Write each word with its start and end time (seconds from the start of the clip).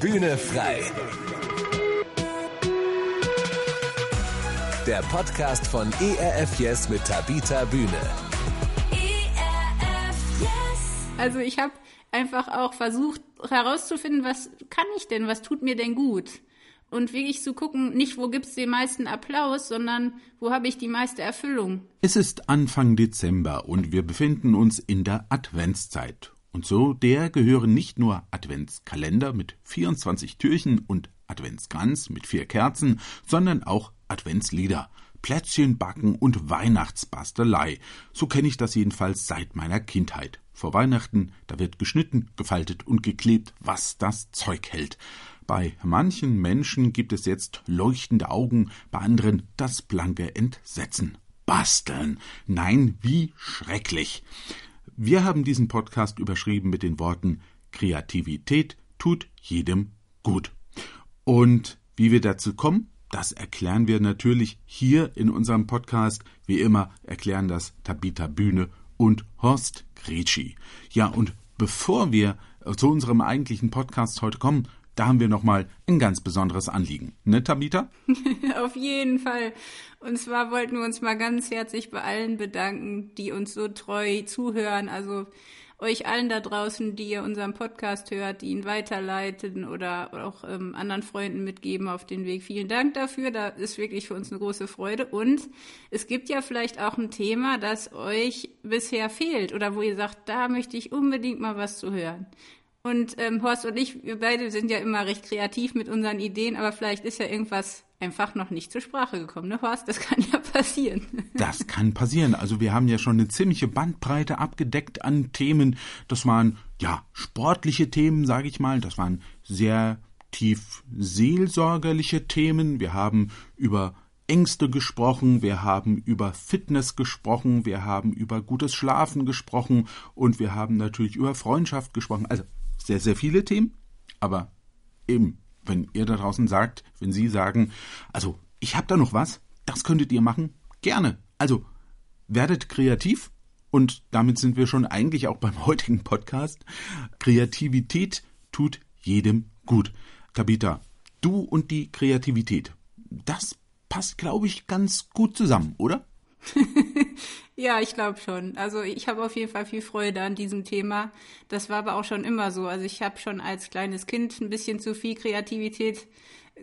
Bühne 0.00 0.38
frei. 0.38 0.80
Der 4.86 5.02
Podcast 5.02 5.66
von 5.66 5.92
ERF 6.00 6.60
Yes 6.60 6.88
mit 6.88 7.04
Tabita 7.04 7.64
Bühne. 7.64 7.88
Also 11.16 11.40
ich 11.40 11.58
habe 11.58 11.72
einfach 12.12 12.46
auch 12.46 12.74
versucht 12.74 13.22
herauszufinden, 13.48 14.22
was 14.22 14.50
kann 14.70 14.86
ich 14.96 15.08
denn, 15.08 15.26
was 15.26 15.42
tut 15.42 15.62
mir 15.62 15.74
denn 15.74 15.96
gut? 15.96 16.30
Und 16.90 17.12
wirklich 17.12 17.42
zu 17.42 17.52
gucken, 17.52 17.94
nicht 17.94 18.16
wo 18.18 18.28
gibt's 18.28 18.54
den 18.54 18.70
meisten 18.70 19.08
Applaus, 19.08 19.66
sondern 19.66 20.14
wo 20.38 20.52
habe 20.52 20.68
ich 20.68 20.78
die 20.78 20.86
meiste 20.86 21.22
Erfüllung. 21.22 21.82
Es 22.02 22.14
ist 22.14 22.48
Anfang 22.48 22.94
Dezember 22.94 23.68
und 23.68 23.90
wir 23.90 24.06
befinden 24.06 24.54
uns 24.54 24.78
in 24.78 25.02
der 25.02 25.26
Adventszeit. 25.28 26.30
Und 26.52 26.66
so 26.66 26.94
der 26.94 27.30
gehören 27.30 27.74
nicht 27.74 27.98
nur 27.98 28.22
Adventskalender 28.30 29.32
mit 29.32 29.56
24 29.64 30.38
Türchen 30.38 30.80
und 30.80 31.10
Adventskranz 31.26 32.08
mit 32.08 32.26
vier 32.26 32.46
Kerzen, 32.46 33.00
sondern 33.26 33.62
auch 33.62 33.92
Adventslieder. 34.08 34.90
Plätzchen 35.20 35.78
backen 35.78 36.14
und 36.14 36.48
Weihnachtsbastelei. 36.48 37.78
So 38.12 38.26
kenne 38.26 38.48
ich 38.48 38.56
das 38.56 38.74
jedenfalls 38.74 39.26
seit 39.26 39.56
meiner 39.56 39.80
Kindheit. 39.80 40.40
Vor 40.52 40.74
Weihnachten, 40.74 41.32
da 41.46 41.58
wird 41.58 41.78
geschnitten, 41.78 42.30
gefaltet 42.36 42.86
und 42.86 43.02
geklebt, 43.02 43.54
was 43.60 43.98
das 43.98 44.30
Zeug 44.32 44.68
hält. 44.70 44.98
Bei 45.46 45.74
manchen 45.82 46.36
Menschen 46.36 46.92
gibt 46.92 47.12
es 47.12 47.24
jetzt 47.24 47.62
leuchtende 47.66 48.30
Augen, 48.30 48.70
bei 48.90 48.98
anderen 48.98 49.48
das 49.56 49.82
blanke 49.82 50.34
Entsetzen. 50.36 51.18
Basteln. 51.46 52.20
Nein, 52.46 52.98
wie 53.00 53.32
schrecklich. 53.36 54.22
Wir 55.00 55.22
haben 55.22 55.44
diesen 55.44 55.68
Podcast 55.68 56.18
überschrieben 56.18 56.70
mit 56.70 56.82
den 56.82 56.98
Worten 56.98 57.40
Kreativität 57.70 58.76
tut 58.98 59.28
jedem 59.40 59.92
gut. 60.24 60.50
Und 61.22 61.78
wie 61.94 62.10
wir 62.10 62.20
dazu 62.20 62.54
kommen, 62.54 62.88
das 63.08 63.30
erklären 63.30 63.86
wir 63.86 64.00
natürlich 64.00 64.58
hier 64.64 65.16
in 65.16 65.30
unserem 65.30 65.68
Podcast. 65.68 66.24
Wie 66.46 66.60
immer 66.60 66.90
erklären 67.04 67.46
das 67.46 67.74
Tabita 67.84 68.26
Bühne 68.26 68.70
und 68.96 69.24
Horst 69.40 69.84
Gretschi. 69.94 70.56
Ja, 70.90 71.06
und 71.06 71.32
bevor 71.58 72.10
wir 72.10 72.36
zu 72.76 72.90
unserem 72.90 73.20
eigentlichen 73.20 73.70
Podcast 73.70 74.20
heute 74.20 74.38
kommen, 74.38 74.66
da 74.98 75.06
haben 75.06 75.20
wir 75.20 75.28
nochmal 75.28 75.66
ein 75.86 75.98
ganz 75.98 76.20
besonderes 76.20 76.68
Anliegen. 76.68 77.16
Ne, 77.24 77.44
Tabita? 77.44 77.88
Auf 78.62 78.74
jeden 78.74 79.18
Fall. 79.18 79.52
Und 80.00 80.18
zwar 80.18 80.50
wollten 80.50 80.76
wir 80.76 80.84
uns 80.84 81.00
mal 81.00 81.16
ganz 81.16 81.50
herzlich 81.50 81.90
bei 81.90 82.02
allen 82.02 82.36
bedanken, 82.36 83.14
die 83.14 83.30
uns 83.30 83.54
so 83.54 83.68
treu 83.68 84.22
zuhören. 84.22 84.88
Also 84.88 85.26
euch 85.80 86.06
allen 86.06 86.28
da 86.28 86.40
draußen, 86.40 86.96
die 86.96 87.04
ihr 87.04 87.22
unseren 87.22 87.54
Podcast 87.54 88.10
hört, 88.10 88.42
die 88.42 88.48
ihn 88.48 88.64
weiterleiten 88.64 89.64
oder 89.64 90.12
auch 90.26 90.42
ähm, 90.42 90.74
anderen 90.74 91.02
Freunden 91.02 91.44
mitgeben 91.44 91.88
auf 91.88 92.04
den 92.04 92.24
Weg. 92.24 92.42
Vielen 92.42 92.66
Dank 92.66 92.94
dafür. 92.94 93.30
Da 93.30 93.48
ist 93.48 93.78
wirklich 93.78 94.08
für 94.08 94.14
uns 94.14 94.32
eine 94.32 94.40
große 94.40 94.66
Freude. 94.66 95.06
Und 95.06 95.42
es 95.90 96.08
gibt 96.08 96.28
ja 96.28 96.42
vielleicht 96.42 96.80
auch 96.80 96.98
ein 96.98 97.12
Thema, 97.12 97.58
das 97.58 97.92
euch 97.92 98.50
bisher 98.64 99.08
fehlt 99.08 99.54
oder 99.54 99.76
wo 99.76 99.82
ihr 99.82 99.94
sagt, 99.94 100.28
da 100.28 100.48
möchte 100.48 100.76
ich 100.76 100.90
unbedingt 100.90 101.38
mal 101.38 101.56
was 101.56 101.78
zu 101.78 101.92
hören. 101.92 102.26
Und 102.88 103.16
ähm, 103.18 103.42
Horst 103.42 103.66
und 103.66 103.76
ich, 103.76 104.02
wir 104.02 104.18
beide 104.18 104.50
sind 104.50 104.70
ja 104.70 104.78
immer 104.78 105.04
recht 105.04 105.24
kreativ 105.24 105.74
mit 105.74 105.88
unseren 105.88 106.20
Ideen, 106.20 106.56
aber 106.56 106.72
vielleicht 106.72 107.04
ist 107.04 107.18
ja 107.18 107.26
irgendwas 107.26 107.84
einfach 108.00 108.34
noch 108.34 108.50
nicht 108.50 108.72
zur 108.72 108.80
Sprache 108.80 109.18
gekommen, 109.18 109.48
ne 109.48 109.60
Horst? 109.60 109.88
Das 109.88 110.00
kann 110.00 110.24
ja 110.32 110.38
passieren. 110.38 111.06
Das 111.34 111.66
kann 111.66 111.94
passieren. 111.94 112.34
Also 112.34 112.60
wir 112.60 112.72
haben 112.72 112.88
ja 112.88 112.98
schon 112.98 113.18
eine 113.18 113.28
ziemliche 113.28 113.68
Bandbreite 113.68 114.38
abgedeckt 114.38 115.04
an 115.04 115.32
Themen. 115.32 115.76
Das 116.08 116.26
waren 116.26 116.58
ja 116.80 117.04
sportliche 117.12 117.90
Themen, 117.90 118.26
sage 118.26 118.48
ich 118.48 118.58
mal. 118.58 118.80
Das 118.80 118.98
waren 118.98 119.22
sehr 119.42 119.98
tief 120.30 120.82
seelsorgerliche 120.96 122.26
Themen. 122.26 122.80
Wir 122.80 122.92
haben 122.94 123.30
über 123.56 123.94
Ängste 124.26 124.68
gesprochen, 124.68 125.42
wir 125.42 125.62
haben 125.62 125.96
über 125.98 126.32
Fitness 126.32 126.96
gesprochen, 126.96 127.64
wir 127.64 127.84
haben 127.84 128.12
über 128.12 128.42
gutes 128.42 128.74
Schlafen 128.74 129.24
gesprochen 129.24 129.88
und 130.14 130.38
wir 130.38 130.54
haben 130.54 130.76
natürlich 130.76 131.16
über 131.16 131.34
Freundschaft 131.34 131.94
gesprochen. 131.94 132.26
Also 132.26 132.44
sehr, 132.88 133.00
sehr 133.00 133.16
viele 133.16 133.44
Themen, 133.44 133.74
aber 134.18 134.50
eben, 135.06 135.38
wenn 135.62 135.88
ihr 135.92 136.06
da 136.06 136.16
draußen 136.16 136.48
sagt, 136.48 136.82
wenn 137.00 137.12
Sie 137.12 137.28
sagen, 137.28 137.70
also 138.14 138.38
ich 138.60 138.76
habe 138.76 138.86
da 138.86 138.96
noch 138.96 139.12
was, 139.12 139.42
das 139.66 139.84
könntet 139.84 140.10
ihr 140.10 140.22
machen, 140.22 140.54
gerne. 140.80 141.18
Also 141.36 141.66
werdet 142.28 142.70
kreativ 142.70 143.30
und 143.70 144.02
damit 144.10 144.38
sind 144.38 144.56
wir 144.56 144.66
schon 144.66 144.86
eigentlich 144.86 145.28
auch 145.28 145.36
beim 145.36 145.66
heutigen 145.66 146.02
Podcast. 146.02 146.64
Kreativität 147.18 148.22
tut 148.52 148.80
jedem 149.02 149.50
gut. 149.66 149.92
Tabita, 150.32 150.80
du 151.20 151.40
und 151.40 151.70
die 151.70 151.92
Kreativität, 151.92 152.72
das 152.96 153.58
passt, 153.90 154.16
glaube 154.16 154.46
ich, 154.46 154.66
ganz 154.66 155.10
gut 155.10 155.36
zusammen, 155.36 155.74
oder? 155.76 156.06
ja, 157.56 157.80
ich 157.80 157.94
glaube 157.94 158.18
schon. 158.20 158.56
Also 158.56 158.82
ich 158.82 159.08
habe 159.08 159.24
auf 159.24 159.34
jeden 159.36 159.50
Fall 159.50 159.66
viel 159.66 159.82
Freude 159.82 160.22
an 160.22 160.34
diesem 160.34 160.64
Thema. 160.64 161.10
Das 161.48 161.68
war 161.68 161.78
aber 161.78 161.96
auch 161.96 162.04
schon 162.04 162.24
immer 162.24 162.50
so. 162.50 162.66
Also 162.66 162.84
ich 162.84 163.02
habe 163.02 163.18
schon 163.18 163.40
als 163.40 163.70
kleines 163.70 164.06
Kind 164.06 164.40
ein 164.40 164.50
bisschen 164.50 164.78
zu 164.78 164.94
viel 164.94 165.14
Kreativität 165.14 166.06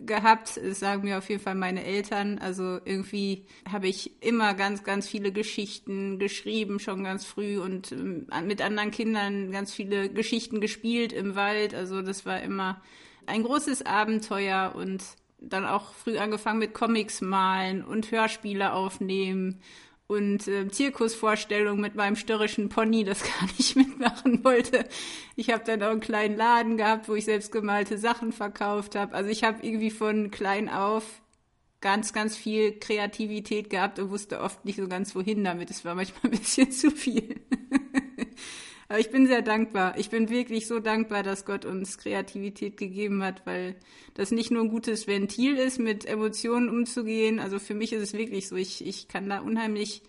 gehabt. 0.04 0.60
Das 0.62 0.80
sagen 0.80 1.04
mir 1.04 1.18
auf 1.18 1.28
jeden 1.28 1.42
Fall 1.42 1.54
meine 1.54 1.84
Eltern. 1.84 2.38
Also 2.38 2.80
irgendwie 2.84 3.44
habe 3.70 3.88
ich 3.88 4.22
immer 4.22 4.54
ganz, 4.54 4.84
ganz 4.84 5.08
viele 5.08 5.32
Geschichten 5.32 6.18
geschrieben, 6.18 6.80
schon 6.80 7.04
ganz 7.04 7.24
früh 7.24 7.58
und 7.58 7.92
ähm, 7.92 8.26
mit 8.44 8.62
anderen 8.62 8.90
Kindern 8.90 9.52
ganz 9.52 9.72
viele 9.72 10.10
Geschichten 10.10 10.60
gespielt 10.60 11.12
im 11.12 11.34
Wald. 11.36 11.74
Also 11.74 12.02
das 12.02 12.26
war 12.26 12.40
immer 12.42 12.82
ein 13.26 13.42
großes 13.42 13.84
Abenteuer 13.86 14.72
und 14.74 15.02
dann 15.38 15.66
auch 15.66 15.92
früh 15.92 16.18
angefangen 16.18 16.58
mit 16.58 16.74
Comics 16.74 17.20
malen 17.20 17.84
und 17.84 18.10
Hörspiele 18.10 18.72
aufnehmen 18.72 19.60
und 20.08 20.46
äh, 20.46 20.68
Zirkusvorstellungen 20.68 21.80
mit 21.80 21.94
meinem 21.94 22.16
störrischen 22.16 22.68
Pony, 22.68 23.04
das 23.04 23.22
gar 23.40 23.46
nicht 23.56 23.76
mitmachen 23.76 24.44
wollte. 24.44 24.86
Ich 25.34 25.50
habe 25.50 25.64
dann 25.64 25.82
auch 25.82 25.90
einen 25.90 26.00
kleinen 26.00 26.36
Laden 26.36 26.76
gehabt, 26.76 27.08
wo 27.08 27.14
ich 27.14 27.24
selbst 27.24 27.52
gemalte 27.52 27.98
Sachen 27.98 28.32
verkauft 28.32 28.94
habe. 28.94 29.14
Also 29.14 29.30
ich 29.30 29.44
habe 29.44 29.66
irgendwie 29.66 29.90
von 29.90 30.30
klein 30.30 30.68
auf 30.68 31.04
ganz, 31.80 32.12
ganz 32.12 32.36
viel 32.36 32.78
Kreativität 32.78 33.70
gehabt 33.70 33.98
und 33.98 34.10
wusste 34.10 34.40
oft 34.40 34.64
nicht 34.64 34.76
so 34.76 34.88
ganz 34.88 35.14
wohin 35.14 35.44
damit. 35.44 35.70
Es 35.70 35.84
war 35.84 35.94
manchmal 35.94 36.32
ein 36.32 36.38
bisschen 36.38 36.70
zu 36.70 36.90
viel. 36.90 37.40
Aber 38.88 39.00
ich 39.00 39.10
bin 39.10 39.26
sehr 39.26 39.42
dankbar. 39.42 39.98
Ich 39.98 40.10
bin 40.10 40.30
wirklich 40.30 40.66
so 40.66 40.78
dankbar, 40.78 41.22
dass 41.22 41.44
Gott 41.44 41.64
uns 41.64 41.98
Kreativität 41.98 42.76
gegeben 42.76 43.22
hat, 43.22 43.44
weil 43.44 43.76
das 44.14 44.30
nicht 44.30 44.50
nur 44.50 44.62
ein 44.62 44.68
gutes 44.68 45.06
Ventil 45.06 45.56
ist, 45.56 45.80
mit 45.80 46.04
Emotionen 46.04 46.68
umzugehen. 46.68 47.40
Also 47.40 47.58
für 47.58 47.74
mich 47.74 47.92
ist 47.92 48.02
es 48.02 48.12
wirklich 48.12 48.48
so, 48.48 48.56
ich, 48.56 48.86
ich 48.86 49.08
kann 49.08 49.28
da 49.28 49.40
unheimlich 49.40 50.02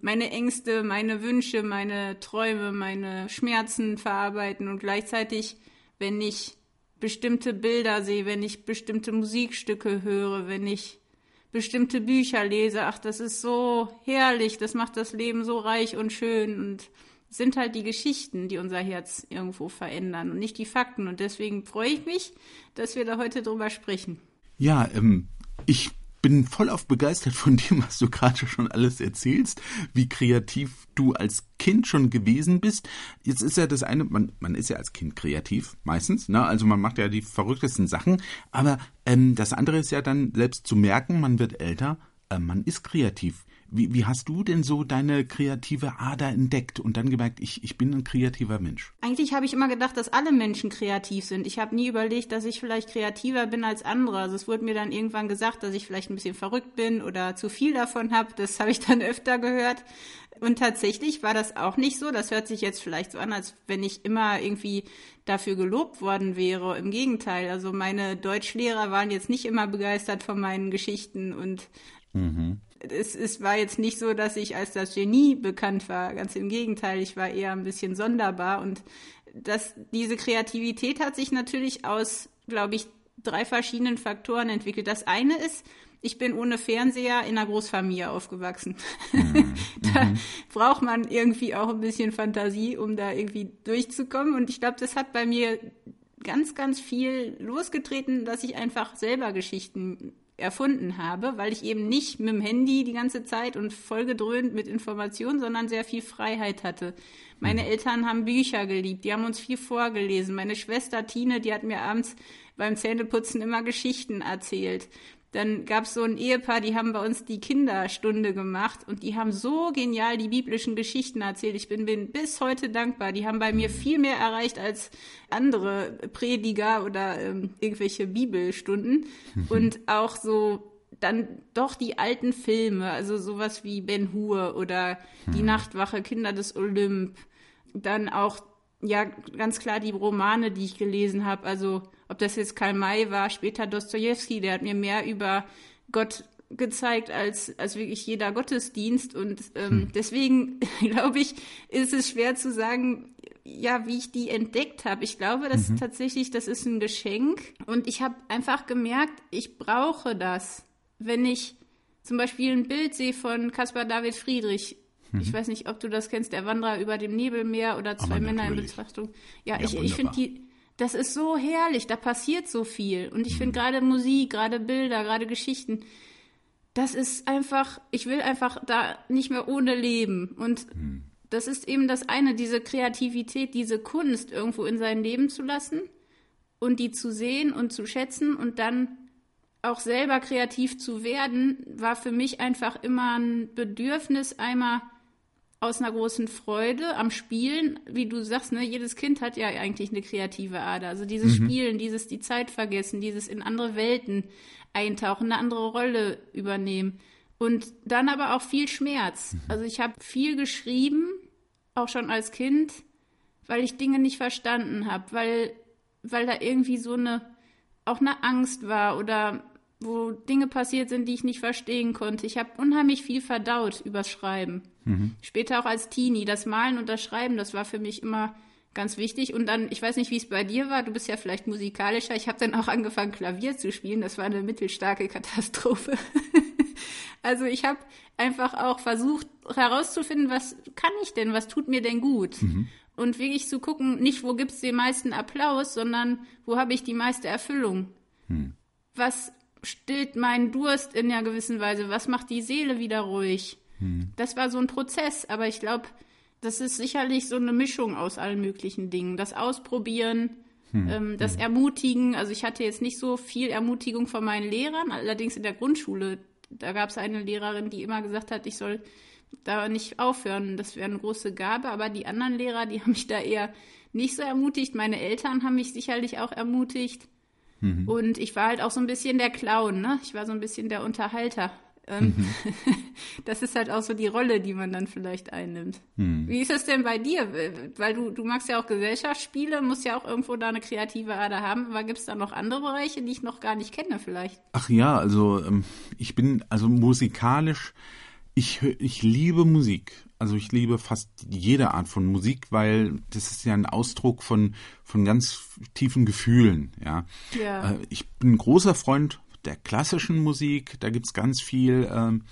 meine 0.00 0.30
Ängste, 0.30 0.84
meine 0.84 1.22
Wünsche, 1.22 1.62
meine 1.62 2.20
Träume, 2.20 2.72
meine 2.72 3.28
Schmerzen 3.30 3.98
verarbeiten 3.98 4.68
und 4.68 4.78
gleichzeitig, 4.78 5.56
wenn 5.98 6.20
ich 6.20 6.56
bestimmte 7.00 7.52
Bilder 7.52 8.02
sehe, 8.02 8.26
wenn 8.26 8.42
ich 8.42 8.64
bestimmte 8.64 9.12
Musikstücke 9.12 10.02
höre, 10.02 10.46
wenn 10.46 10.66
ich 10.66 11.00
bestimmte 11.52 12.00
Bücher 12.00 12.44
lese, 12.44 12.82
ach, 12.82 12.98
das 12.98 13.20
ist 13.20 13.40
so 13.40 13.88
herrlich, 14.04 14.58
das 14.58 14.74
macht 14.74 14.96
das 14.96 15.12
Leben 15.12 15.44
so 15.44 15.58
reich 15.58 15.96
und 15.96 16.12
schön 16.12 16.60
und 16.60 16.90
sind 17.36 17.56
halt 17.56 17.74
die 17.74 17.82
Geschichten, 17.82 18.48
die 18.48 18.58
unser 18.58 18.78
Herz 18.78 19.26
irgendwo 19.28 19.68
verändern 19.68 20.30
und 20.30 20.38
nicht 20.38 20.56
die 20.56 20.66
Fakten. 20.66 21.08
Und 21.08 21.20
deswegen 21.20 21.64
freue 21.64 21.88
ich 21.88 22.06
mich, 22.06 22.32
dass 22.74 22.94
wir 22.94 23.04
da 23.04 23.18
heute 23.18 23.42
drüber 23.42 23.70
sprechen. 23.70 24.20
Ja, 24.56 24.88
ähm, 24.94 25.28
ich 25.66 25.90
bin 26.22 26.44
voll 26.44 26.70
auf 26.70 26.86
begeistert 26.86 27.34
von 27.34 27.56
dem, 27.56 27.82
was 27.82 27.98
du 27.98 28.08
gerade 28.08 28.46
schon 28.46 28.70
alles 28.70 29.00
erzählst, 29.00 29.60
wie 29.92 30.08
kreativ 30.08 30.86
du 30.94 31.12
als 31.12 31.44
Kind 31.58 31.86
schon 31.86 32.08
gewesen 32.08 32.60
bist. 32.60 32.88
Jetzt 33.24 33.42
ist 33.42 33.56
ja 33.56 33.66
das 33.66 33.82
eine, 33.82 34.04
man, 34.04 34.32
man 34.38 34.54
ist 34.54 34.70
ja 34.70 34.76
als 34.76 34.92
Kind 34.92 35.16
kreativ, 35.16 35.76
meistens, 35.82 36.28
ne? 36.28 36.42
Also 36.42 36.64
man 36.66 36.80
macht 36.80 36.98
ja 36.98 37.08
die 37.08 37.20
verrücktesten 37.20 37.88
Sachen, 37.88 38.22
aber 38.52 38.78
ähm, 39.04 39.34
das 39.34 39.52
andere 39.52 39.78
ist 39.78 39.90
ja 39.90 40.00
dann 40.00 40.32
selbst 40.34 40.66
zu 40.66 40.76
merken, 40.76 41.20
man 41.20 41.38
wird 41.38 41.60
älter, 41.60 41.98
äh, 42.30 42.38
man 42.38 42.64
ist 42.64 42.84
kreativ. 42.84 43.44
Wie, 43.76 43.92
wie 43.92 44.04
hast 44.04 44.28
du 44.28 44.44
denn 44.44 44.62
so 44.62 44.84
deine 44.84 45.26
kreative 45.26 45.94
Ader 45.98 46.28
entdeckt 46.28 46.78
und 46.78 46.96
dann 46.96 47.10
gemerkt, 47.10 47.40
ich, 47.40 47.64
ich 47.64 47.76
bin 47.76 47.92
ein 47.92 48.04
kreativer 48.04 48.60
Mensch? 48.60 48.92
Eigentlich 49.00 49.34
habe 49.34 49.46
ich 49.46 49.52
immer 49.52 49.66
gedacht, 49.66 49.96
dass 49.96 50.12
alle 50.12 50.30
Menschen 50.30 50.70
kreativ 50.70 51.24
sind. 51.24 51.44
Ich 51.44 51.58
habe 51.58 51.74
nie 51.74 51.88
überlegt, 51.88 52.30
dass 52.30 52.44
ich 52.44 52.60
vielleicht 52.60 52.90
kreativer 52.90 53.48
bin 53.48 53.64
als 53.64 53.84
andere. 53.84 54.18
Also 54.18 54.36
es 54.36 54.46
wurde 54.46 54.64
mir 54.64 54.74
dann 54.74 54.92
irgendwann 54.92 55.26
gesagt, 55.26 55.64
dass 55.64 55.74
ich 55.74 55.86
vielleicht 55.86 56.08
ein 56.08 56.14
bisschen 56.14 56.36
verrückt 56.36 56.76
bin 56.76 57.02
oder 57.02 57.34
zu 57.34 57.48
viel 57.48 57.74
davon 57.74 58.12
habe. 58.12 58.28
Das 58.36 58.60
habe 58.60 58.70
ich 58.70 58.78
dann 58.78 59.02
öfter 59.02 59.38
gehört. 59.38 59.82
Und 60.38 60.60
tatsächlich 60.60 61.24
war 61.24 61.34
das 61.34 61.56
auch 61.56 61.76
nicht 61.76 61.98
so. 61.98 62.12
Das 62.12 62.30
hört 62.30 62.46
sich 62.46 62.60
jetzt 62.60 62.80
vielleicht 62.80 63.10
so 63.10 63.18
an, 63.18 63.32
als 63.32 63.56
wenn 63.66 63.82
ich 63.82 64.04
immer 64.04 64.40
irgendwie 64.40 64.84
dafür 65.24 65.56
gelobt 65.56 66.00
worden 66.00 66.36
wäre. 66.36 66.78
Im 66.78 66.92
Gegenteil. 66.92 67.50
Also 67.50 67.72
meine 67.72 68.14
Deutschlehrer 68.14 68.92
waren 68.92 69.10
jetzt 69.10 69.28
nicht 69.28 69.46
immer 69.46 69.66
begeistert 69.66 70.22
von 70.22 70.38
meinen 70.38 70.70
Geschichten 70.70 71.32
und 71.32 71.68
mhm 72.12 72.60
es, 72.90 73.14
es 73.14 73.40
war 73.40 73.56
jetzt 73.56 73.78
nicht 73.78 73.98
so, 73.98 74.14
dass 74.14 74.36
ich 74.36 74.56
als 74.56 74.72
das 74.72 74.94
Genie 74.94 75.34
bekannt 75.34 75.88
war. 75.88 76.14
Ganz 76.14 76.36
im 76.36 76.48
Gegenteil, 76.48 77.00
ich 77.00 77.16
war 77.16 77.28
eher 77.28 77.52
ein 77.52 77.64
bisschen 77.64 77.94
sonderbar. 77.96 78.60
Und 78.60 78.82
das, 79.34 79.74
diese 79.92 80.16
Kreativität 80.16 81.00
hat 81.00 81.16
sich 81.16 81.32
natürlich 81.32 81.84
aus 81.84 82.28
glaube 82.46 82.74
ich, 82.74 82.86
drei 83.22 83.44
verschiedenen 83.44 83.96
Faktoren 83.96 84.48
entwickelt. 84.48 84.86
Das 84.86 85.06
eine 85.06 85.36
ist, 85.38 85.64
ich 86.00 86.18
bin 86.18 86.34
ohne 86.34 86.58
Fernseher 86.58 87.22
in 87.22 87.38
einer 87.38 87.46
Großfamilie 87.46 88.10
aufgewachsen. 88.10 88.76
Mhm. 89.12 89.54
da 89.94 90.04
mhm. 90.04 90.18
braucht 90.52 90.82
man 90.82 91.08
irgendwie 91.08 91.54
auch 91.54 91.70
ein 91.70 91.80
bisschen 91.80 92.12
Fantasie, 92.12 92.76
um 92.76 92.96
da 92.96 93.12
irgendwie 93.12 93.50
durchzukommen. 93.64 94.34
Und 94.34 94.50
ich 94.50 94.60
glaube, 94.60 94.76
das 94.78 94.96
hat 94.96 95.12
bei 95.12 95.24
mir 95.24 95.58
ganz, 96.22 96.54
ganz 96.54 96.80
viel 96.80 97.36
losgetreten, 97.38 98.24
dass 98.24 98.44
ich 98.44 98.56
einfach 98.56 98.96
selber 98.96 99.32
Geschichten 99.32 100.12
erfunden 100.36 100.98
habe, 100.98 101.34
weil 101.36 101.52
ich 101.52 101.64
eben 101.64 101.88
nicht 101.88 102.18
mit 102.18 102.34
dem 102.34 102.40
Handy 102.40 102.82
die 102.84 102.92
ganze 102.92 103.24
Zeit 103.24 103.56
und 103.56 103.72
vollgedröhnt 103.72 104.52
mit 104.52 104.66
Informationen, 104.66 105.38
sondern 105.38 105.68
sehr 105.68 105.84
viel 105.84 106.02
Freiheit 106.02 106.64
hatte. 106.64 106.94
Meine 107.38 107.62
mhm. 107.62 107.68
Eltern 107.68 108.06
haben 108.06 108.24
Bücher 108.24 108.66
geliebt, 108.66 109.04
die 109.04 109.12
haben 109.12 109.24
uns 109.24 109.38
viel 109.38 109.56
vorgelesen. 109.56 110.34
Meine 110.34 110.56
Schwester 110.56 111.06
Tine, 111.06 111.40
die 111.40 111.52
hat 111.52 111.62
mir 111.62 111.80
abends 111.82 112.16
beim 112.56 112.76
Zähneputzen 112.76 113.42
immer 113.42 113.62
Geschichten 113.62 114.20
erzählt. 114.20 114.88
Dann 115.34 115.64
gab 115.64 115.84
es 115.84 115.94
so 115.94 116.04
ein 116.04 116.16
Ehepaar, 116.16 116.60
die 116.60 116.76
haben 116.76 116.92
bei 116.92 117.04
uns 117.04 117.24
die 117.24 117.40
Kinderstunde 117.40 118.34
gemacht 118.34 118.86
und 118.86 119.02
die 119.02 119.16
haben 119.16 119.32
so 119.32 119.72
genial 119.72 120.16
die 120.16 120.28
biblischen 120.28 120.76
Geschichten 120.76 121.22
erzählt. 121.22 121.56
Ich 121.56 121.68
bin, 121.68 121.86
bin 121.86 122.12
bis 122.12 122.40
heute 122.40 122.68
dankbar. 122.68 123.10
Die 123.10 123.26
haben 123.26 123.40
bei 123.40 123.52
mir 123.52 123.68
viel 123.68 123.98
mehr 123.98 124.16
erreicht 124.16 124.60
als 124.60 124.92
andere 125.30 125.98
Prediger 126.12 126.84
oder 126.84 127.20
ähm, 127.20 127.54
irgendwelche 127.58 128.06
Bibelstunden. 128.06 129.06
Mhm. 129.34 129.46
Und 129.48 129.80
auch 129.86 130.14
so 130.14 130.70
dann 131.00 131.26
doch 131.52 131.74
die 131.74 131.98
alten 131.98 132.32
Filme, 132.32 132.90
also 132.90 133.18
sowas 133.18 133.64
wie 133.64 133.80
Ben 133.80 134.12
Hur 134.12 134.54
oder 134.56 134.98
Die 135.26 135.40
mhm. 135.40 135.46
Nachtwache, 135.46 136.00
Kinder 136.02 136.32
des 136.32 136.54
Olymp. 136.54 137.16
Dann 137.72 138.08
auch, 138.08 138.38
ja, 138.86 139.04
ganz 139.04 139.58
klar 139.58 139.80
die 139.80 139.90
Romane, 139.90 140.50
die 140.50 140.64
ich 140.64 140.78
gelesen 140.78 141.24
habe. 141.24 141.44
Also 141.44 141.82
ob 142.08 142.18
das 142.18 142.36
jetzt 142.36 142.54
Karl 142.56 142.74
May 142.74 143.10
war, 143.10 143.30
später 143.30 143.66
Dostoevsky, 143.66 144.40
der 144.40 144.54
hat 144.54 144.62
mir 144.62 144.74
mehr 144.74 145.06
über 145.06 145.44
Gott 145.90 146.24
gezeigt 146.50 147.10
als, 147.10 147.58
als 147.58 147.76
wirklich 147.76 148.06
jeder 148.06 148.32
Gottesdienst. 148.32 149.14
Und 149.14 149.40
ähm, 149.54 149.70
hm. 149.70 149.92
deswegen, 149.94 150.60
glaube 150.80 151.18
ich, 151.18 151.34
ist 151.68 151.92
es 151.92 152.10
schwer 152.10 152.34
zu 152.34 152.52
sagen, 152.52 153.14
ja, 153.44 153.86
wie 153.86 153.98
ich 153.98 154.10
die 154.10 154.30
entdeckt 154.30 154.84
habe. 154.84 155.04
Ich 155.04 155.18
glaube, 155.18 155.48
dass 155.48 155.68
mhm. 155.68 155.76
tatsächlich, 155.76 156.30
das 156.30 156.48
ist 156.48 156.64
ein 156.64 156.80
Geschenk. 156.80 157.54
Und 157.66 157.86
ich 157.86 158.00
habe 158.00 158.14
einfach 158.28 158.66
gemerkt, 158.66 159.22
ich 159.30 159.58
brauche 159.58 160.16
das. 160.16 160.64
Wenn 160.98 161.26
ich 161.26 161.56
zum 162.02 162.16
Beispiel 162.16 162.52
ein 162.52 162.68
Bild 162.68 162.94
sehe 162.94 163.12
von 163.12 163.52
Caspar 163.52 163.84
David 163.84 164.14
Friedrich, 164.14 164.76
mhm. 165.14 165.20
ich 165.22 165.32
weiß 165.32 165.48
nicht, 165.48 165.68
ob 165.68 165.80
du 165.80 165.88
das 165.88 166.08
kennst, 166.08 166.32
der 166.32 166.44
Wanderer 166.44 166.80
über 166.80 166.98
dem 166.98 167.16
Nebelmeer 167.16 167.78
oder 167.78 167.96
zwei 167.96 168.20
Männer 168.20 168.46
in 168.46 168.56
Betrachtung. 168.56 169.10
Ja, 169.44 169.58
ja 169.58 169.64
ich, 169.64 169.74
ich 169.74 169.94
finde 169.94 170.12
die, 170.12 170.42
das 170.76 170.94
ist 170.94 171.14
so 171.14 171.36
herrlich, 171.36 171.86
da 171.86 171.96
passiert 171.96 172.48
so 172.48 172.64
viel. 172.64 173.08
Und 173.08 173.26
ich 173.26 173.38
finde 173.38 173.58
mhm. 173.58 173.62
gerade 173.62 173.80
Musik, 173.80 174.30
gerade 174.30 174.60
Bilder, 174.60 175.04
gerade 175.04 175.26
Geschichten, 175.26 175.80
das 176.74 176.94
ist 176.96 177.28
einfach, 177.28 177.80
ich 177.92 178.06
will 178.06 178.20
einfach 178.20 178.62
da 178.64 178.98
nicht 179.08 179.30
mehr 179.30 179.48
ohne 179.48 179.74
leben. 179.76 180.34
Und 180.36 180.66
mhm. 180.74 181.04
das 181.30 181.46
ist 181.46 181.68
eben 181.68 181.86
das 181.86 182.08
eine, 182.08 182.34
diese 182.34 182.60
Kreativität, 182.60 183.54
diese 183.54 183.78
Kunst 183.78 184.32
irgendwo 184.32 184.64
in 184.64 184.78
sein 184.78 185.02
Leben 185.02 185.28
zu 185.28 185.42
lassen 185.42 185.80
und 186.58 186.80
die 186.80 186.90
zu 186.90 187.12
sehen 187.12 187.52
und 187.52 187.72
zu 187.72 187.86
schätzen 187.86 188.34
und 188.34 188.58
dann 188.58 188.98
auch 189.62 189.80
selber 189.80 190.20
kreativ 190.20 190.78
zu 190.78 191.04
werden, 191.04 191.64
war 191.66 191.96
für 191.96 192.12
mich 192.12 192.40
einfach 192.40 192.82
immer 192.82 193.18
ein 193.18 193.54
Bedürfnis, 193.54 194.38
einmal 194.38 194.82
aus 195.64 195.80
einer 195.80 195.92
großen 195.92 196.28
Freude 196.28 196.96
am 196.96 197.10
Spielen, 197.10 197.80
wie 197.86 198.06
du 198.06 198.22
sagst, 198.22 198.52
ne, 198.52 198.62
jedes 198.62 198.96
Kind 198.96 199.20
hat 199.20 199.36
ja 199.36 199.48
eigentlich 199.48 199.90
eine 199.90 200.02
kreative 200.02 200.60
Ader. 200.60 200.88
Also 200.88 201.04
dieses 201.04 201.38
mhm. 201.38 201.44
Spielen, 201.46 201.78
dieses 201.78 202.06
die 202.06 202.20
Zeit 202.20 202.50
vergessen, 202.50 203.00
dieses 203.00 203.28
in 203.28 203.42
andere 203.42 203.74
Welten 203.74 204.24
eintauchen, 204.74 205.32
eine 205.32 205.40
andere 205.40 205.68
Rolle 205.68 206.18
übernehmen. 206.32 207.00
Und 207.38 207.66
dann 207.84 208.08
aber 208.08 208.34
auch 208.34 208.42
viel 208.42 208.68
Schmerz. 208.68 209.32
Mhm. 209.32 209.40
Also 209.48 209.64
ich 209.64 209.80
habe 209.80 209.94
viel 209.98 210.36
geschrieben, 210.36 211.08
auch 211.74 211.88
schon 211.88 212.10
als 212.10 212.30
Kind, 212.30 212.72
weil 213.46 213.64
ich 213.64 213.76
Dinge 213.76 213.98
nicht 213.98 214.18
verstanden 214.18 214.90
habe, 214.90 215.04
weil, 215.10 215.52
weil 216.02 216.26
da 216.26 216.40
irgendwie 216.40 216.76
so 216.76 216.92
eine, 216.92 217.22
auch 217.84 218.00
eine 218.00 218.22
Angst 218.22 218.68
war 218.68 218.98
oder 218.98 219.42
wo 219.84 220.12
Dinge 220.12 220.46
passiert 220.46 220.88
sind, 220.88 221.06
die 221.06 221.14
ich 221.14 221.24
nicht 221.24 221.40
verstehen 221.40 221.92
konnte. 221.92 222.26
Ich 222.26 222.38
habe 222.38 222.50
unheimlich 222.56 223.02
viel 223.02 223.20
verdaut 223.20 223.80
übers 223.84 224.08
Schreiben. 224.08 224.62
Mhm. 224.84 225.14
Später 225.20 225.60
auch 225.60 225.64
als 225.64 225.88
Teenie. 225.88 226.24
Das 226.24 226.46
Malen 226.46 226.78
und 226.78 226.88
das 226.88 227.02
Schreiben, 227.02 227.36
das 227.36 227.54
war 227.54 227.64
für 227.64 227.78
mich 227.78 228.02
immer 228.02 228.34
ganz 228.74 228.96
wichtig. 228.96 229.32
Und 229.32 229.46
dann, 229.46 229.68
ich 229.70 229.80
weiß 229.80 229.96
nicht, 229.96 230.10
wie 230.10 230.16
es 230.16 230.28
bei 230.28 230.44
dir 230.44 230.68
war, 230.68 230.82
du 230.82 230.92
bist 230.92 231.08
ja 231.08 231.16
vielleicht 231.16 231.46
musikalischer. 231.46 232.14
Ich 232.14 232.28
habe 232.28 232.38
dann 232.38 232.54
auch 232.54 232.68
angefangen, 232.68 233.12
Klavier 233.12 233.56
zu 233.56 233.72
spielen. 233.72 234.00
Das 234.00 234.18
war 234.18 234.24
eine 234.24 234.42
mittelstarke 234.42 235.08
Katastrophe. 235.08 235.96
also 237.22 237.44
ich 237.44 237.64
habe 237.64 237.78
einfach 238.16 238.54
auch 238.54 238.80
versucht 238.80 239.26
herauszufinden, 239.54 240.28
was 240.28 240.56
kann 240.74 240.92
ich 241.02 241.14
denn, 241.14 241.32
was 241.32 241.48
tut 241.48 241.68
mir 241.68 241.82
denn 241.82 242.00
gut? 242.00 242.42
Mhm. 242.42 242.68
Und 242.96 243.18
wirklich 243.18 243.48
zu 243.48 243.58
gucken, 243.58 244.00
nicht 244.00 244.22
wo 244.22 244.34
gibt 244.34 244.52
es 244.52 244.60
den 244.60 244.76
meisten 244.76 245.12
Applaus, 245.12 245.74
sondern 245.74 246.20
wo 246.46 246.56
habe 246.56 246.74
ich 246.74 246.84
die 246.84 246.94
meiste 246.94 247.26
Erfüllung? 247.26 247.88
Mhm. 248.28 248.54
Was 248.94 249.32
stillt 249.64 250.16
meinen 250.16 250.52
Durst 250.52 250.94
in 250.94 251.10
einer 251.10 251.22
gewissen 251.22 251.60
Weise? 251.60 251.88
Was 251.88 252.08
macht 252.08 252.30
die 252.30 252.42
Seele 252.42 252.78
wieder 252.78 253.00
ruhig? 253.00 253.58
Hm. 253.78 254.12
Das 254.16 254.36
war 254.36 254.50
so 254.50 254.58
ein 254.58 254.66
Prozess, 254.66 255.24
aber 255.26 255.48
ich 255.48 255.60
glaube, 255.60 255.84
das 256.40 256.60
ist 256.60 256.76
sicherlich 256.76 257.28
so 257.28 257.36
eine 257.36 257.52
Mischung 257.52 257.96
aus 257.96 258.18
allen 258.18 258.40
möglichen 258.40 258.90
Dingen. 258.90 259.16
Das 259.16 259.32
Ausprobieren, 259.32 260.30
hm. 260.72 260.88
ähm, 260.88 261.16
das 261.18 261.34
hm. 261.34 261.40
Ermutigen. 261.40 262.14
Also 262.14 262.32
ich 262.32 262.44
hatte 262.44 262.64
jetzt 262.64 262.82
nicht 262.82 262.98
so 262.98 263.16
viel 263.16 263.48
Ermutigung 263.48 264.06
von 264.06 264.24
meinen 264.24 264.48
Lehrern, 264.48 264.92
allerdings 264.92 265.36
in 265.36 265.42
der 265.42 265.54
Grundschule. 265.54 266.18
Da 266.50 266.72
gab 266.72 266.90
es 266.90 266.98
eine 266.98 267.22
Lehrerin, 267.22 267.70
die 267.70 267.82
immer 267.82 268.02
gesagt 268.02 268.30
hat, 268.30 268.46
ich 268.46 268.56
soll 268.56 268.80
da 269.42 269.68
nicht 269.68 269.98
aufhören. 269.98 270.56
Das 270.56 270.76
wäre 270.76 270.86
eine 270.86 270.98
große 270.98 271.34
Gabe. 271.34 271.68
Aber 271.68 271.88
die 271.88 272.06
anderen 272.06 272.34
Lehrer, 272.34 272.66
die 272.66 272.80
haben 272.80 272.92
mich 272.92 273.06
da 273.06 273.20
eher 273.20 273.52
nicht 273.92 274.16
so 274.16 274.22
ermutigt. 274.22 274.74
Meine 274.74 275.00
Eltern 275.00 275.42
haben 275.42 275.54
mich 275.54 275.72
sicherlich 275.72 276.18
auch 276.18 276.32
ermutigt. 276.32 277.08
Mhm. 277.64 277.88
Und 277.88 278.18
ich 278.18 278.36
war 278.36 278.48
halt 278.48 278.60
auch 278.60 278.70
so 278.70 278.78
ein 278.78 278.86
bisschen 278.86 279.16
der 279.16 279.30
Clown, 279.30 279.80
ne? 279.80 279.98
Ich 280.02 280.12
war 280.12 280.26
so 280.26 280.32
ein 280.32 280.40
bisschen 280.40 280.68
der 280.68 280.84
Unterhalter. 280.84 281.50
Ähm, 281.86 282.14
mhm. 282.16 282.26
das 283.24 283.42
ist 283.42 283.56
halt 283.56 283.70
auch 283.70 283.82
so 283.82 283.94
die 283.94 284.06
Rolle, 284.06 284.40
die 284.40 284.52
man 284.52 284.70
dann 284.72 284.86
vielleicht 284.86 285.32
einnimmt. 285.32 285.80
Mhm. 285.96 286.28
Wie 286.28 286.40
ist 286.40 286.50
es 286.50 286.64
denn 286.66 286.82
bei 286.82 286.98
dir? 286.98 287.28
Weil 287.76 287.94
du, 287.94 288.10
du 288.10 288.24
magst 288.24 288.48
ja 288.48 288.60
auch 288.60 288.66
Gesellschaftsspiele, 288.66 289.62
musst 289.62 289.84
ja 289.84 289.96
auch 289.96 290.06
irgendwo 290.06 290.36
da 290.36 290.48
eine 290.48 290.60
kreative 290.60 291.14
Ader 291.14 291.40
haben, 291.40 291.66
aber 291.70 291.84
gibt 291.84 291.98
es 291.98 292.04
da 292.04 292.14
noch 292.14 292.32
andere 292.32 292.60
Bereiche, 292.60 293.00
die 293.02 293.12
ich 293.12 293.22
noch 293.22 293.40
gar 293.40 293.54
nicht 293.54 293.72
kenne 293.72 293.98
vielleicht? 293.98 294.40
Ach 294.52 294.68
ja, 294.68 294.96
also 294.98 295.42
ähm, 295.42 295.64
ich 295.96 296.14
bin 296.14 296.44
also 296.50 296.68
musikalisch, 296.68 297.72
ich, 298.34 298.62
ich 298.62 299.02
liebe 299.02 299.44
Musik. 299.44 300.03
Also 300.18 300.36
ich 300.36 300.52
liebe 300.52 300.78
fast 300.78 301.08
jede 301.28 301.74
Art 301.74 301.88
von 301.88 302.06
Musik, 302.06 302.46
weil 302.50 303.00
das 303.10 303.30
ist 303.30 303.44
ja 303.44 303.54
ein 303.54 303.66
Ausdruck 303.66 304.22
von, 304.22 304.54
von 304.84 305.04
ganz 305.04 305.40
tiefen 305.74 306.06
Gefühlen. 306.06 306.72
Ja. 306.82 307.04
ja. 307.38 307.72
Äh, 307.72 307.78
ich 307.88 308.08
bin 308.10 308.32
ein 308.32 308.38
großer 308.38 308.74
Freund 308.74 309.20
der 309.44 309.56
klassischen 309.56 310.22
Musik. 310.22 310.76
Da 310.80 310.90
gibt's 310.90 311.12
ganz 311.12 311.40
viel, 311.40 311.88
ähm, 311.92 312.22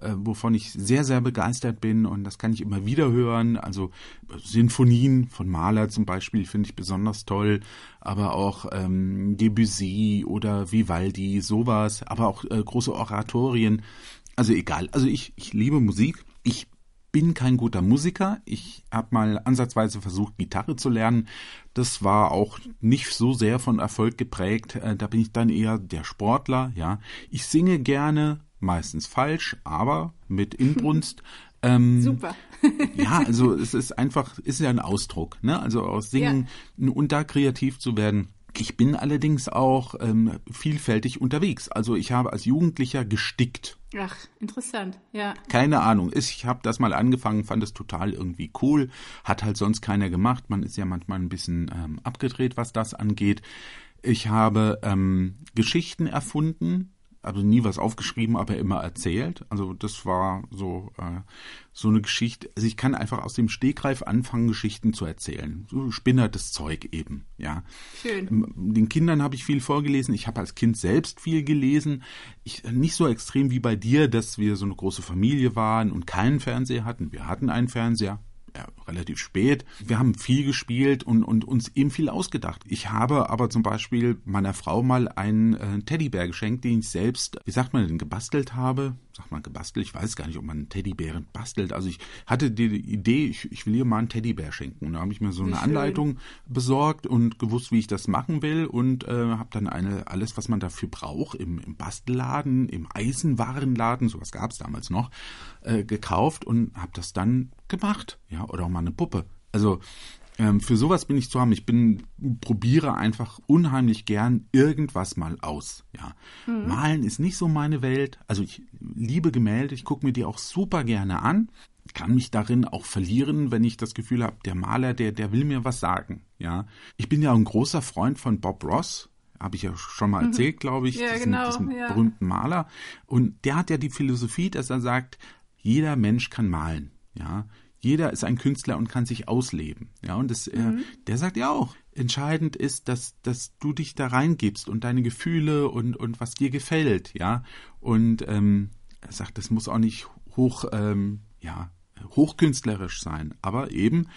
äh, 0.00 0.12
wovon 0.16 0.54
ich 0.54 0.72
sehr, 0.72 1.04
sehr 1.04 1.20
begeistert 1.20 1.80
bin 1.80 2.06
und 2.06 2.24
das 2.24 2.38
kann 2.38 2.52
ich 2.52 2.60
immer 2.60 2.84
wieder 2.86 3.10
hören. 3.10 3.56
Also 3.56 3.90
Sinfonien 4.42 5.28
von 5.28 5.48
Mahler 5.48 5.88
zum 5.88 6.06
Beispiel 6.06 6.46
finde 6.46 6.68
ich 6.68 6.76
besonders 6.76 7.24
toll, 7.24 7.60
aber 8.00 8.34
auch 8.34 8.66
ähm, 8.72 9.36
Debussy 9.36 10.24
oder 10.26 10.72
Vivaldi, 10.72 11.40
sowas, 11.40 12.02
aber 12.02 12.26
auch 12.26 12.44
äh, 12.44 12.62
große 12.62 12.92
Oratorien. 12.92 13.82
Also 14.36 14.52
egal. 14.52 14.88
Also 14.92 15.06
ich, 15.06 15.32
ich 15.36 15.52
liebe 15.52 15.80
Musik. 15.80 16.24
Ich 16.42 16.66
bin 17.12 17.34
kein 17.34 17.56
guter 17.56 17.82
Musiker. 17.82 18.40
Ich 18.44 18.84
habe 18.90 19.08
mal 19.10 19.40
ansatzweise 19.44 20.00
versucht, 20.00 20.38
Gitarre 20.38 20.76
zu 20.76 20.88
lernen. 20.88 21.28
Das 21.74 22.02
war 22.02 22.30
auch 22.30 22.58
nicht 22.80 23.08
so 23.08 23.32
sehr 23.32 23.58
von 23.58 23.78
Erfolg 23.78 24.18
geprägt. 24.18 24.76
Äh, 24.76 24.96
da 24.96 25.06
bin 25.06 25.20
ich 25.20 25.32
dann 25.32 25.48
eher 25.48 25.78
der 25.78 26.04
Sportler, 26.04 26.72
ja. 26.74 27.00
Ich 27.30 27.46
singe 27.46 27.78
gerne, 27.78 28.40
meistens 28.58 29.06
falsch, 29.06 29.56
aber 29.64 30.14
mit 30.28 30.54
Inbrunst. 30.54 31.22
Ähm, 31.62 32.00
Super. 32.00 32.34
ja, 32.96 33.18
also 33.18 33.54
es 33.54 33.74
ist 33.74 33.98
einfach, 33.98 34.38
ist 34.38 34.60
ja 34.60 34.70
ein 34.70 34.78
Ausdruck, 34.78 35.36
ne? 35.42 35.60
Also 35.60 35.82
aus 35.82 36.10
Singen 36.10 36.48
ja. 36.78 36.90
und 36.90 37.12
da 37.12 37.22
kreativ 37.22 37.78
zu 37.78 37.98
werden. 37.98 38.28
Ich 38.56 38.76
bin 38.76 38.94
allerdings 38.94 39.48
auch 39.48 39.94
ähm, 40.00 40.38
vielfältig 40.50 41.20
unterwegs. 41.20 41.68
Also 41.68 41.94
ich 41.94 42.12
habe 42.12 42.32
als 42.32 42.44
Jugendlicher 42.44 43.04
gestickt. 43.04 43.78
Ach, 43.98 44.16
interessant, 44.38 44.98
ja. 45.12 45.34
Keine 45.48 45.80
Ahnung. 45.80 46.10
Ich 46.14 46.44
habe 46.44 46.60
das 46.62 46.78
mal 46.78 46.92
angefangen, 46.92 47.44
fand 47.44 47.62
es 47.62 47.72
total 47.72 48.12
irgendwie 48.12 48.50
cool. 48.62 48.90
Hat 49.24 49.42
halt 49.42 49.56
sonst 49.56 49.80
keiner 49.80 50.10
gemacht. 50.10 50.44
Man 50.48 50.62
ist 50.62 50.76
ja 50.76 50.84
manchmal 50.84 51.18
ein 51.18 51.28
bisschen 51.28 51.70
ähm, 51.74 52.00
abgedreht, 52.04 52.56
was 52.56 52.72
das 52.72 52.94
angeht. 52.94 53.42
Ich 54.02 54.28
habe 54.28 54.78
ähm, 54.82 55.36
Geschichten 55.54 56.06
erfunden, 56.06 56.92
also 57.22 57.42
nie 57.42 57.64
was 57.64 57.78
aufgeschrieben, 57.78 58.36
aber 58.36 58.56
immer 58.56 58.76
erzählt. 58.76 59.44
Also 59.50 59.74
das 59.74 60.06
war 60.06 60.42
so 60.50 60.90
äh, 60.98 61.20
so 61.72 61.88
eine 61.88 62.00
Geschichte. 62.00 62.50
Also 62.56 62.66
ich 62.66 62.76
kann 62.76 62.94
einfach 62.94 63.22
aus 63.22 63.34
dem 63.34 63.48
Stegreif 63.48 64.02
anfangen, 64.02 64.48
Geschichten 64.48 64.92
zu 64.92 65.04
erzählen. 65.04 65.66
So 65.70 65.90
spinnertes 65.90 66.52
Zeug 66.52 66.88
eben, 66.92 67.26
ja. 67.36 67.62
Schön. 68.00 68.26
Ähm, 68.28 68.52
den 68.74 68.88
Kindern 68.88 69.22
habe 69.22 69.34
ich 69.34 69.44
viel 69.44 69.60
vorgelesen. 69.60 70.14
Ich 70.14 70.26
habe 70.26 70.40
als 70.40 70.54
Kind 70.54 70.76
selbst 70.76 71.20
viel 71.20 71.44
gelesen. 71.44 72.02
Ich, 72.42 72.64
nicht 72.64 72.94
so 72.94 73.06
extrem 73.06 73.50
wie 73.50 73.60
bei 73.60 73.76
dir, 73.76 74.08
dass 74.08 74.38
wir 74.38 74.56
so 74.56 74.64
eine 74.64 74.74
große 74.74 75.02
Familie 75.02 75.54
waren 75.56 75.92
und 75.92 76.06
keinen 76.06 76.40
Fernseher 76.40 76.84
hatten. 76.84 77.12
Wir 77.12 77.26
hatten 77.26 77.50
einen 77.50 77.68
Fernseher, 77.68 78.20
ja, 78.56 78.66
relativ 78.86 79.18
spät. 79.18 79.64
Wir 79.84 79.98
haben 79.98 80.14
viel 80.14 80.44
gespielt 80.44 81.04
und, 81.04 81.24
und 81.24 81.44
uns 81.44 81.70
eben 81.74 81.90
viel 81.90 82.08
ausgedacht. 82.08 82.62
Ich 82.66 82.90
habe 82.90 83.30
aber 83.30 83.50
zum 83.50 83.62
Beispiel 83.62 84.18
meiner 84.24 84.54
Frau 84.54 84.82
mal 84.82 85.08
einen 85.08 85.54
äh, 85.54 85.80
Teddybär 85.80 86.26
geschenkt, 86.26 86.64
den 86.64 86.80
ich 86.80 86.88
selbst, 86.88 87.38
wie 87.44 87.50
sagt 87.50 87.72
man 87.72 87.86
denn, 87.86 87.98
gebastelt 87.98 88.54
habe. 88.54 88.94
Sagt 89.16 89.32
man 89.32 89.42
gebastelt? 89.42 89.86
Ich 89.86 89.94
weiß 89.94 90.16
gar 90.16 90.26
nicht, 90.26 90.38
ob 90.38 90.44
man 90.44 90.58
einen 90.58 90.68
Teddybären 90.68 91.26
bastelt. 91.32 91.72
Also 91.72 91.88
ich 91.88 91.98
hatte 92.26 92.50
die 92.50 92.76
Idee, 92.76 93.26
ich, 93.26 93.50
ich 93.50 93.66
will 93.66 93.74
ihr 93.74 93.84
mal 93.84 93.98
einen 93.98 94.08
Teddybär 94.08 94.52
schenken. 94.52 94.86
Und 94.86 94.92
da 94.94 95.00
habe 95.00 95.12
ich 95.12 95.20
mir 95.20 95.32
so 95.32 95.42
eine 95.42 95.60
Anleitung 95.60 96.18
besorgt 96.46 97.06
und 97.06 97.38
gewusst, 97.38 97.72
wie 97.72 97.80
ich 97.80 97.86
das 97.86 98.08
machen 98.08 98.42
will 98.42 98.66
und 98.66 99.04
äh, 99.04 99.10
habe 99.10 99.48
dann 99.50 99.68
eine 99.68 100.06
alles, 100.06 100.36
was 100.36 100.48
man 100.48 100.60
dafür 100.60 100.88
braucht, 100.88 101.36
im, 101.36 101.58
im 101.58 101.76
Bastelladen, 101.76 102.68
im 102.68 102.86
Eisenwarenladen, 102.92 104.08
sowas 104.08 104.32
gab 104.32 104.52
es 104.52 104.58
damals 104.58 104.90
noch, 104.90 105.10
äh, 105.62 105.84
gekauft 105.84 106.44
und 106.44 106.74
habe 106.74 106.92
das 106.94 107.12
dann 107.12 107.50
gemacht. 107.68 108.19
Ja, 108.30 108.44
oder 108.48 108.64
auch 108.64 108.68
mal 108.68 108.80
eine 108.80 108.92
Puppe. 108.92 109.26
Also 109.52 109.80
ähm, 110.38 110.60
für 110.60 110.76
sowas 110.76 111.04
bin 111.04 111.18
ich 111.18 111.30
zu 111.30 111.38
haben. 111.38 111.52
Ich 111.52 111.66
bin 111.66 112.04
probiere 112.40 112.94
einfach 112.94 113.40
unheimlich 113.46 114.06
gern 114.06 114.46
irgendwas 114.52 115.16
mal 115.16 115.36
aus. 115.42 115.84
Ja, 115.94 116.14
mhm. 116.46 116.68
Malen 116.68 117.04
ist 117.04 117.18
nicht 117.18 117.36
so 117.36 117.46
meine 117.46 117.82
Welt. 117.82 118.18
Also 118.26 118.42
ich 118.42 118.62
liebe 118.80 119.32
Gemälde. 119.32 119.74
Ich 119.74 119.84
gucke 119.84 120.06
mir 120.06 120.12
die 120.12 120.24
auch 120.24 120.38
super 120.38 120.84
gerne 120.84 121.22
an. 121.22 121.50
Kann 121.92 122.14
mich 122.14 122.30
darin 122.30 122.64
auch 122.64 122.84
verlieren, 122.84 123.50
wenn 123.50 123.64
ich 123.64 123.76
das 123.76 123.94
Gefühl 123.94 124.22
habe, 124.22 124.36
der 124.44 124.54
Maler, 124.54 124.94
der 124.94 125.12
der 125.12 125.32
will 125.32 125.44
mir 125.44 125.64
was 125.64 125.80
sagen. 125.80 126.22
Ja, 126.38 126.66
ich 126.96 127.08
bin 127.08 127.20
ja 127.20 127.34
ein 127.34 127.44
großer 127.44 127.82
Freund 127.82 128.18
von 128.18 128.40
Bob 128.40 128.64
Ross 128.64 129.10
habe 129.40 129.56
ich 129.56 129.62
ja 129.62 129.74
schon 129.74 130.10
mal 130.10 130.20
mhm. 130.20 130.28
erzählt, 130.28 130.56
mhm. 130.56 130.60
glaube 130.60 130.88
ich, 130.88 130.96
ja, 130.96 131.14
diesen, 131.14 131.32
genau, 131.32 131.46
diesen 131.46 131.70
ja. 131.70 131.88
berühmten 131.88 132.26
Maler. 132.26 132.68
Und 133.06 133.44
der 133.44 133.56
hat 133.56 133.70
ja 133.70 133.78
die 133.78 133.88
Philosophie, 133.88 134.50
dass 134.50 134.68
er 134.68 134.80
sagt, 134.80 135.18
jeder 135.56 135.96
Mensch 135.96 136.28
kann 136.28 136.48
malen. 136.48 136.90
Ja, 137.14 137.46
jeder 137.80 138.12
ist 138.12 138.24
ein 138.24 138.36
Künstler 138.36 138.76
und 138.76 138.88
kann 138.88 139.06
sich 139.06 139.28
ausleben. 139.28 139.88
Ja, 140.04 140.14
und 140.16 140.30
das, 140.30 140.46
mhm. 140.46 140.78
äh, 140.78 140.82
der 141.06 141.16
sagt 141.16 141.36
ja 141.36 141.50
auch, 141.50 141.74
entscheidend 141.92 142.56
ist, 142.56 142.88
dass, 142.88 143.20
dass 143.22 143.56
du 143.58 143.72
dich 143.72 143.94
da 143.94 144.06
reingibst 144.08 144.68
und 144.68 144.84
deine 144.84 145.02
Gefühle 145.02 145.68
und, 145.68 145.96
und 145.96 146.20
was 146.20 146.34
dir 146.34 146.50
gefällt. 146.50 147.12
Ja, 147.14 147.42
und 147.80 148.24
ähm, 148.28 148.70
er 149.00 149.12
sagt, 149.12 149.38
das 149.38 149.50
muss 149.50 149.68
auch 149.68 149.78
nicht 149.78 150.06
hoch, 150.36 150.66
ähm, 150.72 151.20
ja, 151.40 151.70
hochkünstlerisch 152.16 153.00
sein, 153.00 153.34
aber 153.42 153.70
eben 153.72 154.08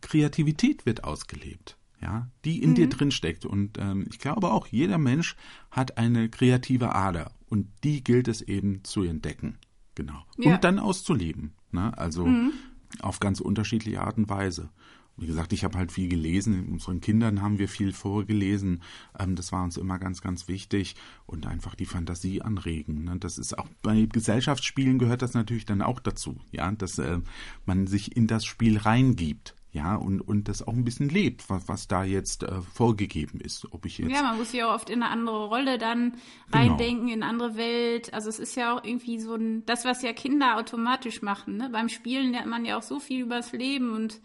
Kreativität 0.00 0.86
wird 0.86 1.04
ausgelebt. 1.04 1.78
Ja, 2.02 2.30
die 2.44 2.62
in 2.62 2.70
mhm. 2.70 2.74
dir 2.74 2.88
drin 2.90 3.10
steckt. 3.10 3.46
Und 3.46 3.78
ähm, 3.78 4.06
ich 4.10 4.18
glaube 4.18 4.50
auch, 4.50 4.66
jeder 4.66 4.98
Mensch 4.98 5.34
hat 5.70 5.96
eine 5.96 6.28
kreative 6.28 6.94
Ader 6.94 7.32
und 7.48 7.68
die 7.84 8.04
gilt 8.04 8.28
es 8.28 8.42
eben 8.42 8.84
zu 8.84 9.02
entdecken. 9.02 9.56
Genau. 9.94 10.22
Ja. 10.36 10.54
Und 10.54 10.64
dann 10.64 10.78
auszuleben. 10.78 11.54
Ne? 11.72 11.96
Also 11.96 12.26
mhm 12.26 12.52
auf 13.00 13.20
ganz 13.20 13.40
unterschiedliche 13.40 14.00
Art 14.00 14.18
und 14.18 14.28
Weise. 14.28 14.70
Wie 15.18 15.26
gesagt, 15.26 15.52
ich 15.54 15.64
habe 15.64 15.78
halt 15.78 15.92
viel 15.92 16.08
gelesen. 16.08 16.68
Unseren 16.68 17.00
Kindern 17.00 17.40
haben 17.40 17.58
wir 17.58 17.68
viel 17.68 17.92
vorgelesen. 17.92 18.82
Ähm, 19.18 19.34
das 19.34 19.50
war 19.50 19.64
uns 19.64 19.78
immer 19.78 19.98
ganz, 19.98 20.20
ganz 20.20 20.46
wichtig. 20.46 20.94
Und 21.24 21.46
einfach 21.46 21.74
die 21.74 21.86
Fantasie 21.86 22.42
anregen. 22.42 23.04
Ne? 23.04 23.16
Das 23.18 23.38
ist 23.38 23.58
auch 23.58 23.68
bei 23.82 24.06
Gesellschaftsspielen 24.06 24.98
gehört 24.98 25.22
das 25.22 25.32
natürlich 25.32 25.64
dann 25.64 25.80
auch 25.80 26.00
dazu. 26.00 26.38
Ja, 26.52 26.70
dass 26.70 26.98
äh, 26.98 27.20
man 27.64 27.86
sich 27.86 28.14
in 28.14 28.26
das 28.26 28.44
Spiel 28.44 28.76
reingibt 28.76 29.55
ja, 29.76 29.94
und, 29.94 30.22
und 30.22 30.48
das 30.48 30.66
auch 30.66 30.72
ein 30.72 30.84
bisschen 30.84 31.10
lebt, 31.10 31.50
was, 31.50 31.68
was 31.68 31.86
da 31.86 32.02
jetzt 32.02 32.44
äh, 32.44 32.62
vorgegeben 32.62 33.42
ist. 33.42 33.70
Ob 33.74 33.84
ich 33.84 33.98
jetzt 33.98 34.10
ja, 34.10 34.22
man 34.22 34.38
muss 34.38 34.52
sich 34.52 34.64
auch 34.64 34.74
oft 34.74 34.88
in 34.88 35.02
eine 35.02 35.12
andere 35.12 35.48
Rolle 35.48 35.76
dann 35.76 36.12
genau. 36.12 36.16
reindenken, 36.50 37.08
genau. 37.08 37.12
in 37.12 37.22
eine 37.22 37.30
andere 37.30 37.56
Welt. 37.56 38.14
Also 38.14 38.30
es 38.30 38.38
ist 38.38 38.56
ja 38.56 38.74
auch 38.74 38.82
irgendwie 38.82 39.20
so 39.20 39.34
ein, 39.34 39.66
das, 39.66 39.84
was 39.84 40.00
ja 40.00 40.14
Kinder 40.14 40.56
automatisch 40.56 41.20
machen. 41.20 41.58
Ne? 41.58 41.68
Beim 41.70 41.90
Spielen 41.90 42.32
lernt 42.32 42.46
man 42.46 42.64
ja 42.64 42.78
auch 42.78 42.82
so 42.82 42.98
viel 43.00 43.20
übers 43.20 43.52
Leben 43.52 43.92
und 43.92 44.18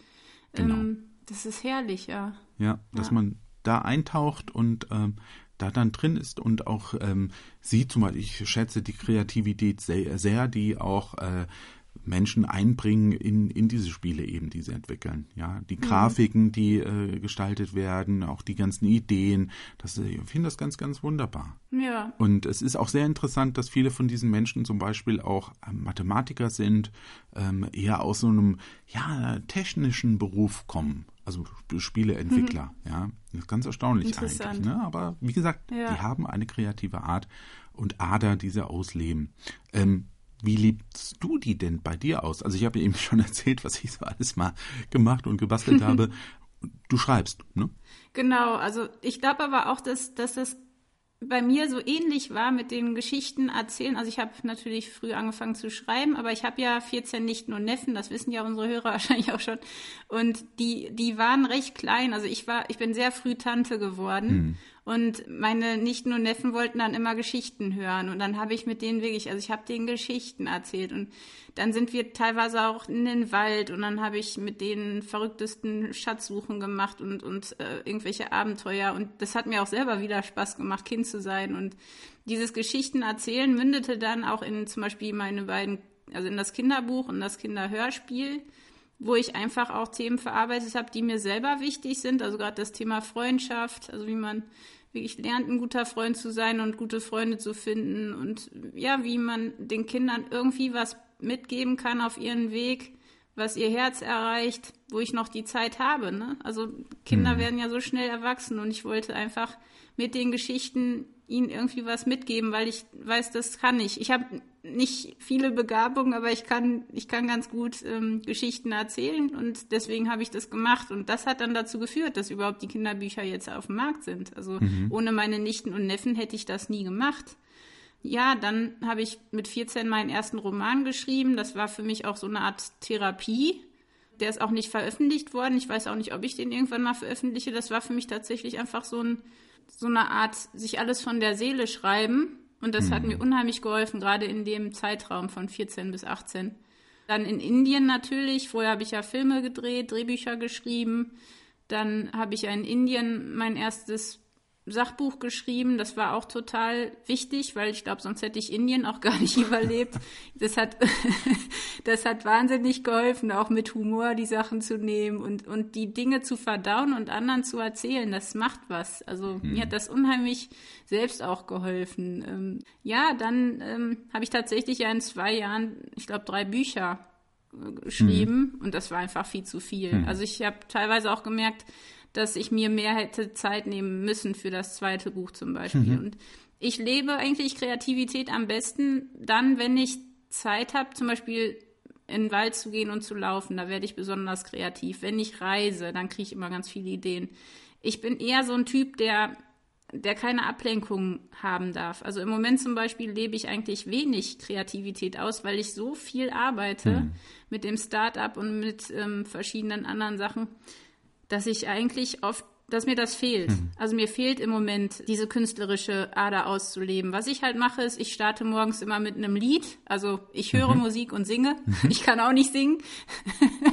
ähm, 0.54 0.68
genau. 0.68 1.00
das 1.26 1.46
ist 1.46 1.66
herrlich, 1.66 2.08
ja. 2.08 2.34
Ja, 2.58 2.80
dass 2.94 3.08
ja. 3.08 3.14
man 3.14 3.36
da 3.64 3.80
eintaucht 3.80 4.52
und 4.52 4.88
ähm, 4.90 5.18
da 5.58 5.70
dann 5.70 5.92
drin 5.92 6.16
ist 6.16 6.40
und 6.40 6.66
auch 6.66 6.94
ähm, 7.02 7.32
sie 7.60 7.90
zum 7.90 8.04
Beispiel, 8.04 8.22
ich 8.22 8.50
schätze 8.50 8.82
die 8.82 8.94
Kreativität 8.94 9.82
sehr, 9.82 10.18
sehr 10.18 10.48
die 10.48 10.78
auch 10.78 11.16
äh, 11.18 11.46
Menschen 12.04 12.46
einbringen 12.46 13.12
in, 13.12 13.50
in 13.50 13.68
diese 13.68 13.90
Spiele 13.90 14.24
eben, 14.24 14.50
die 14.50 14.62
sie 14.62 14.72
entwickeln. 14.72 15.28
Ja, 15.36 15.62
die 15.70 15.78
mhm. 15.78 15.82
Grafiken, 15.82 16.52
die 16.52 16.78
äh, 16.78 17.20
gestaltet 17.20 17.74
werden, 17.74 18.24
auch 18.24 18.42
die 18.42 18.56
ganzen 18.56 18.86
Ideen, 18.86 19.52
das, 19.78 19.98
ich 19.98 20.22
finde 20.24 20.48
das 20.48 20.58
ganz, 20.58 20.78
ganz 20.78 21.04
wunderbar. 21.04 21.58
Ja. 21.72 22.14
Und 22.18 22.46
es 22.46 22.62
ist 22.62 22.76
auch 22.76 22.88
sehr 22.88 23.06
interessant, 23.06 23.58
dass 23.58 23.70
viele 23.70 23.92
von 23.92 24.08
diesen 24.08 24.30
Menschen 24.30 24.66
zum 24.66 24.80
Beispiel 24.80 25.22
auch 25.22 25.54
ähm, 25.68 25.84
Mathematiker 25.84 26.50
sind, 26.50 26.92
ähm, 27.36 27.68
eher 27.72 28.02
aus 28.02 28.22
so 28.22 28.28
einem, 28.28 28.58
ja, 28.88 29.40
technischen 29.48 30.18
Beruf 30.18 30.68
kommen. 30.68 31.06
Also 31.24 31.46
Spieleentwickler, 31.78 32.74
mhm. 32.84 32.92
ja. 32.92 33.10
Das 33.32 33.42
ist 33.42 33.48
ganz 33.48 33.66
erstaunlich 33.66 34.18
eigentlich. 34.18 34.66
Ne? 34.66 34.82
Aber 34.82 35.16
wie 35.22 35.34
gesagt, 35.34 35.72
ja. 35.72 35.94
die 35.94 36.02
haben 36.02 36.26
eine 36.26 36.46
kreative 36.46 37.04
Art 37.04 37.28
und 37.74 38.02
Ader, 38.02 38.36
die 38.36 38.50
sie 38.50 38.66
ausleben. 38.66 39.34
Ähm, 39.72 40.08
wie 40.44 40.56
liebst 40.56 41.18
du 41.20 41.38
die 41.38 41.58
denn 41.58 41.82
bei 41.82 41.96
dir 41.96 42.24
aus? 42.24 42.44
Also 42.44 42.58
ich 42.58 42.66
habe 42.66 42.80
eben 42.80 42.94
schon 42.96 43.20
erzählt, 43.20 43.64
was 43.64 43.84
ich 43.84 43.92
so 43.92 44.06
alles 44.06 44.36
mal 44.36 44.54
gemacht 44.90 45.28
und 45.28 45.38
gebastelt 45.38 45.82
habe. 45.84 46.10
Du 46.90 46.98
schreibst, 46.98 47.44
ne? 47.56 47.70
Genau, 48.14 48.56
also 48.56 48.88
ich 49.02 49.20
glaube 49.20 49.44
aber 49.44 49.72
auch, 49.72 49.82
dass, 49.82 50.14
dass 50.14 50.34
das 50.34 50.58
bei 51.24 51.42
mir 51.42 51.70
so 51.70 51.80
ähnlich 51.80 52.34
war 52.34 52.52
mit 52.52 52.72
den 52.72 52.96
Geschichten 52.96 53.50
erzählen. 53.50 53.96
Also 53.96 54.10
ich 54.10 54.18
habe 54.18 54.32
natürlich 54.44 54.92
früh 54.92 55.14
angefangen 55.14 55.54
zu 55.54 55.70
schreiben, 55.70 56.16
aber 56.16 56.32
ich 56.32 56.44
habe 56.44 56.60
ja 56.60 56.82
14 56.82 57.24
Nichten 57.24 57.54
und 57.54 57.64
Neffen, 57.64 57.94
das 57.94 58.10
wissen 58.10 58.32
ja 58.32 58.44
unsere 58.44 58.68
Hörer 58.68 58.86
wahrscheinlich 58.92 59.32
auch 59.32 59.40
schon. 59.40 59.60
Und 60.08 60.44
die, 60.60 60.90
die 60.92 61.18
waren 61.18 61.46
recht 61.46 61.76
klein. 61.76 62.14
Also 62.14 62.26
ich 62.26 62.48
war, 62.48 62.70
ich 62.70 62.78
bin 62.78 62.94
sehr 62.94 63.12
früh 63.12 63.36
Tante 63.36 63.78
geworden. 63.78 64.30
Hm. 64.30 64.56
Und 64.84 65.28
meine 65.28 65.78
Nichten 65.78 66.12
und 66.12 66.24
Neffen 66.24 66.54
wollten 66.54 66.80
dann 66.80 66.96
immer 66.96 67.14
Geschichten 67.14 67.76
hören. 67.76 68.10
Und 68.10 68.18
dann 68.18 68.38
habe 68.38 68.56
ich 68.56 68.66
mit 68.66 68.82
denen 68.82 69.04
wirklich, 69.04 69.30
also 69.30 69.38
ich 69.38 69.52
habe 69.52 69.64
denen 69.68 69.86
Geschichten 69.86 70.48
erzählt. 70.48 70.92
Und 70.92 71.12
dann 71.54 71.72
sind 71.72 71.94
wir 71.94 72.14
teilweise 72.14 72.64
auch 72.68 72.90
in 72.90 73.06
den 73.06 73.32
Wald. 73.32 73.70
Und 73.70 73.82
dann 73.82 74.02
habe 74.02 74.18
ich 74.18 74.38
mit 74.38 74.60
denen 74.60 75.04
verrücktesten 75.04 75.94
Schatzsuchen 75.94 76.60
gemacht 76.60 77.00
und, 77.00 77.22
und 77.22 77.60
äh, 77.60 77.82
irgendwelche 77.86 78.32
Abenteuer. 78.32 78.94
Und 78.94 79.10
das 79.20 79.36
hat 79.36 79.46
mir 79.46 79.62
auch 79.62 79.68
selber 79.68 80.02
wieder 80.02 80.24
Spaß 80.24 80.58
gemacht, 80.58 80.84
Kind 80.84 81.06
zu 81.06 81.22
sein. 81.22 81.54
Und 81.54 81.78
dieses 82.26 82.52
Geschichten 82.52 83.04
erzählen 83.04 83.54
mündete 83.54 84.00
dann 84.00 84.24
auch 84.24 84.42
in 84.42 84.66
zum 84.66 84.82
Beispiel 84.82 85.14
meine 85.14 85.44
beiden, 85.44 85.78
also 86.12 86.28
in 86.28 86.38
das 86.38 86.54
Kinderbuch 86.54 87.08
und 87.08 87.20
das 87.20 87.38
Kinderhörspiel 87.38 88.42
wo 89.04 89.16
ich 89.16 89.36
einfach 89.36 89.72
auch 89.72 89.88
Themen 89.88 90.20
verarbeitet 90.20 90.76
habe, 90.76 90.92
die 90.92 91.02
mir 91.02 91.18
selber 91.18 91.60
wichtig 91.60 92.00
sind. 92.00 92.22
Also 92.22 92.38
gerade 92.38 92.56
das 92.56 92.72
Thema 92.72 93.02
Freundschaft, 93.02 93.92
also 93.92 94.06
wie 94.06 94.16
man 94.16 94.44
wirklich 94.94 95.18
lernt, 95.18 95.50
ein 95.50 95.58
guter 95.58 95.86
Freund 95.88 96.16
zu 96.16 96.32
sein 96.32 96.60
und 96.60 96.78
gute 96.78 97.02
Freunde 97.02 97.40
zu 97.40 97.54
finden 97.54 98.14
und 98.14 98.52
ja, 98.76 99.04
wie 99.04 99.18
man 99.18 99.54
den 99.58 99.88
Kindern 99.88 100.26
irgendwie 100.30 100.74
was 100.74 100.98
mitgeben 101.20 101.78
kann 101.78 102.00
auf 102.00 102.18
ihren 102.18 102.52
Weg, 102.52 102.94
was 103.36 103.58
ihr 103.58 103.70
Herz 103.72 104.04
erreicht, 104.04 104.74
wo 104.92 105.00
ich 105.00 105.14
noch 105.14 105.30
die 105.30 105.46
Zeit 105.46 105.80
habe. 105.80 106.12
Ne? 106.12 106.38
Also 106.44 106.68
Kinder 107.04 107.36
mhm. 107.36 107.40
werden 107.40 107.60
ja 107.60 107.70
so 107.70 107.80
schnell 107.80 108.08
erwachsen 108.08 108.60
und 108.60 108.70
ich 108.70 108.86
wollte 108.86 109.16
einfach 109.16 109.58
mit 109.98 110.14
den 110.14 110.32
Geschichten 110.32 111.06
ihnen 111.28 111.50
irgendwie 111.50 111.86
was 111.86 112.06
mitgeben, 112.06 112.52
weil 112.52 112.68
ich 112.68 112.86
weiß, 112.94 113.32
das 113.32 113.58
kann 113.58 113.80
ich. 113.80 114.00
Ich 114.00 114.12
habe 114.12 114.42
nicht 114.64 115.16
viele 115.18 115.52
Begabungen, 115.52 116.14
aber 116.14 116.32
ich 116.32 116.44
kann, 116.44 116.84
ich 116.92 117.08
kann 117.08 117.28
ganz 117.28 117.50
gut 117.50 117.84
ähm, 117.84 118.22
Geschichten 118.22 118.72
erzählen 118.72 119.36
und 119.36 119.72
deswegen 119.72 120.12
habe 120.12 120.22
ich 120.22 120.30
das 120.30 120.50
gemacht. 120.50 120.92
Und 120.92 121.10
das 121.10 121.26
hat 121.26 121.42
dann 121.42 121.54
dazu 121.54 121.80
geführt, 121.80 122.16
dass 122.18 122.30
überhaupt 122.30 122.62
die 122.62 122.68
Kinderbücher 122.68 123.24
jetzt 123.24 123.50
auf 123.50 123.68
dem 123.68 123.76
Markt 123.76 124.04
sind. 124.04 124.36
Also 124.38 124.60
mhm. 124.60 124.88
ohne 124.92 125.12
meine 125.12 125.40
Nichten 125.40 125.74
und 125.74 125.88
Neffen 125.88 126.16
hätte 126.16 126.36
ich 126.36 126.46
das 126.46 126.70
nie 126.70 126.84
gemacht. 126.84 127.38
Ja, 128.04 128.36
dann 128.36 128.76
habe 128.86 129.02
ich 129.02 129.20
mit 129.32 129.48
14 129.48 129.88
meinen 129.88 130.10
ersten 130.10 130.38
Roman 130.38 130.86
geschrieben. 130.86 131.38
Das 131.38 131.56
war 131.56 131.68
für 131.68 131.84
mich 131.84 132.06
auch 132.06 132.18
so 132.18 132.28
eine 132.28 132.42
Art 132.42 132.64
Therapie. 132.82 133.62
Der 134.20 134.30
ist 134.30 134.42
auch 134.42 134.52
nicht 134.52 134.70
veröffentlicht 134.70 135.34
worden. 135.34 135.58
Ich 135.58 135.70
weiß 135.70 135.88
auch 135.88 135.96
nicht, 135.96 136.14
ob 136.14 136.24
ich 136.24 136.36
den 136.36 136.52
irgendwann 136.52 136.84
mal 136.84 136.94
veröffentliche. 136.94 137.52
Das 137.52 137.72
war 137.72 137.82
für 137.82 137.94
mich 137.94 138.08
tatsächlich 138.08 138.60
einfach 138.60 138.84
so 138.84 139.02
ein 139.02 139.22
so 139.68 139.88
eine 139.88 140.12
Art 140.12 140.36
sich 140.54 140.80
alles 140.80 141.02
von 141.02 141.20
der 141.20 141.36
Seele 141.36 141.68
schreiben. 141.68 142.38
Und 142.62 142.76
das 142.76 142.90
mhm. 142.90 142.94
hat 142.94 143.04
mir 143.04 143.20
unheimlich 143.20 143.62
geholfen, 143.62 144.00
gerade 144.00 144.26
in 144.26 144.46
dem 144.46 144.74
Zeitraum 144.74 145.30
von 145.30 145.50
14 145.50 145.92
bis 145.92 146.04
18. 146.04 146.56
Dann 147.08 147.26
in 147.26 147.40
Indien 147.40 147.86
natürlich. 147.86 148.50
Vorher 148.50 148.72
habe 148.72 148.84
ich 148.84 148.92
ja 148.92 149.02
Filme 149.02 149.42
gedreht, 149.42 149.92
Drehbücher 149.92 150.38
geschrieben. 150.38 151.18
Dann 151.68 152.12
habe 152.14 152.36
ich 152.36 152.44
ja 152.44 152.52
in 152.52 152.64
Indien 152.64 153.36
mein 153.36 153.56
erstes 153.56 154.21
Sachbuch 154.72 155.20
geschrieben. 155.20 155.78
Das 155.78 155.98
war 155.98 156.16
auch 156.16 156.26
total 156.26 156.92
wichtig, 157.06 157.56
weil 157.56 157.70
ich 157.70 157.84
glaube, 157.84 158.02
sonst 158.02 158.22
hätte 158.22 158.40
ich 158.40 158.52
Indien 158.52 158.86
auch 158.86 159.02
gar 159.02 159.18
nicht 159.20 159.38
überlebt. 159.46 159.96
Das 160.36 160.58
hat, 160.58 160.78
das 161.84 162.06
hat 162.06 162.26
wahnsinnig 162.26 162.84
geholfen, 162.84 163.32
auch 163.32 163.50
mit 163.50 163.76
Humor 163.76 164.16
die 164.16 164.26
Sachen 164.26 164.62
zu 164.62 164.78
nehmen 164.78 165.18
und, 165.18 165.48
und 165.48 165.76
die 165.76 165.94
Dinge 165.94 166.22
zu 166.22 166.38
verdauen 166.38 166.94
und 166.94 167.10
anderen 167.10 167.44
zu 167.44 167.60
erzählen. 167.60 168.12
Das 168.12 168.36
macht 168.36 168.60
was. 168.68 169.02
Also 169.04 169.40
mhm. 169.42 169.54
mir 169.54 169.62
hat 169.64 169.74
das 169.74 169.90
unheimlich 169.90 170.50
selbst 170.86 171.24
auch 171.24 171.48
geholfen. 171.48 172.24
Ähm, 172.28 172.60
ja, 172.84 173.14
dann 173.14 173.62
ähm, 173.62 173.98
habe 174.14 174.24
ich 174.24 174.30
tatsächlich 174.30 174.80
ja 174.80 174.92
in 174.92 175.02
zwei 175.02 175.34
Jahren, 175.34 175.78
ich 175.96 176.08
glaube, 176.08 176.26
drei 176.26 176.46
Bücher 176.46 177.00
äh, 177.54 177.72
geschrieben 177.72 178.54
mhm. 178.56 178.62
und 178.62 178.76
das 178.76 178.92
war 178.92 179.00
einfach 179.00 179.26
viel 179.26 179.44
zu 179.44 179.60
viel. 179.60 179.94
Mhm. 179.94 180.06
Also 180.06 180.24
ich 180.24 180.42
habe 180.42 180.58
teilweise 180.68 181.12
auch 181.12 181.24
gemerkt, 181.24 181.66
dass 182.14 182.36
ich 182.36 182.52
mir 182.52 182.70
mehr 182.70 182.96
hätte 182.96 183.34
Zeit 183.34 183.68
nehmen 183.68 184.04
müssen 184.04 184.36
für 184.36 184.52
das 184.52 184.76
zweite 184.76 185.12
Buch 185.12 185.32
zum 185.32 185.54
Beispiel. 185.54 185.82
Mhm. 185.82 185.98
Und 185.98 186.18
ich 186.60 186.78
lebe 186.78 187.14
eigentlich 187.14 187.56
Kreativität 187.56 188.32
am 188.32 188.48
besten 188.48 189.10
dann, 189.18 189.58
wenn 189.58 189.78
ich 189.78 189.98
Zeit 190.30 190.74
habe, 190.74 190.94
zum 190.94 191.08
Beispiel 191.08 191.58
in 192.08 192.24
den 192.24 192.32
Wald 192.32 192.56
zu 192.56 192.72
gehen 192.72 192.90
und 192.90 193.02
zu 193.02 193.16
laufen. 193.16 193.58
Da 193.58 193.70
werde 193.70 193.86
ich 193.86 193.96
besonders 193.96 194.44
kreativ. 194.44 195.02
Wenn 195.02 195.20
ich 195.20 195.42
reise, 195.42 195.94
dann 195.94 196.10
kriege 196.10 196.24
ich 196.24 196.34
immer 196.34 196.50
ganz 196.50 196.70
viele 196.70 196.90
Ideen. 196.90 197.30
Ich 197.82 198.02
bin 198.02 198.18
eher 198.18 198.44
so 198.44 198.54
ein 198.54 198.66
Typ, 198.66 198.98
der 198.98 199.36
der 199.94 200.16
keine 200.16 200.46
Ablenkung 200.46 201.20
haben 201.42 201.74
darf. 201.74 202.02
Also 202.04 202.22
im 202.22 202.30
Moment 202.30 202.60
zum 202.60 202.76
Beispiel 202.76 203.12
lebe 203.12 203.36
ich 203.36 203.48
eigentlich 203.48 203.88
wenig 203.88 204.40
Kreativität 204.40 205.20
aus, 205.20 205.44
weil 205.44 205.60
ich 205.60 205.74
so 205.74 205.96
viel 205.96 206.30
arbeite 206.30 206.98
hm. 206.98 207.12
mit 207.50 207.64
dem 207.64 207.78
Start-up 207.78 208.38
und 208.38 208.60
mit 208.60 208.90
ähm, 208.92 209.26
verschiedenen 209.26 209.86
anderen 209.86 210.18
Sachen, 210.18 210.48
dass 211.32 211.48
ich 211.48 211.68
eigentlich 211.68 212.24
oft, 212.24 212.46
dass 212.70 212.86
mir 212.86 212.96
das 212.96 213.16
fehlt. 213.16 213.50
Mhm. 213.50 213.72
Also 213.78 213.96
mir 213.96 214.08
fehlt 214.08 214.40
im 214.40 214.50
Moment 214.50 215.04
diese 215.08 215.28
künstlerische 215.28 216.16
Ader 216.16 216.48
auszuleben. 216.48 217.12
Was 217.12 217.28
ich 217.28 217.42
halt 217.44 217.58
mache, 217.58 217.82
ist, 217.82 218.00
ich 218.00 218.14
starte 218.14 218.44
morgens 218.44 218.82
immer 218.82 219.00
mit 219.00 219.16
einem 219.18 219.36
Lied. 219.36 219.66
Also 219.86 220.20
ich 220.32 220.54
höre 220.54 220.74
mhm. 220.74 220.82
Musik 220.82 221.12
und 221.12 221.26
singe. 221.26 221.58
Mhm. 221.66 221.90
Ich 221.90 222.04
kann 222.04 222.20
auch 222.20 222.32
nicht 222.32 222.54
singen. 222.54 222.78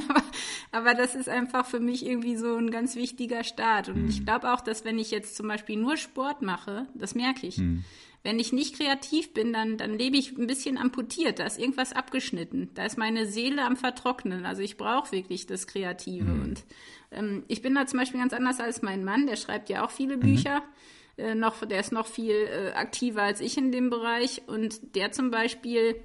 aber, 0.09 0.23
aber, 0.71 0.93
das 0.93 1.15
ist 1.15 1.29
einfach 1.29 1.65
für 1.65 1.79
mich 1.79 2.05
irgendwie 2.05 2.35
so 2.35 2.55
ein 2.55 2.71
ganz 2.71 2.95
wichtiger 2.95 3.43
Start. 3.43 3.89
Und 3.89 4.09
ich 4.09 4.21
mhm. 4.21 4.25
glaube 4.25 4.53
auch, 4.53 4.61
dass 4.61 4.83
wenn 4.83 4.99
ich 4.99 5.11
jetzt 5.11 5.35
zum 5.35 5.47
Beispiel 5.47 5.77
nur 5.77 5.97
Sport 5.97 6.41
mache, 6.41 6.87
das 6.93 7.15
merke 7.15 7.47
ich 7.47 7.57
mhm. 7.57 7.85
Wenn 8.23 8.39
ich 8.39 8.51
nicht 8.51 8.75
kreativ 8.75 9.33
bin, 9.33 9.53
dann, 9.53 9.77
dann 9.77 9.97
lebe 9.97 10.17
ich 10.17 10.37
ein 10.37 10.47
bisschen 10.47 10.77
amputiert. 10.77 11.39
Da 11.39 11.45
ist 11.45 11.57
irgendwas 11.57 11.93
abgeschnitten. 11.93 12.69
Da 12.73 12.85
ist 12.85 12.97
meine 12.97 13.25
Seele 13.25 13.63
am 13.63 13.77
Vertrocknen. 13.77 14.45
Also 14.45 14.61
ich 14.61 14.75
brauche 14.75 15.11
wirklich 15.13 15.45
das 15.45 15.67
Kreative. 15.67 16.25
Mhm. 16.25 16.41
Und 16.41 16.63
ähm, 17.11 17.43
ich 17.47 17.61
bin 17.61 17.75
da 17.75 17.85
zum 17.85 17.99
Beispiel 17.99 18.19
ganz 18.19 18.33
anders 18.33 18.59
als 18.59 18.81
mein 18.81 19.05
Mann. 19.05 19.25
Der 19.25 19.37
schreibt 19.37 19.69
ja 19.69 19.85
auch 19.85 19.91
viele 19.91 20.17
mhm. 20.17 20.21
Bücher. 20.21 20.63
Äh, 21.17 21.35
noch, 21.35 21.65
der 21.65 21.79
ist 21.79 21.93
noch 21.93 22.07
viel 22.07 22.35
äh, 22.35 22.71
aktiver 22.73 23.23
als 23.23 23.39
ich 23.39 23.57
in 23.57 23.71
dem 23.71 23.89
Bereich. 23.89 24.41
Und 24.47 24.95
der 24.95 25.11
zum 25.13 25.31
Beispiel 25.31 25.95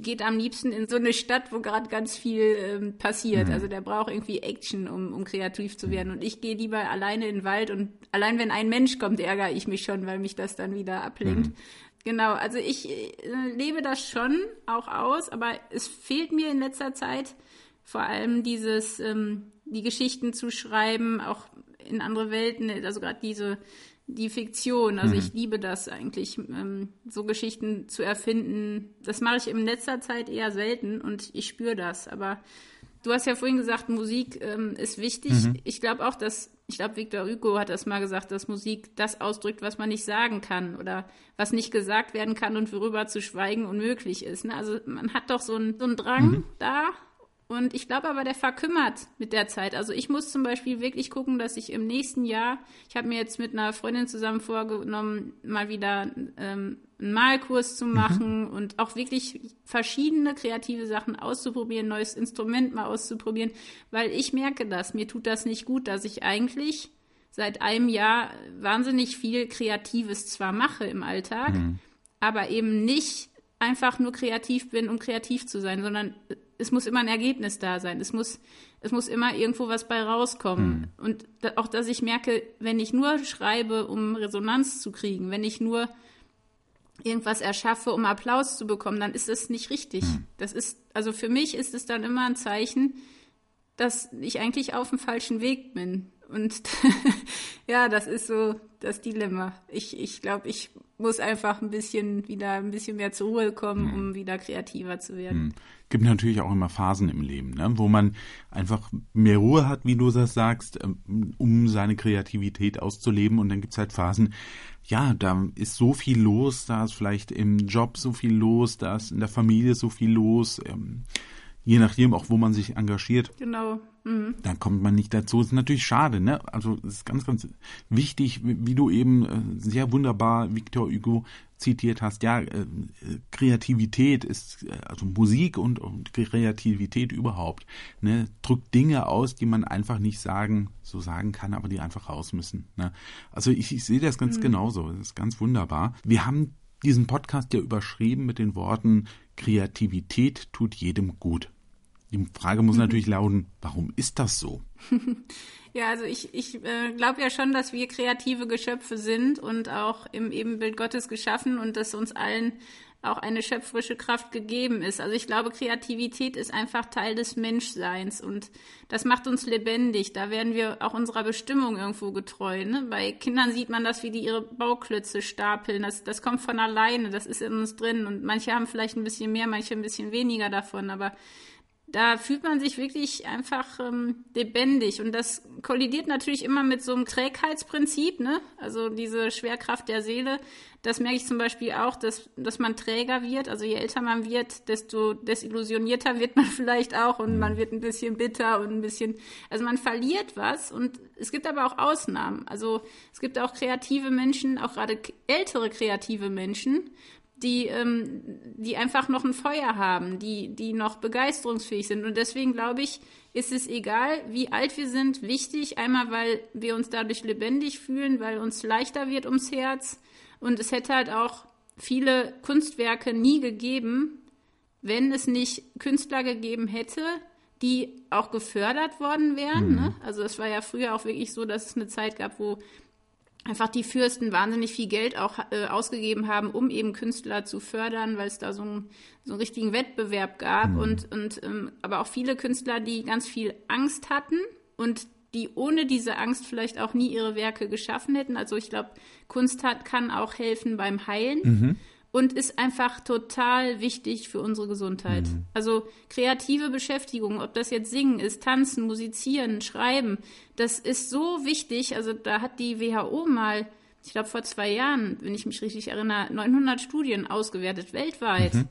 geht 0.00 0.22
am 0.22 0.38
liebsten 0.38 0.72
in 0.72 0.88
so 0.88 0.96
eine 0.96 1.12
Stadt, 1.12 1.52
wo 1.52 1.60
gerade 1.60 1.88
ganz 1.88 2.16
viel 2.16 2.56
ähm, 2.58 2.98
passiert. 2.98 3.48
Mhm. 3.48 3.54
Also 3.54 3.68
der 3.68 3.80
braucht 3.80 4.10
irgendwie 4.10 4.38
Action, 4.38 4.88
um, 4.88 5.12
um 5.12 5.24
kreativ 5.24 5.76
zu 5.76 5.90
werden. 5.90 6.12
Und 6.12 6.22
ich 6.22 6.40
gehe 6.40 6.54
lieber 6.54 6.90
alleine 6.90 7.28
in 7.28 7.36
den 7.36 7.44
Wald 7.44 7.70
und 7.70 7.90
allein 8.12 8.38
wenn 8.38 8.50
ein 8.50 8.68
Mensch 8.68 8.98
kommt, 8.98 9.20
ärgere 9.20 9.52
ich 9.52 9.66
mich 9.66 9.84
schon, 9.84 10.06
weil 10.06 10.18
mich 10.18 10.36
das 10.36 10.56
dann 10.56 10.74
wieder 10.74 11.02
ablenkt. 11.02 11.48
Mhm. 11.48 11.54
Genau, 12.04 12.34
also 12.34 12.58
ich 12.58 12.88
äh, 12.88 13.12
lebe 13.56 13.82
das 13.82 14.08
schon 14.08 14.40
auch 14.66 14.86
aus, 14.86 15.28
aber 15.28 15.54
es 15.70 15.88
fehlt 15.88 16.30
mir 16.30 16.50
in 16.50 16.60
letzter 16.60 16.94
Zeit 16.94 17.34
vor 17.82 18.02
allem 18.02 18.42
dieses, 18.42 19.00
ähm, 19.00 19.50
die 19.64 19.82
Geschichten 19.82 20.32
zu 20.32 20.50
schreiben, 20.50 21.20
auch 21.20 21.48
in 21.84 22.00
andere 22.00 22.30
Welten, 22.30 22.70
also 22.84 23.00
gerade 23.00 23.18
diese 23.20 23.58
die 24.06 24.28
Fiktion. 24.28 24.98
Also 24.98 25.14
mhm. 25.14 25.20
ich 25.20 25.32
liebe 25.34 25.58
das 25.58 25.88
eigentlich, 25.88 26.38
ähm, 26.38 26.88
so 27.08 27.24
Geschichten 27.24 27.88
zu 27.88 28.02
erfinden. 28.02 28.94
Das 29.02 29.20
mache 29.20 29.36
ich 29.36 29.48
in 29.48 29.64
letzter 29.64 30.00
Zeit 30.00 30.28
eher 30.28 30.52
selten 30.52 31.00
und 31.00 31.30
ich 31.34 31.48
spüre 31.48 31.74
das. 31.76 32.06
Aber 32.06 32.40
du 33.02 33.12
hast 33.12 33.26
ja 33.26 33.34
vorhin 33.34 33.56
gesagt, 33.56 33.88
Musik 33.88 34.40
ähm, 34.42 34.74
ist 34.76 34.98
wichtig. 34.98 35.32
Mhm. 35.32 35.54
Ich 35.64 35.80
glaube 35.80 36.06
auch, 36.06 36.14
dass, 36.14 36.52
ich 36.68 36.76
glaube, 36.76 36.96
Victor 36.96 37.26
Hugo 37.26 37.58
hat 37.58 37.68
das 37.68 37.86
mal 37.86 38.00
gesagt, 38.00 38.30
dass 38.30 38.46
Musik 38.46 38.94
das 38.94 39.20
ausdrückt, 39.20 39.60
was 39.60 39.78
man 39.78 39.88
nicht 39.88 40.04
sagen 40.04 40.40
kann 40.40 40.76
oder 40.76 41.08
was 41.36 41.52
nicht 41.52 41.72
gesagt 41.72 42.14
werden 42.14 42.34
kann 42.34 42.56
und 42.56 42.72
worüber 42.72 43.08
zu 43.08 43.20
schweigen 43.20 43.66
unmöglich 43.66 44.24
ist. 44.24 44.44
Ne? 44.44 44.54
Also 44.54 44.78
man 44.86 45.14
hat 45.14 45.30
doch 45.30 45.40
so 45.40 45.56
einen, 45.56 45.78
so 45.78 45.84
einen 45.84 45.96
Drang 45.96 46.26
mhm. 46.28 46.44
da 46.58 46.90
und 47.48 47.74
ich 47.74 47.86
glaube 47.86 48.08
aber, 48.08 48.24
der 48.24 48.34
verkümmert 48.34 49.06
mit 49.18 49.32
der 49.32 49.46
Zeit. 49.46 49.76
Also 49.76 49.92
ich 49.92 50.08
muss 50.08 50.32
zum 50.32 50.42
Beispiel 50.42 50.80
wirklich 50.80 51.10
gucken, 51.10 51.38
dass 51.38 51.56
ich 51.56 51.72
im 51.72 51.86
nächsten 51.86 52.24
Jahr, 52.24 52.58
ich 52.88 52.96
habe 52.96 53.06
mir 53.06 53.18
jetzt 53.18 53.38
mit 53.38 53.52
einer 53.52 53.72
Freundin 53.72 54.08
zusammen 54.08 54.40
vorgenommen, 54.40 55.32
mal 55.44 55.68
wieder 55.68 56.10
ähm, 56.36 56.78
einen 56.98 57.12
Malkurs 57.12 57.76
zu 57.76 57.86
mhm. 57.86 57.94
machen 57.94 58.44
mhm. 58.46 58.50
und 58.50 58.78
auch 58.80 58.96
wirklich 58.96 59.54
verschiedene 59.64 60.34
kreative 60.34 60.86
Sachen 60.88 61.14
auszuprobieren, 61.14 61.86
neues 61.86 62.14
Instrument 62.14 62.74
mal 62.74 62.86
auszuprobieren, 62.86 63.52
weil 63.92 64.10
ich 64.10 64.32
merke 64.32 64.66
das, 64.66 64.92
mir 64.92 65.06
tut 65.06 65.28
das 65.28 65.44
nicht 65.44 65.66
gut, 65.66 65.86
dass 65.86 66.04
ich 66.04 66.24
eigentlich 66.24 66.90
seit 67.30 67.62
einem 67.62 67.88
Jahr 67.88 68.30
wahnsinnig 68.58 69.18
viel 69.18 69.46
Kreatives 69.46 70.26
zwar 70.26 70.50
mache 70.52 70.84
im 70.86 71.04
Alltag, 71.04 71.54
mhm. 71.54 71.78
aber 72.18 72.48
eben 72.48 72.84
nicht 72.84 73.28
einfach 73.60 74.00
nur 74.00 74.10
kreativ 74.10 74.70
bin, 74.70 74.88
um 74.88 74.98
kreativ 74.98 75.46
zu 75.46 75.60
sein, 75.60 75.82
sondern 75.82 76.14
es 76.58 76.72
muss 76.72 76.86
immer 76.86 77.00
ein 77.00 77.08
Ergebnis 77.08 77.58
da 77.58 77.80
sein. 77.80 78.00
Es 78.00 78.12
muss, 78.12 78.40
es 78.80 78.92
muss 78.92 79.08
immer 79.08 79.34
irgendwo 79.34 79.68
was 79.68 79.88
bei 79.88 80.02
rauskommen. 80.02 80.92
Mhm. 80.98 81.04
Und 81.04 81.28
da, 81.40 81.52
auch, 81.56 81.68
dass 81.68 81.88
ich 81.88 82.02
merke, 82.02 82.42
wenn 82.58 82.78
ich 82.78 82.92
nur 82.92 83.18
schreibe, 83.24 83.86
um 83.86 84.16
Resonanz 84.16 84.80
zu 84.80 84.92
kriegen, 84.92 85.30
wenn 85.30 85.44
ich 85.44 85.60
nur 85.60 85.88
irgendwas 87.02 87.40
erschaffe, 87.40 87.92
um 87.92 88.04
Applaus 88.04 88.56
zu 88.56 88.66
bekommen, 88.66 89.00
dann 89.00 89.12
ist 89.12 89.28
das 89.28 89.50
nicht 89.50 89.70
richtig. 89.70 90.04
Mhm. 90.04 90.24
Das 90.38 90.52
ist, 90.52 90.78
also 90.94 91.12
für 91.12 91.28
mich 91.28 91.54
ist 91.54 91.74
es 91.74 91.86
dann 91.86 92.04
immer 92.04 92.26
ein 92.26 92.36
Zeichen, 92.36 92.94
dass 93.76 94.10
ich 94.20 94.40
eigentlich 94.40 94.74
auf 94.74 94.90
dem 94.90 94.98
falschen 94.98 95.40
Weg 95.40 95.74
bin. 95.74 96.10
Und 96.28 96.62
ja, 97.66 97.88
das 97.88 98.06
ist 98.06 98.26
so 98.26 98.58
das 98.80 99.00
Dilemma. 99.00 99.52
Ich, 99.68 99.98
ich 99.98 100.22
glaube, 100.22 100.48
ich 100.48 100.70
muss 100.98 101.20
einfach 101.20 101.60
ein 101.62 101.70
bisschen 101.70 102.26
wieder 102.28 102.52
ein 102.52 102.70
bisschen 102.70 102.96
mehr 102.96 103.12
zur 103.12 103.28
Ruhe 103.28 103.52
kommen, 103.52 103.86
mhm. 103.86 103.94
um 103.94 104.14
wieder 104.14 104.38
kreativer 104.38 104.98
zu 104.98 105.16
werden. 105.16 105.44
Mhm. 105.44 105.52
Gibt 105.88 106.04
natürlich 106.04 106.40
auch 106.40 106.50
immer 106.50 106.68
Phasen 106.68 107.08
im 107.08 107.20
Leben, 107.20 107.50
ne, 107.50 107.70
wo 107.76 107.86
man 107.86 108.16
einfach 108.50 108.90
mehr 109.12 109.38
Ruhe 109.38 109.68
hat, 109.68 109.84
wie 109.84 109.94
du 109.94 110.10
das 110.10 110.34
sagst, 110.34 110.78
ähm, 110.82 111.34
um 111.38 111.68
seine 111.68 111.94
Kreativität 111.94 112.80
auszuleben. 112.80 113.38
Und 113.38 113.50
dann 113.50 113.60
gibt's 113.60 113.78
halt 113.78 113.92
Phasen, 113.92 114.34
ja, 114.84 115.14
da 115.14 115.46
ist 115.54 115.76
so 115.76 115.92
viel 115.92 116.20
los, 116.20 116.66
da 116.66 116.84
ist 116.84 116.92
vielleicht 116.92 117.30
im 117.30 117.58
Job 117.58 117.98
so 117.98 118.12
viel 118.12 118.34
los, 118.34 118.78
da 118.78 118.96
ist 118.96 119.12
in 119.12 119.20
der 119.20 119.28
Familie 119.28 119.74
so 119.74 119.90
viel 119.90 120.10
los. 120.10 120.60
Ähm, 120.64 121.04
je 121.66 121.80
nachdem 121.80 122.14
auch, 122.14 122.30
wo 122.30 122.38
man 122.38 122.54
sich 122.54 122.76
engagiert. 122.76 123.36
Genau. 123.38 123.80
Mhm. 124.04 124.36
Dann 124.42 124.58
kommt 124.60 124.82
man 124.82 124.94
nicht 124.94 125.12
dazu. 125.12 125.38
Das 125.38 125.48
ist 125.48 125.52
natürlich 125.52 125.84
schade, 125.84 126.20
ne? 126.20 126.40
Also 126.54 126.78
es 126.86 126.98
ist 126.98 127.04
ganz, 127.04 127.26
ganz 127.26 127.48
wichtig, 127.90 128.40
wie 128.44 128.76
du 128.76 128.88
eben 128.88 129.26
äh, 129.26 129.40
sehr 129.58 129.90
wunderbar 129.90 130.54
Victor 130.54 130.88
Hugo 130.88 131.24
zitiert 131.56 132.02
hast. 132.02 132.22
Ja, 132.22 132.38
äh, 132.38 132.66
Kreativität 133.32 134.24
ist, 134.24 134.62
äh, 134.62 134.78
also 134.86 135.06
Musik 135.06 135.58
und, 135.58 135.80
und 135.80 136.12
Kreativität 136.12 137.10
überhaupt, 137.10 137.66
ne, 138.00 138.26
drückt 138.42 138.72
Dinge 138.72 139.08
aus, 139.08 139.34
die 139.34 139.46
man 139.46 139.64
einfach 139.64 139.98
nicht 139.98 140.20
sagen, 140.20 140.70
so 140.82 141.00
sagen 141.00 141.32
kann, 141.32 141.52
aber 141.52 141.68
die 141.68 141.80
einfach 141.80 142.08
raus 142.08 142.32
müssen. 142.32 142.68
Ne? 142.76 142.92
Also 143.32 143.50
ich, 143.50 143.74
ich 143.74 143.84
sehe 143.84 144.00
das 144.00 144.18
ganz 144.18 144.36
mhm. 144.38 144.42
genauso. 144.42 144.92
Das 144.92 145.00
ist 145.00 145.16
ganz 145.16 145.40
wunderbar. 145.40 145.96
Wir 146.04 146.26
haben 146.26 146.54
diesen 146.84 147.08
Podcast 147.08 147.52
ja 147.54 147.58
überschrieben 147.58 148.24
mit 148.24 148.38
den 148.38 148.54
Worten 148.54 149.06
Kreativität 149.34 150.52
tut 150.52 150.76
jedem 150.76 151.18
gut. 151.18 151.50
Die 152.10 152.26
Frage 152.38 152.62
muss 152.62 152.76
natürlich 152.76 153.06
lauten, 153.06 153.46
warum 153.60 153.92
ist 153.96 154.18
das 154.18 154.38
so? 154.38 154.62
Ja, 155.76 155.90
also 155.90 156.04
ich, 156.04 156.32
ich 156.32 156.64
äh, 156.64 156.92
glaube 156.96 157.20
ja 157.20 157.28
schon, 157.28 157.52
dass 157.52 157.74
wir 157.74 157.86
kreative 157.86 158.46
Geschöpfe 158.46 158.96
sind 158.96 159.38
und 159.38 159.68
auch 159.68 160.06
im 160.10 160.32
Ebenbild 160.32 160.74
Gottes 160.74 161.06
geschaffen 161.06 161.58
und 161.58 161.76
dass 161.76 161.94
uns 161.94 162.12
allen 162.12 162.54
auch 163.02 163.18
eine 163.18 163.42
schöpferische 163.42 163.94
Kraft 163.94 164.32
gegeben 164.32 164.80
ist. 164.80 165.02
Also 165.02 165.14
ich 165.14 165.26
glaube, 165.26 165.50
Kreativität 165.50 166.36
ist 166.36 166.52
einfach 166.52 166.86
Teil 166.86 167.14
des 167.14 167.36
Menschseins 167.36 168.22
und 168.22 168.50
das 168.88 169.04
macht 169.04 169.26
uns 169.26 169.44
lebendig. 169.44 170.14
Da 170.14 170.30
werden 170.30 170.54
wir 170.54 170.78
auch 170.80 170.94
unserer 170.94 171.24
Bestimmung 171.24 171.76
irgendwo 171.76 172.10
getreu. 172.10 172.64
Ne? 172.64 172.86
Bei 172.88 173.12
Kindern 173.12 173.52
sieht 173.52 173.68
man 173.68 173.84
das, 173.84 174.02
wie 174.02 174.10
die 174.10 174.24
ihre 174.24 174.40
Bauklötze 174.40 175.20
stapeln. 175.20 175.82
Das, 175.82 176.04
das 176.04 176.22
kommt 176.22 176.40
von 176.40 176.58
alleine, 176.58 177.10
das 177.10 177.26
ist 177.26 177.42
in 177.42 177.52
uns 177.52 177.76
drin 177.76 178.06
und 178.06 178.24
manche 178.24 178.52
haben 178.52 178.66
vielleicht 178.66 178.96
ein 178.96 179.04
bisschen 179.04 179.30
mehr, 179.30 179.46
manche 179.46 179.74
ein 179.74 179.82
bisschen 179.82 180.10
weniger 180.10 180.48
davon, 180.48 180.90
aber 180.90 181.12
da 181.96 182.18
fühlt 182.18 182.42
man 182.42 182.60
sich 182.60 182.76
wirklich 182.76 183.26
einfach 183.26 183.80
ähm, 183.80 184.26
lebendig. 184.34 185.00
Und 185.00 185.12
das 185.12 185.40
kollidiert 185.62 186.08
natürlich 186.08 186.44
immer 186.44 186.62
mit 186.62 186.82
so 186.82 186.92
einem 186.92 187.06
Trägheitsprinzip, 187.06 188.20
ne? 188.20 188.42
Also 188.58 188.90
diese 188.90 189.30
Schwerkraft 189.30 189.88
der 189.88 190.02
Seele. 190.02 190.38
Das 190.82 191.00
merke 191.00 191.16
ich 191.16 191.26
zum 191.26 191.38
Beispiel 191.38 191.72
auch, 191.72 191.96
dass, 191.96 192.28
dass 192.36 192.58
man 192.58 192.76
träger 192.76 193.22
wird. 193.22 193.48
Also 193.48 193.64
je 193.64 193.76
älter 193.76 194.02
man 194.02 194.28
wird, 194.28 194.68
desto 194.68 195.14
desillusionierter 195.14 196.20
wird 196.20 196.36
man 196.36 196.44
vielleicht 196.56 196.94
auch 196.94 197.18
und 197.18 197.38
man 197.38 197.56
wird 197.56 197.72
ein 197.72 197.80
bisschen 197.80 198.18
bitter 198.18 198.60
und 198.60 198.68
ein 198.72 198.82
bisschen, 198.82 199.14
also 199.48 199.64
man 199.64 199.78
verliert 199.78 200.36
was 200.36 200.70
und 200.70 201.00
es 201.16 201.32
gibt 201.32 201.46
aber 201.46 201.64
auch 201.64 201.78
Ausnahmen. 201.78 202.46
Also 202.46 202.82
es 203.10 203.20
gibt 203.20 203.38
auch 203.38 203.54
kreative 203.54 204.10
Menschen, 204.10 204.58
auch 204.58 204.74
gerade 204.74 204.98
ältere 205.28 205.70
kreative 205.70 206.28
Menschen, 206.28 206.90
die, 207.36 207.66
ähm, 207.66 208.22
die 208.56 208.76
einfach 208.76 209.08
noch 209.08 209.24
ein 209.24 209.34
Feuer 209.34 209.76
haben, 209.76 210.18
die, 210.18 210.54
die 210.54 210.72
noch 210.72 210.96
begeisterungsfähig 210.96 211.86
sind. 211.86 212.04
Und 212.04 212.16
deswegen 212.16 212.52
glaube 212.54 212.82
ich, 212.82 213.00
ist 213.34 213.52
es 213.52 213.68
egal, 213.68 214.18
wie 214.30 214.50
alt 214.50 214.76
wir 214.78 214.88
sind, 214.88 215.22
wichtig, 215.22 215.76
einmal 215.76 216.10
weil 216.10 216.40
wir 216.54 216.74
uns 216.74 216.88
dadurch 216.88 217.22
lebendig 217.22 217.78
fühlen, 217.78 218.20
weil 218.20 218.38
uns 218.38 218.62
leichter 218.62 219.08
wird 219.08 219.26
ums 219.26 219.52
Herz. 219.52 220.00
Und 220.40 220.58
es 220.58 220.72
hätte 220.72 220.94
halt 220.94 221.10
auch 221.10 221.44
viele 221.76 222.32
Kunstwerke 222.40 223.12
nie 223.12 223.40
gegeben, 223.40 224.22
wenn 224.80 225.12
es 225.12 225.26
nicht 225.26 225.78
Künstler 225.78 226.22
gegeben 226.22 226.66
hätte, 226.66 227.02
die 227.60 228.02
auch 228.08 228.30
gefördert 228.30 228.98
worden 229.00 229.36
wären. 229.36 229.70
Mhm. 229.70 229.74
Ne? 229.74 229.94
Also 230.02 230.22
es 230.22 230.38
war 230.38 230.48
ja 230.48 230.62
früher 230.62 230.94
auch 230.94 231.04
wirklich 231.04 231.32
so, 231.32 231.44
dass 231.44 231.66
es 231.66 231.76
eine 231.76 231.88
Zeit 231.88 232.16
gab, 232.16 232.38
wo 232.38 232.58
einfach 233.46 233.68
die 233.68 233.84
Fürsten 233.84 234.32
wahnsinnig 234.32 234.72
viel 234.72 234.88
Geld 234.88 235.16
auch 235.16 235.38
äh, 235.50 235.66
ausgegeben 235.66 236.28
haben, 236.28 236.50
um 236.50 236.70
eben 236.70 236.92
Künstler 236.92 237.44
zu 237.44 237.60
fördern, 237.60 238.18
weil 238.18 238.26
es 238.26 238.38
da 238.38 238.52
so, 238.52 238.62
ein, 238.62 238.90
so 239.24 239.32
einen 239.32 239.40
richtigen 239.40 239.72
Wettbewerb 239.72 240.38
gab 240.38 240.70
mhm. 240.70 240.78
und, 240.78 241.12
und 241.12 241.42
ähm, 241.42 241.72
aber 241.82 242.00
auch 242.00 242.06
viele 242.06 242.36
Künstler, 242.36 242.80
die 242.80 243.04
ganz 243.04 243.26
viel 243.26 243.54
Angst 243.68 244.10
hatten 244.10 244.38
und 244.76 245.06
die 245.34 245.50
ohne 245.54 245.86
diese 245.86 246.16
Angst 246.16 246.46
vielleicht 246.46 246.80
auch 246.80 246.94
nie 246.94 247.12
ihre 247.12 247.34
Werke 247.34 247.68
geschaffen 247.68 248.14
hätten. 248.14 248.36
Also 248.36 248.56
ich 248.56 248.70
glaube, 248.70 248.90
Kunst 249.28 249.64
hat, 249.64 249.84
kann 249.84 250.10
auch 250.10 250.34
helfen 250.34 250.76
beim 250.76 251.06
Heilen. 251.06 251.40
Mhm 251.42 251.76
und 252.16 252.32
ist 252.32 252.58
einfach 252.58 253.00
total 253.00 253.82
wichtig 253.82 254.30
für 254.30 254.40
unsere 254.40 254.68
Gesundheit. 254.68 255.24
Mhm. 255.24 255.44
Also 255.52 255.86
kreative 256.08 256.70
Beschäftigung, 256.70 257.42
ob 257.42 257.52
das 257.52 257.68
jetzt 257.68 257.90
Singen 257.90 258.20
ist, 258.20 258.42
Tanzen, 258.42 258.84
Musizieren, 258.84 259.60
Schreiben, 259.60 260.16
das 260.56 260.78
ist 260.78 261.10
so 261.10 261.44
wichtig. 261.44 261.94
Also 261.94 262.14
da 262.14 262.40
hat 262.40 262.58
die 262.58 262.80
WHO 262.80 263.26
mal, 263.26 263.66
ich 264.02 264.12
glaube 264.12 264.30
vor 264.30 264.42
zwei 264.44 264.72
Jahren, 264.72 265.18
wenn 265.20 265.34
ich 265.34 265.44
mich 265.44 265.60
richtig 265.60 265.88
erinnere, 265.88 266.32
900 266.32 266.80
Studien 266.80 267.26
ausgewertet 267.26 267.92
weltweit. 267.92 268.54
Mhm. 268.54 268.68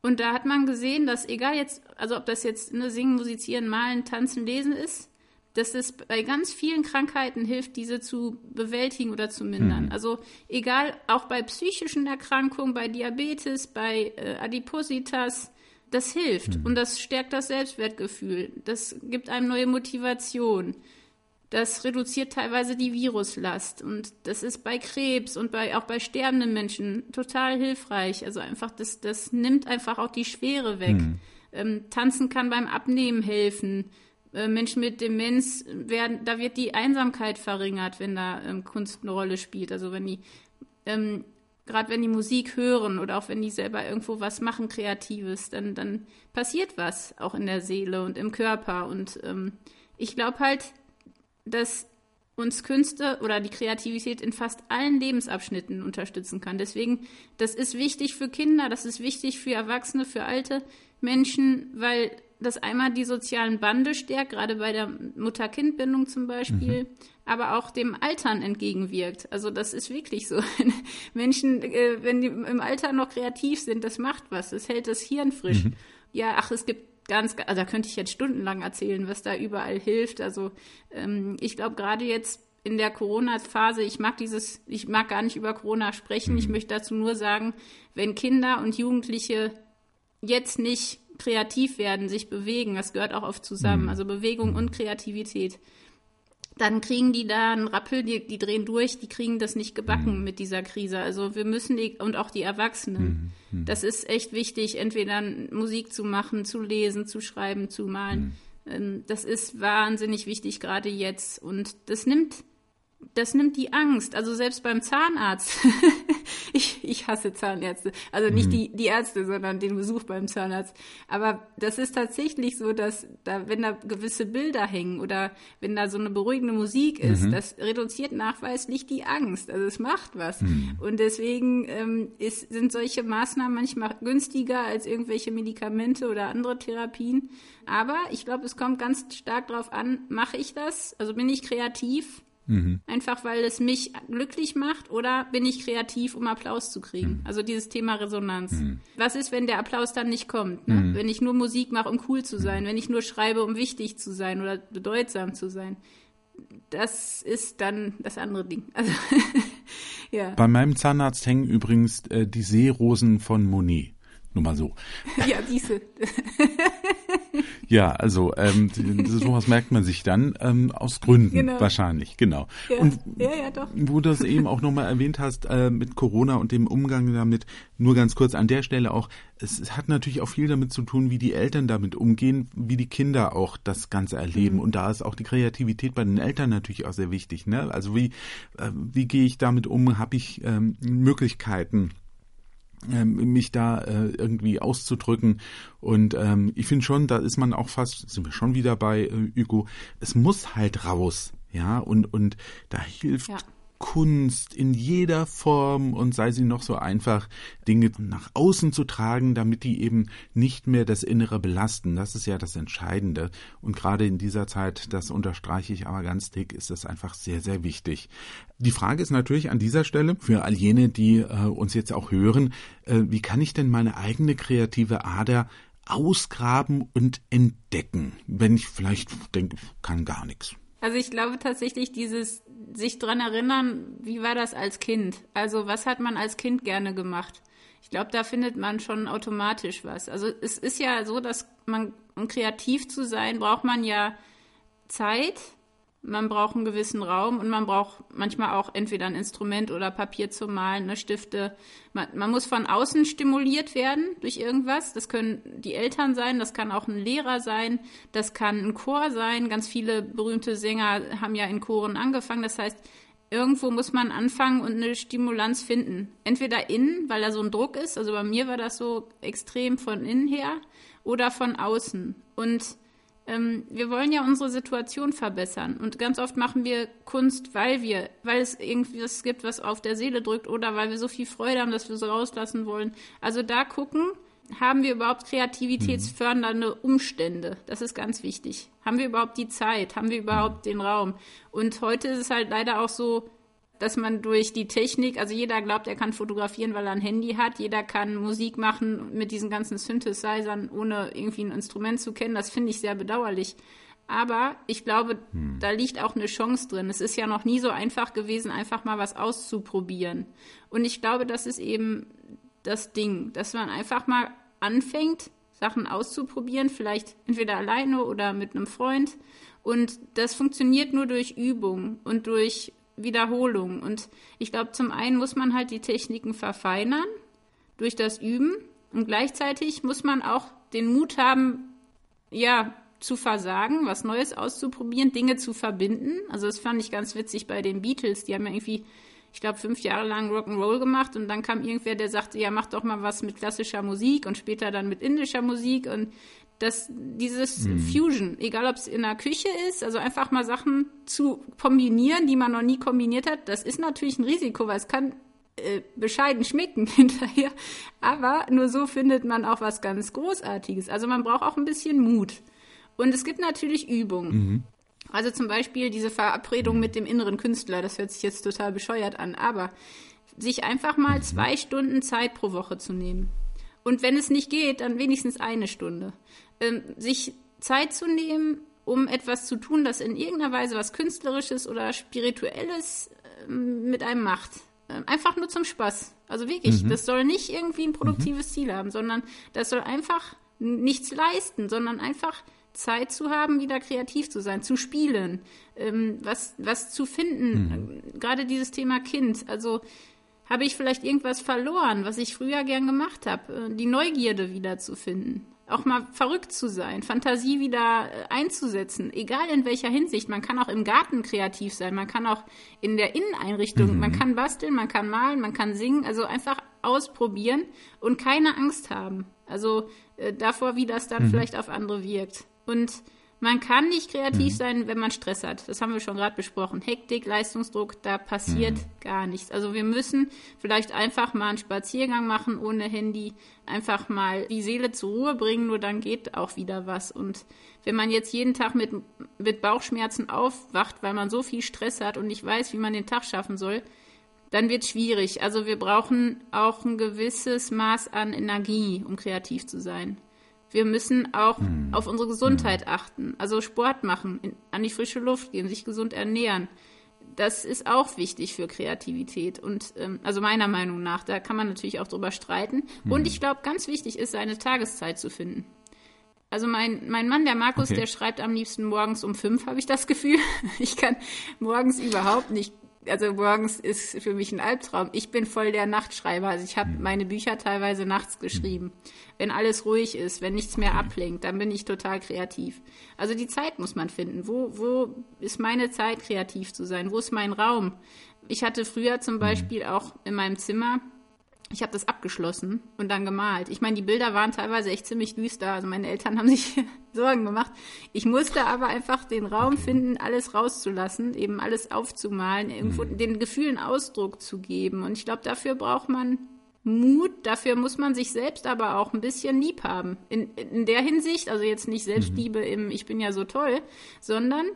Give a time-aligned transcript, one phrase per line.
[0.00, 3.66] Und da hat man gesehen, dass egal jetzt, also ob das jetzt ne, Singen, Musizieren,
[3.66, 5.10] Malen, Tanzen, Lesen ist,
[5.54, 9.86] dass es bei ganz vielen Krankheiten hilft, diese zu bewältigen oder zu mindern.
[9.86, 9.92] Mhm.
[9.92, 15.52] Also egal, auch bei psychischen Erkrankungen, bei Diabetes, bei äh, Adipositas,
[15.90, 16.66] das hilft mhm.
[16.66, 18.50] und das stärkt das Selbstwertgefühl.
[18.64, 20.74] Das gibt einem neue Motivation.
[21.50, 26.52] Das reduziert teilweise die Viruslast und das ist bei Krebs und bei, auch bei sterbenden
[26.52, 28.24] Menschen total hilfreich.
[28.24, 30.96] Also einfach, das, das nimmt einfach auch die Schwere weg.
[30.96, 31.20] Mhm.
[31.52, 33.90] Ähm, Tanzen kann beim Abnehmen helfen.
[34.34, 39.12] Äh, Menschen mit Demenz werden, da wird die Einsamkeit verringert, wenn da ähm, Kunst eine
[39.12, 39.70] Rolle spielt.
[39.70, 40.18] Also wenn die,
[40.86, 41.24] ähm,
[41.66, 45.74] gerade wenn die Musik hören oder auch wenn die selber irgendwo was machen, Kreatives, dann,
[45.74, 48.86] dann passiert was auch in der Seele und im Körper.
[48.86, 49.52] Und ähm,
[49.96, 50.64] ich glaube halt,
[51.44, 51.86] dass
[52.36, 56.58] uns Künste oder die Kreativität in fast allen Lebensabschnitten unterstützen kann.
[56.58, 60.64] Deswegen, das ist wichtig für Kinder, das ist wichtig für Erwachsene, für alte
[61.00, 62.10] Menschen, weil
[62.44, 66.88] das einmal die sozialen Bande stärkt, gerade bei der Mutter-Kind-Bindung zum Beispiel, mhm.
[67.24, 69.32] aber auch dem Altern entgegenwirkt.
[69.32, 70.40] Also das ist wirklich so.
[71.14, 75.00] Menschen, äh, wenn die im Alter noch kreativ sind, das macht was, das hält das
[75.00, 75.64] Hirn frisch.
[75.64, 75.72] Mhm.
[76.12, 79.78] Ja, ach, es gibt ganz, also da könnte ich jetzt stundenlang erzählen, was da überall
[79.78, 80.20] hilft.
[80.20, 80.52] Also
[80.90, 85.36] ähm, ich glaube gerade jetzt in der Corona-Phase, ich mag dieses, ich mag gar nicht
[85.36, 86.32] über Corona sprechen.
[86.32, 86.38] Mhm.
[86.38, 87.52] Ich möchte dazu nur sagen,
[87.94, 89.52] wenn Kinder und Jugendliche
[90.22, 93.88] jetzt nicht kreativ werden, sich bewegen, das gehört auch oft zusammen, mhm.
[93.88, 95.58] also Bewegung und Kreativität.
[96.56, 100.18] Dann kriegen die da einen Rappel, die, die drehen durch, die kriegen das nicht gebacken
[100.18, 100.24] mhm.
[100.24, 101.00] mit dieser Krise.
[101.00, 103.32] Also wir müssen die, und auch die Erwachsenen.
[103.50, 103.60] Mhm.
[103.60, 103.64] mhm.
[103.64, 108.36] Das ist echt wichtig, entweder Musik zu machen, zu lesen, zu schreiben, zu malen.
[108.64, 108.72] Mhm.
[108.72, 111.42] Ähm, das ist wahnsinnig wichtig, gerade jetzt.
[111.42, 112.44] Und das nimmt
[113.14, 114.14] das nimmt die Angst.
[114.14, 115.58] Also selbst beim Zahnarzt.
[116.52, 117.92] ich, ich hasse Zahnärzte.
[118.12, 118.50] Also nicht mhm.
[118.50, 120.74] die, die Ärzte, sondern den Besuch beim Zahnarzt.
[121.08, 125.88] Aber das ist tatsächlich so, dass da, wenn da gewisse Bilder hängen oder wenn da
[125.88, 127.32] so eine beruhigende Musik ist, mhm.
[127.32, 129.50] das reduziert nachweislich die Angst.
[129.50, 130.40] Also es macht was.
[130.40, 130.78] Mhm.
[130.80, 137.30] Und deswegen ähm, ist, sind solche Maßnahmen manchmal günstiger als irgendwelche Medikamente oder andere Therapien.
[137.66, 140.94] Aber ich glaube, es kommt ganz stark darauf an, mache ich das?
[140.98, 142.22] Also bin ich kreativ?
[142.46, 142.80] Mhm.
[142.86, 147.18] Einfach weil es mich glücklich macht oder bin ich kreativ, um Applaus zu kriegen?
[147.18, 147.20] Mhm.
[147.24, 148.52] Also dieses Thema Resonanz.
[148.52, 148.80] Mhm.
[148.96, 150.68] Was ist, wenn der Applaus dann nicht kommt?
[150.68, 150.74] Ne?
[150.74, 150.94] Mhm.
[150.94, 153.98] Wenn ich nur Musik mache, um cool zu sein, wenn ich nur schreibe, um wichtig
[153.98, 155.76] zu sein oder bedeutsam zu sein?
[156.70, 158.64] Das ist dann das andere Ding.
[158.74, 158.92] Also,
[160.10, 160.30] ja.
[160.30, 163.94] Bei meinem Zahnarzt hängen übrigens äh, die Seerosen von Monet.
[164.34, 164.74] Nur mal so.
[165.26, 165.80] Ja, diese.
[167.68, 168.70] ja, also ähm,
[169.06, 171.60] sowas merkt man sich dann ähm, aus Gründen genau.
[171.60, 172.46] wahrscheinlich, genau.
[172.68, 173.68] Ja, und ja, ja, doch.
[173.74, 177.46] Wo du das eben auch nochmal erwähnt hast äh, mit Corona und dem Umgang damit,
[177.78, 181.10] nur ganz kurz an der Stelle auch, es, hat natürlich auch viel damit zu tun,
[181.10, 184.56] wie die Eltern damit umgehen, wie die Kinder auch das Ganze erleben.
[184.56, 184.62] Mhm.
[184.62, 187.46] Und da ist auch die Kreativität bei den Eltern natürlich auch sehr wichtig.
[187.46, 187.72] Ne?
[187.72, 188.06] Also wie,
[188.58, 189.98] äh, wie gehe ich damit um?
[189.98, 191.90] Habe ich ähm, Möglichkeiten?
[192.92, 195.40] Ähm, mich da äh, irgendwie auszudrücken.
[195.80, 199.06] Und ähm, ich finde schon, da ist man auch fast, sind wir schon wieder bei
[199.06, 199.66] äh, Hugo,
[200.00, 201.32] es muss halt raus.
[201.52, 202.36] Ja, und, und
[202.68, 203.38] da hilft ja.
[203.84, 207.28] Kunst in jeder Form und sei sie noch so einfach,
[207.68, 211.94] Dinge nach außen zu tragen, damit die eben nicht mehr das Innere belasten.
[211.94, 213.30] Das ist ja das Entscheidende.
[213.60, 217.42] Und gerade in dieser Zeit, das unterstreiche ich aber ganz dick, ist das einfach sehr,
[217.42, 218.08] sehr wichtig.
[218.58, 222.10] Die Frage ist natürlich an dieser Stelle für all jene, die äh, uns jetzt auch
[222.10, 222.54] hören,
[222.86, 225.46] äh, wie kann ich denn meine eigene kreative Ader
[225.84, 230.56] ausgraben und entdecken, wenn ich vielleicht denke, kann gar nichts.
[230.84, 232.42] Also ich glaube tatsächlich dieses
[232.74, 235.16] sich dran erinnern, wie war das als Kind?
[235.32, 237.40] Also was hat man als Kind gerne gemacht?
[237.82, 240.08] Ich glaube, da findet man schon automatisch was.
[240.08, 244.16] Also es ist ja so, dass man, um kreativ zu sein, braucht man ja
[244.88, 245.40] Zeit,
[246.06, 250.30] man braucht einen gewissen Raum und man braucht manchmal auch entweder ein Instrument oder Papier
[250.30, 251.56] zum Malen, eine Stifte.
[251.94, 254.92] Man, man, muss von außen stimuliert werden durch irgendwas.
[254.92, 257.80] Das können die Eltern sein, das kann auch ein Lehrer sein,
[258.12, 259.48] das kann ein Chor sein.
[259.48, 262.42] Ganz viele berühmte Sänger haben ja in Choren angefangen.
[262.42, 262.76] Das heißt,
[263.30, 266.12] irgendwo muss man anfangen und eine Stimulanz finden.
[266.22, 269.78] Entweder innen, weil da so ein Druck ist, also bei mir war das so extrem
[269.78, 270.60] von innen her,
[271.02, 272.14] oder von außen.
[272.34, 272.76] Und
[273.26, 275.78] ähm, wir wollen ja unsere Situation verbessern.
[275.78, 279.80] Und ganz oft machen wir Kunst, weil wir, weil es irgendwie was gibt, was auf
[279.80, 282.94] der Seele drückt oder weil wir so viel Freude haben, dass wir so rauslassen wollen.
[283.20, 284.12] Also da gucken,
[284.60, 287.56] haben wir überhaupt kreativitätsfördernde Umstände?
[287.66, 288.68] Das ist ganz wichtig.
[288.84, 289.96] Haben wir überhaupt die Zeit?
[289.96, 291.14] Haben wir überhaupt den Raum?
[291.50, 293.30] Und heute ist es halt leider auch so,
[293.78, 297.34] dass man durch die Technik, also jeder glaubt, er kann fotografieren, weil er ein Handy
[297.34, 302.34] hat, jeder kann Musik machen mit diesen ganzen Synthesizern, ohne irgendwie ein Instrument zu kennen.
[302.34, 303.56] Das finde ich sehr bedauerlich.
[304.06, 305.58] Aber ich glaube, hm.
[305.60, 306.90] da liegt auch eine Chance drin.
[306.90, 310.26] Es ist ja noch nie so einfach gewesen, einfach mal was auszuprobieren.
[310.68, 312.06] Und ich glaube, das ist eben
[312.62, 318.66] das Ding, dass man einfach mal anfängt, Sachen auszuprobieren, vielleicht entweder alleine oder mit einem
[318.66, 319.16] Freund.
[319.62, 323.82] Und das funktioniert nur durch Übung und durch Wiederholung.
[323.82, 327.04] Und ich glaube, zum einen muss man halt die Techniken verfeinern
[327.76, 328.54] durch das Üben
[328.92, 331.74] und gleichzeitig muss man auch den Mut haben,
[332.30, 336.20] ja, zu versagen, was Neues auszuprobieren, Dinge zu verbinden.
[336.30, 338.24] Also das fand ich ganz witzig bei den Beatles.
[338.24, 338.84] Die haben ja irgendwie,
[339.32, 342.66] ich glaube, fünf Jahre lang Rock'n'Roll gemacht und dann kam irgendwer, der sagte, ja, mach
[342.66, 346.14] doch mal was mit klassischer Musik und später dann mit indischer Musik und
[346.58, 347.78] dass dieses mhm.
[347.78, 352.36] Fusion, egal ob es in der Küche ist, also einfach mal Sachen zu kombinieren, die
[352.36, 355.14] man noch nie kombiniert hat, das ist natürlich ein Risiko, weil es kann
[355.56, 357.50] äh, bescheiden schmecken hinterher.
[358.00, 360.88] Aber nur so findet man auch was ganz Großartiges.
[360.88, 362.34] Also man braucht auch ein bisschen Mut.
[362.96, 364.32] Und es gibt natürlich Übungen.
[364.32, 364.62] Mhm.
[365.10, 369.18] Also zum Beispiel diese Verabredung mit dem inneren Künstler, das hört sich jetzt total bescheuert
[369.18, 369.70] an, aber
[370.36, 371.22] sich einfach mal mhm.
[371.22, 373.30] zwei Stunden Zeit pro Woche zu nehmen.
[373.84, 376.14] Und wenn es nicht geht, dann wenigstens eine Stunde
[376.60, 381.66] ähm, sich Zeit zu nehmen, um etwas zu tun, das in irgendeiner Weise was Künstlerisches
[381.66, 383.10] oder Spirituelles
[383.48, 384.50] ähm, mit einem macht.
[384.88, 386.14] Ähm, einfach nur zum Spaß.
[386.28, 386.88] Also wirklich, mhm.
[386.90, 388.52] das soll nicht irgendwie ein produktives mhm.
[388.52, 392.42] Ziel haben, sondern das soll einfach nichts leisten, sondern einfach
[392.74, 395.40] Zeit zu haben, wieder kreativ zu sein, zu spielen,
[395.76, 398.02] ähm, was, was zu finden.
[398.12, 398.20] Mhm.
[398.20, 399.48] Gerade dieses Thema Kind.
[399.48, 399.80] Also
[400.44, 405.46] habe ich vielleicht irgendwas verloren, was ich früher gern gemacht habe, äh, die Neugierde wiederzufinden
[405.74, 410.28] auch mal verrückt zu sein, Fantasie wieder äh, einzusetzen, egal in welcher Hinsicht.
[410.28, 412.44] Man kann auch im Garten kreativ sein, man kann auch
[412.80, 414.00] in der Inneneinrichtung, mhm.
[414.00, 417.64] man kann basteln, man kann malen, man kann singen, also einfach ausprobieren
[418.00, 419.26] und keine Angst haben.
[419.46, 421.30] Also äh, davor, wie das dann mhm.
[421.30, 422.44] vielleicht auf andere wirkt.
[422.66, 423.02] Und
[423.40, 424.56] man kann nicht kreativ mhm.
[424.56, 425.68] sein, wenn man Stress hat.
[425.68, 426.80] Das haben wir schon gerade besprochen.
[426.80, 429.00] Hektik, Leistungsdruck, da passiert mhm.
[429.00, 429.50] gar nichts.
[429.50, 433.34] Also wir müssen vielleicht einfach mal einen Spaziergang machen ohne Handy,
[433.66, 437.10] einfach mal die Seele zur Ruhe bringen, nur dann geht auch wieder was.
[437.10, 437.44] Und
[437.84, 438.90] wenn man jetzt jeden Tag mit,
[439.38, 443.06] mit Bauchschmerzen aufwacht, weil man so viel Stress hat und nicht weiß, wie man den
[443.06, 443.82] Tag schaffen soll,
[444.50, 445.42] dann wird es schwierig.
[445.42, 450.16] Also wir brauchen auch ein gewisses Maß an Energie, um kreativ zu sein.
[450.74, 451.90] Wir müssen auch hm.
[451.92, 452.88] auf unsere Gesundheit hm.
[452.88, 456.66] achten, also Sport machen, in, an die frische Luft gehen, sich gesund ernähren.
[457.36, 461.68] Das ist auch wichtig für Kreativität und ähm, also meiner Meinung nach, da kann man
[461.68, 462.82] natürlich auch drüber streiten.
[463.04, 463.12] Hm.
[463.12, 465.64] Und ich glaube, ganz wichtig ist, seine Tageszeit zu finden.
[466.50, 468.00] Also mein, mein Mann, der Markus, okay.
[468.00, 470.38] der schreibt am liebsten morgens um fünf, habe ich das Gefühl.
[470.80, 471.14] Ich kann
[471.60, 472.74] morgens überhaupt nicht
[473.08, 475.10] also morgens ist für mich ein Albtraum.
[475.12, 476.48] Ich bin voll der Nachtschreiber.
[476.48, 477.02] Also ich habe mhm.
[477.02, 478.86] meine Bücher teilweise nachts geschrieben.
[478.86, 478.92] Mhm.
[479.38, 482.80] Wenn alles ruhig ist, wenn nichts mehr ablenkt, dann bin ich total kreativ.
[483.16, 484.46] Also die Zeit muss man finden.
[484.46, 487.10] Wo, wo ist meine Zeit, kreativ zu sein?
[487.10, 487.92] Wo ist mein Raum?
[488.48, 489.40] Ich hatte früher zum mhm.
[489.40, 491.00] Beispiel auch in meinem Zimmer
[491.74, 493.68] ich habe das abgeschlossen und dann gemalt.
[493.68, 495.72] Ich meine, die Bilder waren teilweise echt ziemlich düster.
[495.72, 496.76] Also meine Eltern haben sich
[497.12, 497.72] Sorgen gemacht.
[498.12, 503.18] Ich musste aber einfach den Raum finden, alles rauszulassen, eben alles aufzumalen, irgendwo mhm.
[503.18, 505.02] den Gefühlen Ausdruck zu geben.
[505.02, 506.38] Und ich glaube, dafür braucht man
[506.84, 510.16] Mut, dafür muss man sich selbst aber auch ein bisschen lieb haben.
[510.28, 512.64] In, in der Hinsicht, also jetzt nicht Selbstliebe mhm.
[512.64, 513.80] im Ich bin ja so toll,
[514.20, 514.66] sondern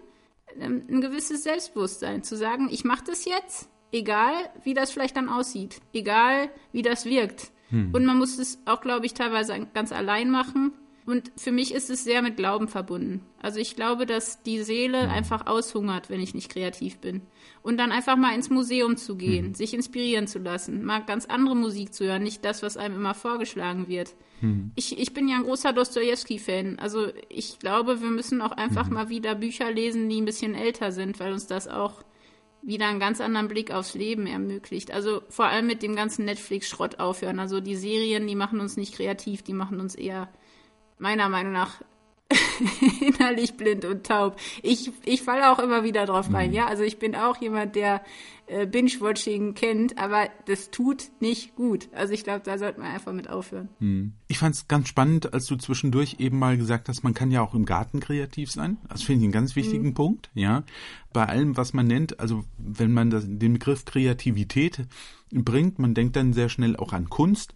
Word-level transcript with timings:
ähm, 0.59 0.83
ein 0.91 1.01
gewisses 1.01 1.45
Selbstbewusstsein. 1.45 2.25
Zu 2.25 2.37
sagen, 2.37 2.69
ich 2.73 2.85
mache 2.85 3.05
das 3.05 3.25
jetzt 3.25 3.69
Egal, 3.93 4.35
wie 4.65 4.75
das 4.75 4.91
vielleicht 4.91 5.17
dann 5.17 5.29
aussieht. 5.29 5.81
Egal, 5.93 6.51
wie 6.73 6.83
das 6.83 7.05
wirkt. 7.07 7.51
Hm. 7.71 7.95
Und 7.95 8.05
man 8.05 8.19
muss 8.19 8.39
es 8.39 8.59
auch, 8.67 8.81
glaube 8.81 9.07
ich, 9.07 9.15
teilweise 9.15 9.67
ganz 9.73 9.93
allein 9.93 10.31
machen. 10.31 10.73
Und 11.07 11.33
für 11.37 11.53
mich 11.53 11.73
ist 11.73 11.89
es 11.89 12.05
sehr 12.05 12.21
mit 12.21 12.37
Glauben 12.37 12.69
verbunden. 12.69 13.23
Also 13.41 13.61
ich 13.61 13.77
glaube, 13.77 14.05
dass 14.05 14.43
die 14.43 14.63
Seele 14.63 15.05
hm. 15.05 15.11
einfach 15.11 15.47
aushungert, 15.47 16.11
wenn 16.11 16.21
ich 16.21 16.35
nicht 16.35 16.51
kreativ 16.51 16.99
bin. 16.99 17.23
Und 17.63 17.79
dann 17.79 17.93
einfach 17.93 18.17
mal 18.17 18.35
ins 18.35 18.51
Museum 18.51 18.99
zu 18.99 19.17
gehen, 19.17 19.47
hm. 19.47 19.55
sich 19.55 19.73
inspirieren 19.73 20.27
zu 20.27 20.39
lassen, 20.39 20.85
mal 20.85 21.01
ganz 21.01 21.25
andere 21.25 21.57
Musik 21.57 21.95
zu 21.95 22.05
hören, 22.05 22.23
nicht 22.23 22.45
das, 22.45 22.63
was 22.63 22.77
einem 22.77 22.97
immer 22.97 23.15
vorgeschlagen 23.15 23.89
wird. 23.89 24.15
Hm. 24.41 24.73
Ich, 24.75 24.99
ich 24.99 25.15
bin 25.15 25.29
ja 25.29 25.37
ein 25.37 25.45
großer 25.45 25.73
Dostoevsky-Fan. 25.73 26.79
Also 26.79 27.07
ich 27.31 27.59
glaube, 27.59 28.03
wir 28.03 28.11
müssen 28.11 28.43
auch 28.43 28.53
einfach 28.53 28.89
hm. 28.89 28.95
mal 28.95 29.09
wieder 29.09 29.35
Bücher 29.35 29.73
lesen, 29.73 30.11
die 30.11 30.21
ein 30.21 30.27
bisschen 30.27 30.55
älter 30.55 30.93
sind, 30.93 31.19
weil 31.21 31.33
uns 31.33 31.47
das 31.47 31.69
auch 31.69 32.05
wieder 32.63 32.87
einen 32.87 33.01
ganz 33.01 33.21
anderen 33.21 33.49
Blick 33.49 33.71
aufs 33.71 33.95
Leben 33.95 34.27
ermöglicht. 34.27 34.91
Also 34.91 35.23
vor 35.29 35.47
allem 35.47 35.67
mit 35.67 35.83
dem 35.83 35.95
ganzen 35.95 36.25
Netflix-Schrott 36.25 36.99
aufhören. 36.99 37.39
Also 37.39 37.61
die 37.61 37.77
Serien, 37.77 38.27
die 38.27 38.35
machen 38.35 38.61
uns 38.61 38.77
nicht 38.77 38.95
kreativ, 38.95 39.43
die 39.43 39.53
machen 39.53 39.81
uns 39.81 39.95
eher 39.95 40.29
meiner 40.99 41.29
Meinung 41.29 41.53
nach 41.53 41.83
innerlich 43.01 43.55
blind 43.55 43.85
und 43.85 44.07
taub. 44.07 44.37
Ich, 44.63 44.93
ich 45.05 45.23
falle 45.23 45.51
auch 45.51 45.59
immer 45.59 45.85
wieder 45.85 46.05
drauf 46.07 46.33
rein, 46.33 46.51
mhm. 46.51 46.57
ja. 46.57 46.67
Also 46.67 46.83
ich 46.83 46.99
bin 46.99 47.15
auch 47.15 47.41
jemand, 47.41 47.75
der 47.75 48.03
äh, 48.47 48.67
Binge-Watching 48.67 49.55
kennt, 49.55 49.99
aber 49.99 50.29
das 50.47 50.71
tut 50.71 51.11
nicht 51.21 51.57
gut. 51.57 51.89
Also 51.93 52.13
ich 52.13 52.25
glaube, 52.25 52.43
da 52.45 52.59
sollte 52.59 52.81
man 52.81 52.93
einfach 52.93 53.13
mit 53.13 53.31
aufhören. 53.31 53.69
Mhm. 53.79 54.13
Ich 54.27 54.39
fand 54.39 54.55
es 54.55 54.69
ganz 54.69 54.89
spannend, 54.89 55.33
als 55.33 55.47
du 55.47 55.57
zwischendurch 55.57 56.17
eben 56.19 56.39
mal 56.39 56.59
gesagt 56.59 56.89
hast, 56.89 57.03
man 57.03 57.15
kann 57.15 57.31
ja 57.31 57.41
auch 57.41 57.55
im 57.55 57.65
Garten 57.65 58.01
kreativ 58.01 58.51
sein. 58.51 58.77
Das 58.89 59.03
finde 59.03 59.21
ich 59.21 59.25
einen 59.25 59.33
ganz 59.33 59.57
wichtigen 59.57 59.89
mhm. 59.89 59.95
Punkt, 59.95 60.31
ja. 60.35 60.65
Bei 61.13 61.27
allem, 61.27 61.57
was 61.57 61.73
man 61.73 61.87
nennt, 61.87 62.21
also 62.21 62.45
wenn 62.59 62.93
man 62.93 63.09
das, 63.09 63.25
den 63.27 63.55
Begriff 63.55 63.87
Kreativität 63.87 64.87
bringt, 65.31 65.79
man 65.79 65.95
denkt 65.95 66.17
dann 66.17 66.35
sehr 66.35 66.51
schnell 66.51 66.77
auch 66.77 66.93
an 66.93 67.09
Kunst 67.09 67.55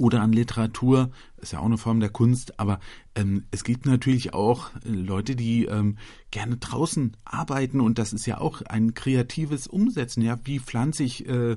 oder 0.00 0.22
an 0.22 0.32
Literatur, 0.32 1.10
ist 1.36 1.52
ja 1.52 1.58
auch 1.58 1.66
eine 1.66 1.76
Form 1.76 2.00
der 2.00 2.08
Kunst, 2.08 2.58
aber 2.58 2.80
ähm, 3.14 3.44
es 3.50 3.64
gibt 3.64 3.84
natürlich 3.84 4.32
auch 4.32 4.70
äh, 4.84 4.88
Leute, 4.88 5.36
die 5.36 5.66
ähm, 5.66 5.98
gerne 6.30 6.56
draußen 6.56 7.16
arbeiten 7.24 7.80
und 7.80 7.98
das 7.98 8.12
ist 8.12 8.24
ja 8.24 8.38
auch 8.38 8.62
ein 8.62 8.94
kreatives 8.94 9.66
Umsetzen. 9.66 10.22
Ja, 10.22 10.38
wie 10.44 10.58
pflanze 10.58 11.02
ich 11.02 11.28
äh, 11.28 11.56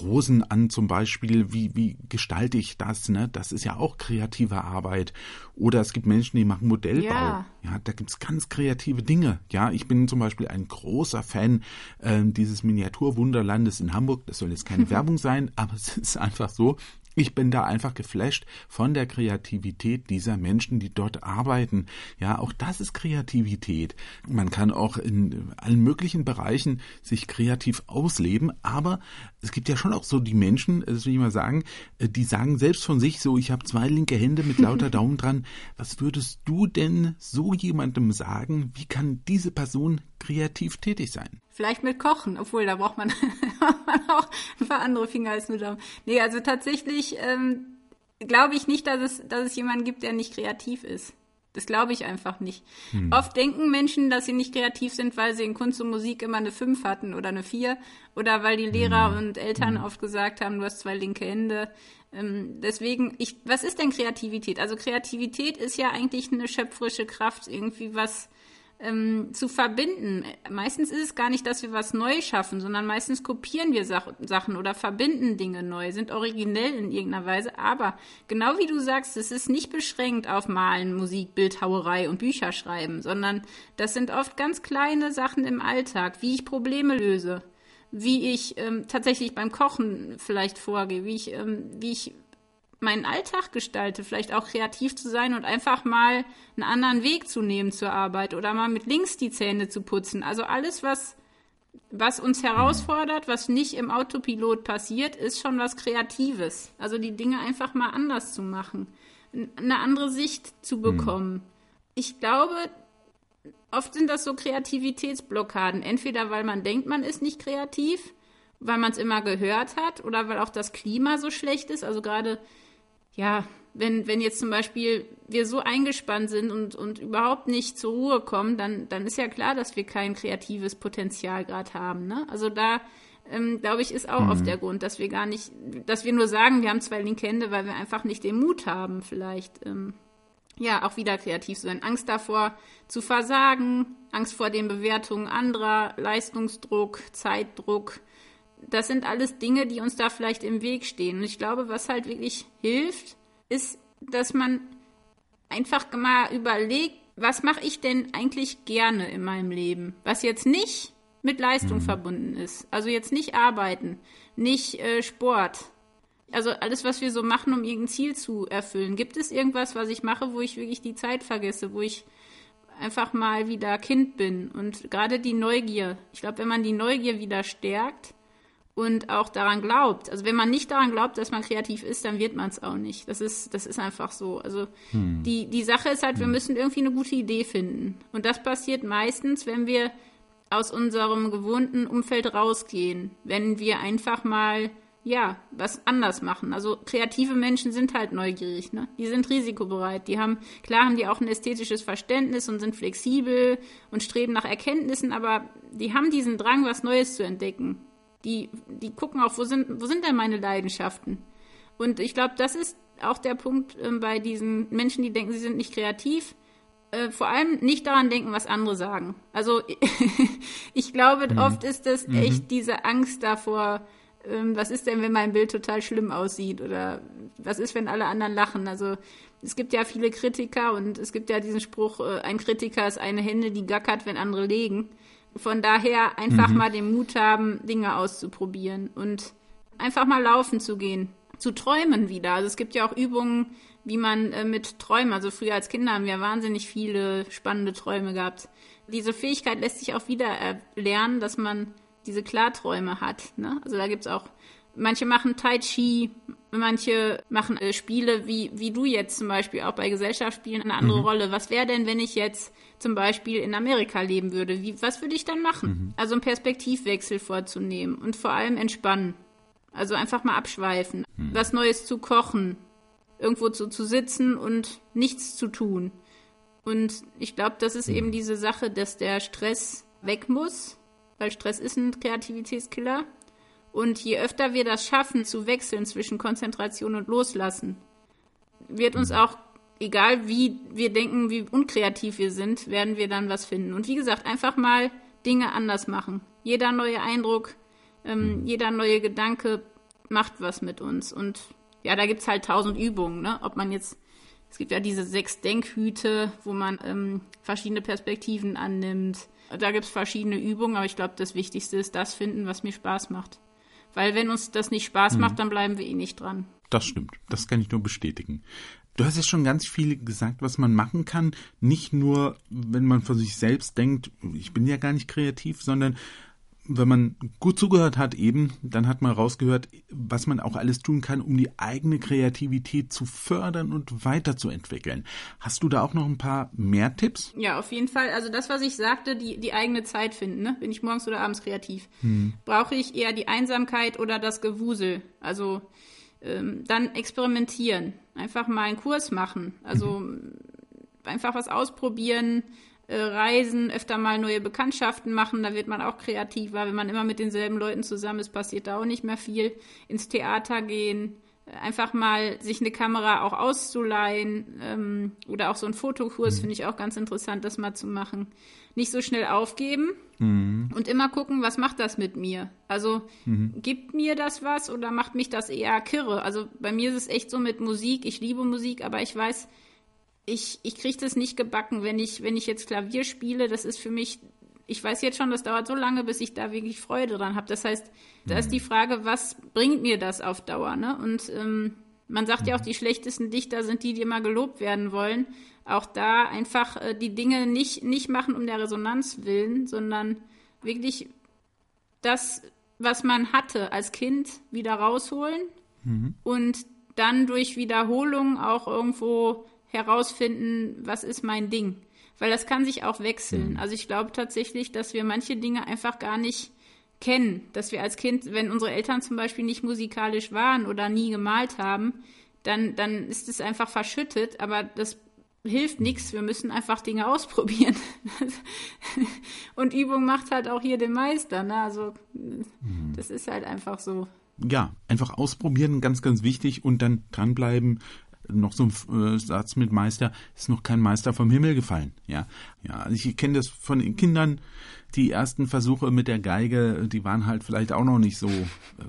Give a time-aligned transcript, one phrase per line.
[0.00, 1.52] Rosen an zum Beispiel?
[1.52, 3.08] Wie, wie gestalte ich das?
[3.08, 3.28] Ne?
[3.28, 5.14] Das ist ja auch kreative Arbeit.
[5.54, 7.08] Oder es gibt Menschen, die machen Modellbau.
[7.08, 9.38] Ja, ja da gibt's ganz kreative Dinge.
[9.50, 11.62] Ja, ich bin zum Beispiel ein großer Fan
[12.00, 14.26] äh, dieses Miniaturwunderlandes in Hamburg.
[14.26, 16.76] Das soll jetzt keine Werbung sein, aber es ist einfach so.
[17.16, 21.86] Ich bin da einfach geflasht von der Kreativität dieser Menschen, die dort arbeiten.
[22.18, 23.96] Ja, auch das ist Kreativität.
[24.28, 29.00] Man kann auch in allen möglichen Bereichen sich kreativ ausleben, aber
[29.42, 31.64] es gibt ja schon auch so die Menschen, das will ich mal sagen,
[32.00, 35.46] die sagen selbst von sich so, ich habe zwei linke Hände mit lauter Daumen dran.
[35.76, 38.72] Was würdest du denn so jemandem sagen?
[38.74, 41.40] Wie kann diese Person kreativ tätig sein?
[41.50, 43.10] Vielleicht mit Kochen, obwohl da braucht man,
[44.08, 44.29] auch
[44.80, 45.78] paar andere Finger als nur Daumen.
[46.06, 47.66] Nee, also tatsächlich ähm,
[48.18, 51.14] glaube ich nicht, dass es, dass es jemanden gibt, der nicht kreativ ist.
[51.52, 52.62] Das glaube ich einfach nicht.
[52.92, 53.10] Hm.
[53.12, 56.36] Oft denken Menschen, dass sie nicht kreativ sind, weil sie in Kunst und Musik immer
[56.36, 57.76] eine 5 hatten oder eine 4
[58.14, 59.18] oder weil die Lehrer hm.
[59.18, 59.84] und Eltern hm.
[59.84, 61.68] oft gesagt haben, du hast zwei linke Hände.
[62.12, 64.60] Ähm, deswegen, ich, was ist denn Kreativität?
[64.60, 68.28] Also Kreativität ist ja eigentlich eine schöpferische Kraft, irgendwie was
[68.82, 70.24] ähm, zu verbinden.
[70.48, 74.12] Meistens ist es gar nicht, dass wir was neu schaffen, sondern meistens kopieren wir Sach
[74.20, 77.58] Sachen oder verbinden Dinge neu, sind originell in irgendeiner Weise.
[77.58, 82.52] Aber genau wie du sagst, es ist nicht beschränkt auf Malen, Musik, Bildhauerei und Bücher
[82.52, 83.42] schreiben, sondern
[83.76, 87.42] das sind oft ganz kleine Sachen im Alltag, wie ich Probleme löse,
[87.90, 92.14] wie ich ähm, tatsächlich beim Kochen vielleicht vorgehe, wie ich, ähm, wie ich
[92.80, 96.24] meinen Alltag gestalte, vielleicht auch kreativ zu sein und einfach mal
[96.56, 100.22] einen anderen Weg zu nehmen zur Arbeit oder mal mit links die Zähne zu putzen.
[100.22, 101.16] Also alles, was,
[101.90, 106.72] was uns herausfordert, was nicht im Autopilot passiert, ist schon was Kreatives.
[106.78, 108.86] Also die Dinge einfach mal anders zu machen,
[109.56, 110.82] eine andere Sicht zu hm.
[110.82, 111.32] bekommen.
[111.32, 111.42] Mhm.
[111.94, 112.56] Ich glaube,
[113.70, 115.82] oft sind das so Kreativitätsblockaden.
[115.82, 118.14] Entweder weil man denkt, man ist nicht kreativ,
[118.58, 121.84] weil man es immer gehört hat oder weil auch das Klima so schlecht ist.
[121.84, 122.38] Also gerade
[123.20, 127.92] ja, wenn, wenn jetzt zum Beispiel wir so eingespannt sind und, und überhaupt nicht zur
[127.92, 132.06] Ruhe kommen, dann, dann ist ja klar, dass wir kein kreatives Potenzial gerade haben.
[132.06, 132.26] Ne?
[132.30, 132.80] Also da,
[133.30, 134.30] ähm, glaube ich, ist auch mhm.
[134.30, 135.52] oft der Grund, dass wir gar nicht,
[135.84, 138.64] dass wir nur sagen, wir haben zwei linke Hände, weil wir einfach nicht den Mut
[138.64, 139.92] haben, vielleicht, ähm,
[140.58, 141.82] ja, auch wieder kreativ zu sein.
[141.82, 142.54] Angst davor
[142.88, 148.00] zu versagen, Angst vor den Bewertungen anderer, Leistungsdruck, Zeitdruck,
[148.68, 151.18] das sind alles Dinge, die uns da vielleicht im Weg stehen.
[151.18, 153.16] Und ich glaube, was halt wirklich hilft,
[153.48, 154.60] ist, dass man
[155.48, 159.94] einfach mal überlegt, was mache ich denn eigentlich gerne in meinem Leben?
[160.04, 161.82] Was jetzt nicht mit Leistung mhm.
[161.82, 162.66] verbunden ist.
[162.70, 163.98] Also jetzt nicht arbeiten,
[164.36, 165.58] nicht äh, Sport.
[166.32, 168.96] Also alles, was wir so machen, um irgendein Ziel zu erfüllen.
[168.96, 172.04] Gibt es irgendwas, was ich mache, wo ich wirklich die Zeit vergesse, wo ich
[172.78, 174.50] einfach mal wieder Kind bin?
[174.50, 175.98] Und gerade die Neugier.
[176.12, 178.14] Ich glaube, wenn man die Neugier wieder stärkt,
[178.74, 180.10] und auch daran glaubt.
[180.10, 182.76] Also wenn man nicht daran glaubt, dass man kreativ ist, dann wird man es auch
[182.76, 183.08] nicht.
[183.08, 184.38] Das ist, das ist einfach so.
[184.38, 185.22] Also hm.
[185.22, 186.32] die, die Sache ist halt, wir hm.
[186.32, 187.98] müssen irgendwie eine gute Idee finden.
[188.12, 189.90] Und das passiert meistens, wenn wir
[190.50, 193.12] aus unserem gewohnten Umfeld rausgehen.
[193.24, 194.70] Wenn wir einfach mal
[195.02, 196.52] ja, was anders machen.
[196.52, 198.86] Also kreative Menschen sind halt neugierig, ne?
[198.98, 200.08] Die sind risikobereit.
[200.08, 203.58] Die haben, klar haben die auch ein ästhetisches Verständnis und sind flexibel
[203.90, 207.78] und streben nach Erkenntnissen, aber die haben diesen Drang, was Neues zu entdecken.
[208.24, 211.18] Die, die gucken auch, wo sind, wo sind denn meine Leidenschaften?
[211.78, 215.38] Und ich glaube, das ist auch der Punkt äh, bei diesen Menschen, die denken, sie
[215.38, 216.34] sind nicht kreativ.
[216.90, 219.14] Äh, vor allem nicht daran denken, was andere sagen.
[219.32, 219.62] Also
[220.74, 221.38] ich glaube, mhm.
[221.38, 222.16] oft ist das mhm.
[222.16, 223.86] echt diese Angst davor,
[224.24, 227.00] ähm, was ist denn, wenn mein Bild total schlimm aussieht oder
[227.38, 228.68] was ist, wenn alle anderen lachen?
[228.68, 228.96] Also
[229.42, 232.98] es gibt ja viele Kritiker und es gibt ja diesen Spruch, äh, ein Kritiker ist
[232.98, 234.90] eine Hände, die gackert, wenn andere legen.
[235.36, 236.56] Von daher einfach mhm.
[236.56, 239.32] mal den Mut haben, Dinge auszuprobieren und
[239.78, 241.08] einfach mal laufen zu gehen,
[241.38, 242.32] zu träumen wieder.
[242.32, 243.54] Also es gibt ja auch Übungen,
[243.84, 248.12] wie man äh, mit Träumen, also früher als Kinder haben wir wahnsinnig viele spannende Träume
[248.12, 248.48] gehabt.
[248.88, 251.74] Diese Fähigkeit lässt sich auch wieder erlernen, dass man
[252.06, 253.32] diese Klarträume hat.
[253.36, 253.60] Ne?
[253.64, 254.24] Also da gibt's auch,
[254.76, 256.10] manche machen Tai Chi,
[256.50, 260.98] manche machen äh, Spiele, wie, wie du jetzt zum Beispiel auch bei Gesellschaftsspielen eine andere
[260.98, 261.04] mhm.
[261.04, 261.32] Rolle.
[261.32, 264.62] Was wäre denn, wenn ich jetzt zum Beispiel in Amerika leben würde?
[264.62, 265.70] Wie, was würde ich dann machen?
[265.70, 265.94] Mhm.
[265.96, 269.14] Also einen Perspektivwechsel vorzunehmen und vor allem entspannen.
[269.72, 271.30] Also einfach mal abschweifen, mhm.
[271.32, 272.56] was Neues zu kochen,
[273.18, 275.92] irgendwo zu, zu sitzen und nichts zu tun.
[276.64, 278.12] Und ich glaube, das ist eben mhm.
[278.12, 280.80] diese Sache, dass der Stress weg muss
[281.20, 283.04] weil Stress ist ein Kreativitätskiller.
[283.72, 287.76] Und je öfter wir das schaffen, zu wechseln zwischen Konzentration und Loslassen,
[288.68, 289.38] wird uns auch,
[289.78, 293.72] egal wie wir denken, wie unkreativ wir sind, werden wir dann was finden.
[293.72, 294.90] Und wie gesagt, einfach mal
[295.24, 296.20] Dinge anders machen.
[296.42, 297.54] Jeder neue Eindruck,
[298.04, 298.46] ähm, mhm.
[298.46, 299.62] jeder neue Gedanke
[300.08, 301.12] macht was mit uns.
[301.12, 301.40] Und
[301.82, 303.38] ja, da gibt es halt tausend Übungen, ne?
[303.42, 303.96] Ob man jetzt,
[304.50, 309.90] es gibt ja diese sechs Denkhüte, wo man ähm, verschiedene Perspektiven annimmt da gibt es
[309.90, 313.40] verschiedene Übungen, aber ich glaube, das Wichtigste ist das finden, was mir Spaß macht.
[313.94, 315.20] Weil wenn uns das nicht Spaß mhm.
[315.20, 316.46] macht, dann bleiben wir eh nicht dran.
[316.70, 317.12] Das stimmt.
[317.28, 318.42] Das kann ich nur bestätigen.
[318.96, 321.32] Du hast ja schon ganz viel gesagt, was man machen kann.
[321.60, 325.96] Nicht nur, wenn man von sich selbst denkt, ich bin ja gar nicht kreativ, sondern
[326.72, 331.00] wenn man gut zugehört hat eben, dann hat man rausgehört, was man auch alles tun
[331.00, 335.04] kann, um die eigene Kreativität zu fördern und weiterzuentwickeln.
[335.40, 337.34] Hast du da auch noch ein paar mehr Tipps?
[337.36, 338.10] Ja, auf jeden Fall.
[338.10, 340.42] Also das, was ich sagte, die, die eigene Zeit finden.
[340.42, 340.56] Ne?
[340.60, 341.88] Bin ich morgens oder abends kreativ?
[342.02, 342.34] Hm.
[342.44, 345.02] Brauche ich eher die Einsamkeit oder das Gewusel?
[345.20, 345.62] Also
[346.22, 347.94] ähm, dann experimentieren.
[348.14, 349.54] Einfach mal einen Kurs machen.
[349.64, 350.34] Also mhm.
[351.04, 352.44] einfach was ausprobieren
[352.90, 356.66] äh, reisen, öfter mal neue Bekanntschaften machen, da wird man auch kreativer.
[356.66, 359.52] Wenn man immer mit denselben Leuten zusammen ist, passiert da auch nicht mehr viel.
[359.86, 361.14] Ins Theater gehen,
[361.46, 366.40] äh, einfach mal sich eine Kamera auch auszuleihen ähm, oder auch so ein Fotokurs mhm.
[366.40, 368.26] finde ich auch ganz interessant, das mal zu machen.
[368.74, 370.70] Nicht so schnell aufgeben mhm.
[370.74, 372.50] und immer gucken, was macht das mit mir?
[372.66, 373.52] Also mhm.
[373.62, 376.22] gibt mir das was oder macht mich das eher kirre?
[376.22, 379.46] Also bei mir ist es echt so mit Musik, ich liebe Musik, aber ich weiß,
[380.26, 383.48] ich, ich kriege das nicht gebacken, wenn ich, wenn ich jetzt Klavier spiele.
[383.48, 384.20] Das ist für mich,
[384.66, 387.46] ich weiß jetzt schon, das dauert so lange, bis ich da wirklich Freude dran habe.
[387.46, 387.90] Das heißt,
[388.26, 388.52] da ist mhm.
[388.52, 390.76] die Frage, was bringt mir das auf Dauer?
[390.76, 390.96] Ne?
[390.98, 391.74] Und ähm,
[392.08, 392.64] man sagt ja auch, mhm.
[392.64, 395.26] die schlechtesten Dichter sind die, die immer gelobt werden wollen.
[395.64, 400.16] Auch da einfach äh, die Dinge nicht, nicht machen um der Resonanz willen, sondern
[400.62, 401.08] wirklich
[402.02, 402.42] das,
[402.78, 405.42] was man hatte als Kind, wieder rausholen
[405.84, 406.14] mhm.
[406.22, 406.66] und
[406.96, 411.76] dann durch Wiederholung auch irgendwo herausfinden, was ist mein Ding.
[412.18, 413.52] Weil das kann sich auch wechseln.
[413.52, 413.56] Mhm.
[413.58, 416.52] Also ich glaube tatsächlich, dass wir manche Dinge einfach gar nicht
[417.00, 417.48] kennen.
[417.54, 421.58] Dass wir als Kind, wenn unsere Eltern zum Beispiel nicht musikalisch waren oder nie gemalt
[421.58, 421.94] haben,
[422.42, 424.38] dann, dann ist es einfach verschüttet.
[424.40, 424.98] Aber das
[425.44, 425.84] hilft mhm.
[425.84, 426.12] nichts.
[426.12, 427.76] Wir müssen einfach Dinge ausprobieren.
[429.54, 431.42] Und Übung macht halt auch hier den Meister.
[431.42, 431.56] Ne?
[431.56, 432.92] Also mhm.
[432.96, 434.06] das ist halt einfach so.
[434.38, 437.80] Ja, einfach ausprobieren, ganz, ganz wichtig und dann dranbleiben,
[438.32, 441.92] noch so ein äh, Satz mit Meister, ist noch kein Meister vom Himmel gefallen.
[442.06, 442.26] Ja,
[442.62, 442.74] ja.
[442.74, 444.40] Also ich kenne das von den Kindern.
[444.96, 448.44] Die ersten Versuche mit der Geige, die waren halt vielleicht auch noch nicht so äh,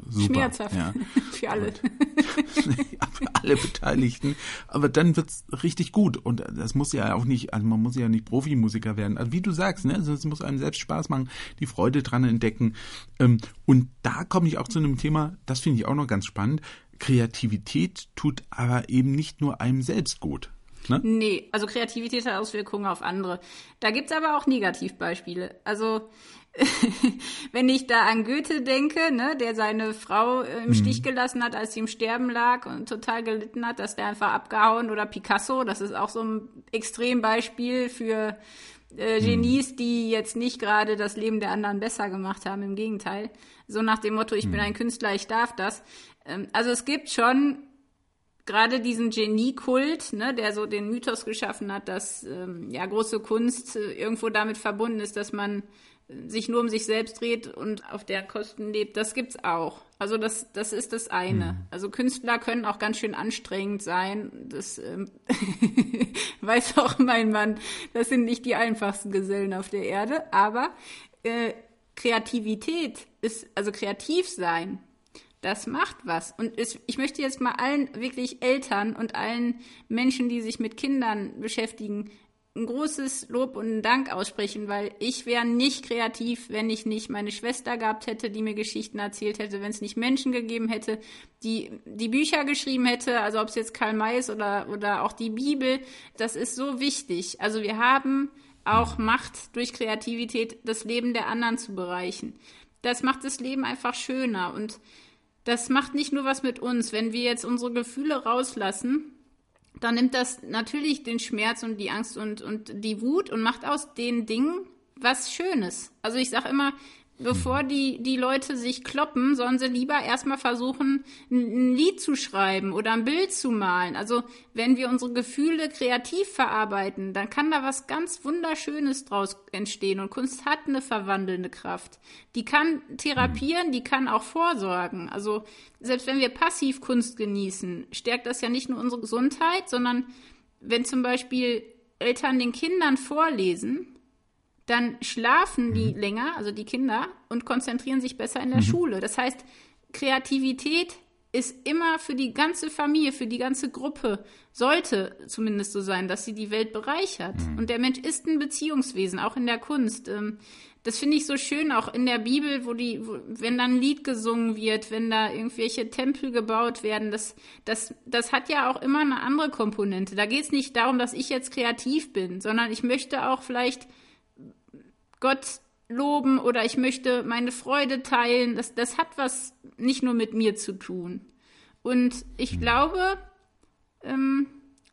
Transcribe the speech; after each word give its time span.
super. 0.09 0.33
Schmerzhaft. 0.33 0.75
Ja. 0.75 0.93
Für 1.31 1.49
alle. 1.51 1.73
für 3.11 3.35
alle 3.35 3.55
Beteiligten. 3.55 4.35
Aber 4.67 4.89
dann 4.89 5.15
wird's 5.15 5.45
richtig 5.63 5.91
gut. 5.91 6.17
Und 6.17 6.43
das 6.55 6.75
muss 6.75 6.93
ja 6.93 7.13
auch 7.13 7.25
nicht, 7.25 7.53
also 7.53 7.65
man 7.65 7.81
muss 7.81 7.95
ja 7.95 8.09
nicht 8.09 8.25
Profimusiker 8.25 8.97
werden. 8.97 9.17
Also 9.17 9.31
wie 9.31 9.41
du 9.41 9.51
sagst, 9.51 9.85
ne, 9.85 9.95
also 9.95 10.13
es 10.13 10.25
muss 10.25 10.41
einem 10.41 10.57
selbst 10.57 10.79
Spaß 10.79 11.09
machen, 11.09 11.29
die 11.59 11.65
Freude 11.65 12.03
dran 12.03 12.23
entdecken. 12.23 12.75
Ähm, 13.19 13.37
und 13.65 13.89
da 14.01 14.23
komme 14.23 14.47
ich 14.47 14.57
auch 14.57 14.67
zu 14.67 14.79
einem 14.79 14.97
Thema, 14.97 15.37
das 15.45 15.59
finde 15.59 15.79
ich 15.79 15.87
auch 15.87 15.95
noch 15.95 16.07
ganz 16.07 16.25
spannend. 16.25 16.61
Kreativität 17.01 18.07
tut 18.15 18.43
aber 18.51 18.87
eben 18.87 19.11
nicht 19.11 19.41
nur 19.41 19.59
einem 19.59 19.81
selbst 19.81 20.19
gut. 20.19 20.51
Ne? 20.87 21.01
Nee, 21.03 21.49
also 21.51 21.65
Kreativität 21.65 22.25
hat 22.27 22.39
Auswirkungen 22.39 22.85
auf 22.85 23.01
andere. 23.01 23.39
Da 23.79 23.89
gibt's 23.89 24.11
aber 24.11 24.37
auch 24.37 24.45
Negativbeispiele. 24.45 25.59
Also 25.63 26.09
wenn 27.51 27.69
ich 27.69 27.87
da 27.87 28.01
an 28.01 28.23
Goethe 28.23 28.61
denke, 28.61 29.11
ne, 29.11 29.35
der 29.35 29.55
seine 29.55 29.95
Frau 29.95 30.41
im 30.41 30.67
mhm. 30.67 30.73
Stich 30.75 31.01
gelassen 31.01 31.43
hat, 31.43 31.55
als 31.55 31.73
sie 31.73 31.79
im 31.79 31.87
Sterben 31.87 32.29
lag 32.29 32.67
und 32.67 32.87
total 32.87 33.23
gelitten 33.23 33.65
hat, 33.65 33.79
dass 33.79 33.95
der 33.95 34.05
einfach 34.05 34.33
abgehauen 34.33 34.91
oder 34.91 35.07
Picasso, 35.07 35.63
das 35.63 35.81
ist 35.81 35.95
auch 35.95 36.09
so 36.09 36.21
ein 36.23 36.49
Extrembeispiel 36.71 37.89
für 37.89 38.37
äh, 38.95 39.21
Genies, 39.21 39.75
die 39.75 40.09
jetzt 40.11 40.35
nicht 40.35 40.59
gerade 40.59 40.97
das 40.97 41.15
Leben 41.15 41.39
der 41.39 41.51
anderen 41.51 41.79
besser 41.79 42.09
gemacht 42.09 42.45
haben, 42.45 42.61
im 42.61 42.75
Gegenteil. 42.75 43.31
So 43.67 43.81
nach 43.81 43.99
dem 43.99 44.15
Motto, 44.15 44.35
ich 44.35 44.51
bin 44.51 44.59
ein 44.59 44.73
Künstler, 44.73 45.15
ich 45.15 45.27
darf 45.27 45.55
das. 45.55 45.81
Ähm, 46.25 46.47
also 46.53 46.69
es 46.69 46.85
gibt 46.85 47.09
schon 47.09 47.63
gerade 48.45 48.79
diesen 48.79 49.11
Geniekult, 49.11 50.13
ne, 50.13 50.33
der 50.33 50.53
so 50.53 50.65
den 50.65 50.89
Mythos 50.89 51.25
geschaffen 51.25 51.71
hat, 51.71 51.87
dass 51.87 52.23
ähm, 52.23 52.69
ja 52.69 52.85
große 52.85 53.19
Kunst 53.19 53.75
äh, 53.75 53.93
irgendwo 53.93 54.29
damit 54.29 54.57
verbunden 54.57 54.99
ist, 54.99 55.15
dass 55.15 55.31
man 55.31 55.63
sich 56.27 56.49
nur 56.49 56.59
um 56.59 56.69
sich 56.69 56.85
selbst 56.85 57.21
dreht 57.21 57.47
und 57.47 57.89
auf 57.91 58.03
der 58.03 58.23
Kosten 58.23 58.73
lebt, 58.73 58.97
das 58.97 59.13
gibt's 59.13 59.41
auch. 59.43 59.81
Also 59.97 60.17
das, 60.17 60.51
das 60.53 60.73
ist 60.73 60.93
das 60.93 61.07
eine. 61.07 61.53
Mhm. 61.53 61.57
Also 61.69 61.89
Künstler 61.89 62.39
können 62.39 62.65
auch 62.65 62.79
ganz 62.79 62.97
schön 62.97 63.13
anstrengend 63.13 63.81
sein. 63.81 64.31
Das 64.49 64.77
ähm, 64.77 65.09
weiß 66.41 66.77
auch 66.79 66.97
mein 66.99 67.31
Mann. 67.31 67.59
Das 67.93 68.09
sind 68.09 68.25
nicht 68.25 68.45
die 68.45 68.55
einfachsten 68.55 69.11
Gesellen 69.11 69.53
auf 69.53 69.69
der 69.69 69.83
Erde. 69.83 70.33
Aber 70.33 70.71
äh, 71.23 71.53
Kreativität 71.95 73.07
ist, 73.21 73.47
also 73.55 73.71
kreativ 73.71 74.27
sein, 74.27 74.79
das 75.41 75.67
macht 75.67 75.97
was. 76.03 76.33
Und 76.37 76.57
es, 76.57 76.79
ich 76.85 76.97
möchte 76.97 77.21
jetzt 77.21 77.41
mal 77.41 77.53
allen 77.53 77.93
wirklich 77.95 78.43
Eltern 78.43 78.95
und 78.95 79.15
allen 79.15 79.59
Menschen, 79.89 80.29
die 80.29 80.41
sich 80.41 80.59
mit 80.59 80.77
Kindern 80.77 81.39
beschäftigen, 81.39 82.11
ein 82.53 82.65
großes 82.65 83.29
Lob 83.29 83.55
und 83.55 83.65
einen 83.65 83.81
Dank 83.81 84.11
aussprechen, 84.11 84.67
weil 84.67 84.91
ich 84.99 85.25
wäre 85.25 85.45
nicht 85.45 85.85
kreativ, 85.85 86.49
wenn 86.49 86.69
ich 86.69 86.85
nicht 86.85 87.09
meine 87.09 87.31
Schwester 87.31 87.77
gehabt 87.77 88.07
hätte, 88.07 88.29
die 88.29 88.41
mir 88.41 88.53
Geschichten 88.53 88.99
erzählt 88.99 89.39
hätte, 89.39 89.61
wenn 89.61 89.71
es 89.71 89.79
nicht 89.79 89.95
Menschen 89.95 90.33
gegeben 90.33 90.67
hätte, 90.67 90.99
die 91.43 91.71
die 91.85 92.09
Bücher 92.09 92.43
geschrieben 92.43 92.85
hätte, 92.85 93.21
also 93.21 93.39
ob 93.39 93.47
es 93.47 93.55
jetzt 93.55 93.73
Karl 93.73 93.93
May 93.93 94.19
ist 94.19 94.29
oder, 94.29 94.67
oder 94.69 95.03
auch 95.03 95.13
die 95.13 95.29
Bibel. 95.29 95.79
Das 96.17 96.35
ist 96.35 96.55
so 96.55 96.81
wichtig. 96.81 97.39
Also 97.39 97.61
wir 97.61 97.77
haben 97.77 98.29
auch 98.65 98.97
Macht 98.97 99.55
durch 99.55 99.71
Kreativität, 99.71 100.59
das 100.65 100.83
Leben 100.83 101.13
der 101.13 101.27
anderen 101.27 101.57
zu 101.57 101.73
bereichen. 101.73 102.37
Das 102.81 103.01
macht 103.01 103.23
das 103.23 103.39
Leben 103.39 103.63
einfach 103.63 103.93
schöner 103.93 104.53
und 104.53 104.79
das 105.43 105.69
macht 105.69 105.93
nicht 105.93 106.13
nur 106.13 106.23
was 106.23 106.43
mit 106.43 106.59
uns. 106.59 106.91
Wenn 106.91 107.13
wir 107.13 107.21
jetzt 107.21 107.45
unsere 107.45 107.71
Gefühle 107.71 108.23
rauslassen, 108.23 109.13
dann 109.79 109.95
nimmt 109.95 110.13
das 110.13 110.43
natürlich 110.43 111.03
den 111.03 111.19
Schmerz 111.19 111.63
und 111.63 111.77
die 111.77 111.89
Angst 111.89 112.17
und, 112.17 112.41
und 112.41 112.71
die 112.83 113.01
Wut 113.01 113.29
und 113.29 113.41
macht 113.41 113.65
aus 113.65 113.93
den 113.93 114.25
Dingen 114.25 114.67
was 114.95 115.33
Schönes. 115.33 115.91
Also 116.03 116.17
ich 116.17 116.29
sage 116.29 116.49
immer, 116.49 116.73
bevor 117.23 117.63
die, 117.63 118.01
die 118.01 118.17
Leute 118.17 118.57
sich 118.57 118.83
kloppen, 118.83 119.35
sollen 119.35 119.59
sie 119.59 119.67
lieber 119.67 119.99
erstmal 120.01 120.37
versuchen, 120.37 121.03
ein, 121.29 121.75
Lied 121.75 122.01
zu 122.01 122.15
schreiben 122.15 122.73
oder 122.73 122.91
ein 122.93 123.05
Bild 123.05 123.31
zu 123.31 123.51
malen. 123.51 123.95
Also 123.95 124.23
wenn 124.53 124.77
wir 124.77 124.89
unsere 124.89 125.13
Gefühle 125.13 125.69
kreativ 125.69 126.27
verarbeiten, 126.27 127.13
dann 127.13 127.29
kann 127.29 127.51
da 127.51 127.63
was 127.63 127.87
ganz 127.87 128.23
Wunderschönes 128.25 129.05
draus 129.05 129.37
entstehen. 129.51 129.99
Und 129.99 130.09
Kunst 130.09 130.45
hat 130.45 130.59
eine 130.67 130.81
verwandelnde 130.81 131.49
Kraft. 131.49 131.99
Die 132.35 132.45
kann 132.45 132.81
therapieren, 132.97 133.71
die 133.71 133.83
kann 133.83 134.07
auch 134.07 134.23
vorsorgen. 134.23 135.09
Also 135.09 135.43
selbst 135.79 136.07
wenn 136.07 136.19
wir 136.19 136.29
passiv 136.29 136.81
Kunst 136.81 137.17
genießen, 137.17 137.87
stärkt 137.91 138.25
das 138.25 138.41
ja 138.41 138.49
nicht 138.49 138.69
nur 138.69 138.79
unsere 138.79 139.01
Gesundheit, 139.01 139.69
sondern 139.69 140.05
wenn 140.59 140.85
zum 140.85 141.01
Beispiel 141.01 141.63
Eltern 141.99 142.39
den 142.39 142.51
Kindern 142.51 142.97
vorlesen, 142.97 143.87
dann 144.71 144.97
schlafen 145.01 145.73
die 145.73 145.93
mhm. 145.93 145.99
länger, 145.99 146.37
also 146.37 146.51
die 146.51 146.65
Kinder, 146.65 147.07
und 147.29 147.45
konzentrieren 147.45 148.01
sich 148.01 148.17
besser 148.17 148.41
in 148.41 148.49
der 148.49 148.61
mhm. 148.61 148.65
Schule. 148.65 148.99
Das 148.99 149.17
heißt, 149.17 149.45
Kreativität 149.91 150.95
ist 151.33 151.55
immer 151.67 151.97
für 151.99 152.15
die 152.15 152.33
ganze 152.33 152.69
Familie, 152.69 153.11
für 153.11 153.27
die 153.27 153.37
ganze 153.37 153.69
Gruppe, 153.69 154.23
sollte 154.51 155.17
zumindest 155.27 155.71
so 155.71 155.79
sein, 155.79 156.07
dass 156.07 156.25
sie 156.25 156.33
die 156.33 156.51
Welt 156.51 156.73
bereichert. 156.73 157.35
Mhm. 157.35 157.57
Und 157.57 157.69
der 157.69 157.79
Mensch 157.79 157.99
ist 157.99 158.27
ein 158.27 158.39
Beziehungswesen, 158.39 159.19
auch 159.19 159.37
in 159.37 159.45
der 159.45 159.57
Kunst. 159.57 160.09
Ähm, 160.09 160.39
das 160.83 160.97
finde 160.97 161.17
ich 161.17 161.27
so 161.27 161.37
schön, 161.37 161.71
auch 161.71 161.93
in 161.93 162.05
der 162.05 162.17
Bibel, 162.17 162.65
wo 162.65 162.73
die, 162.73 163.05
wo, 163.05 163.19
wenn 163.27 163.57
dann 163.57 163.75
ein 163.75 163.81
Lied 163.81 164.03
gesungen 164.03 164.55
wird, 164.55 164.89
wenn 164.89 165.09
da 165.09 165.31
irgendwelche 165.31 165.89
Tempel 165.89 166.31
gebaut 166.31 166.81
werden, 166.81 167.11
das, 167.11 167.35
das, 167.65 167.93
das 168.05 168.31
hat 168.31 168.49
ja 168.49 168.69
auch 168.69 168.81
immer 168.81 169.01
eine 169.01 169.21
andere 169.21 169.51
Komponente. 169.51 170.15
Da 170.15 170.25
geht 170.25 170.43
es 170.43 170.51
nicht 170.51 170.75
darum, 170.75 170.97
dass 170.97 171.13
ich 171.13 171.29
jetzt 171.29 171.51
kreativ 171.51 172.11
bin, 172.11 172.41
sondern 172.41 172.71
ich 172.71 172.83
möchte 172.83 173.29
auch 173.29 173.43
vielleicht 173.43 173.87
Gott 175.21 175.61
loben 175.87 176.39
oder 176.39 176.65
ich 176.65 176.75
möchte 176.75 177.23
meine 177.23 177.51
Freude 177.53 178.03
teilen. 178.03 178.55
Das, 178.55 178.75
das 178.75 178.97
hat 178.97 179.17
was 179.17 179.53
nicht 179.77 180.03
nur 180.03 180.13
mit 180.13 180.33
mir 180.33 180.55
zu 180.55 180.73
tun. 180.73 181.21
Und 181.83 182.25
ich 182.37 182.53
hm. 182.53 182.59
glaube, 182.59 183.17
ähm, 184.03 184.47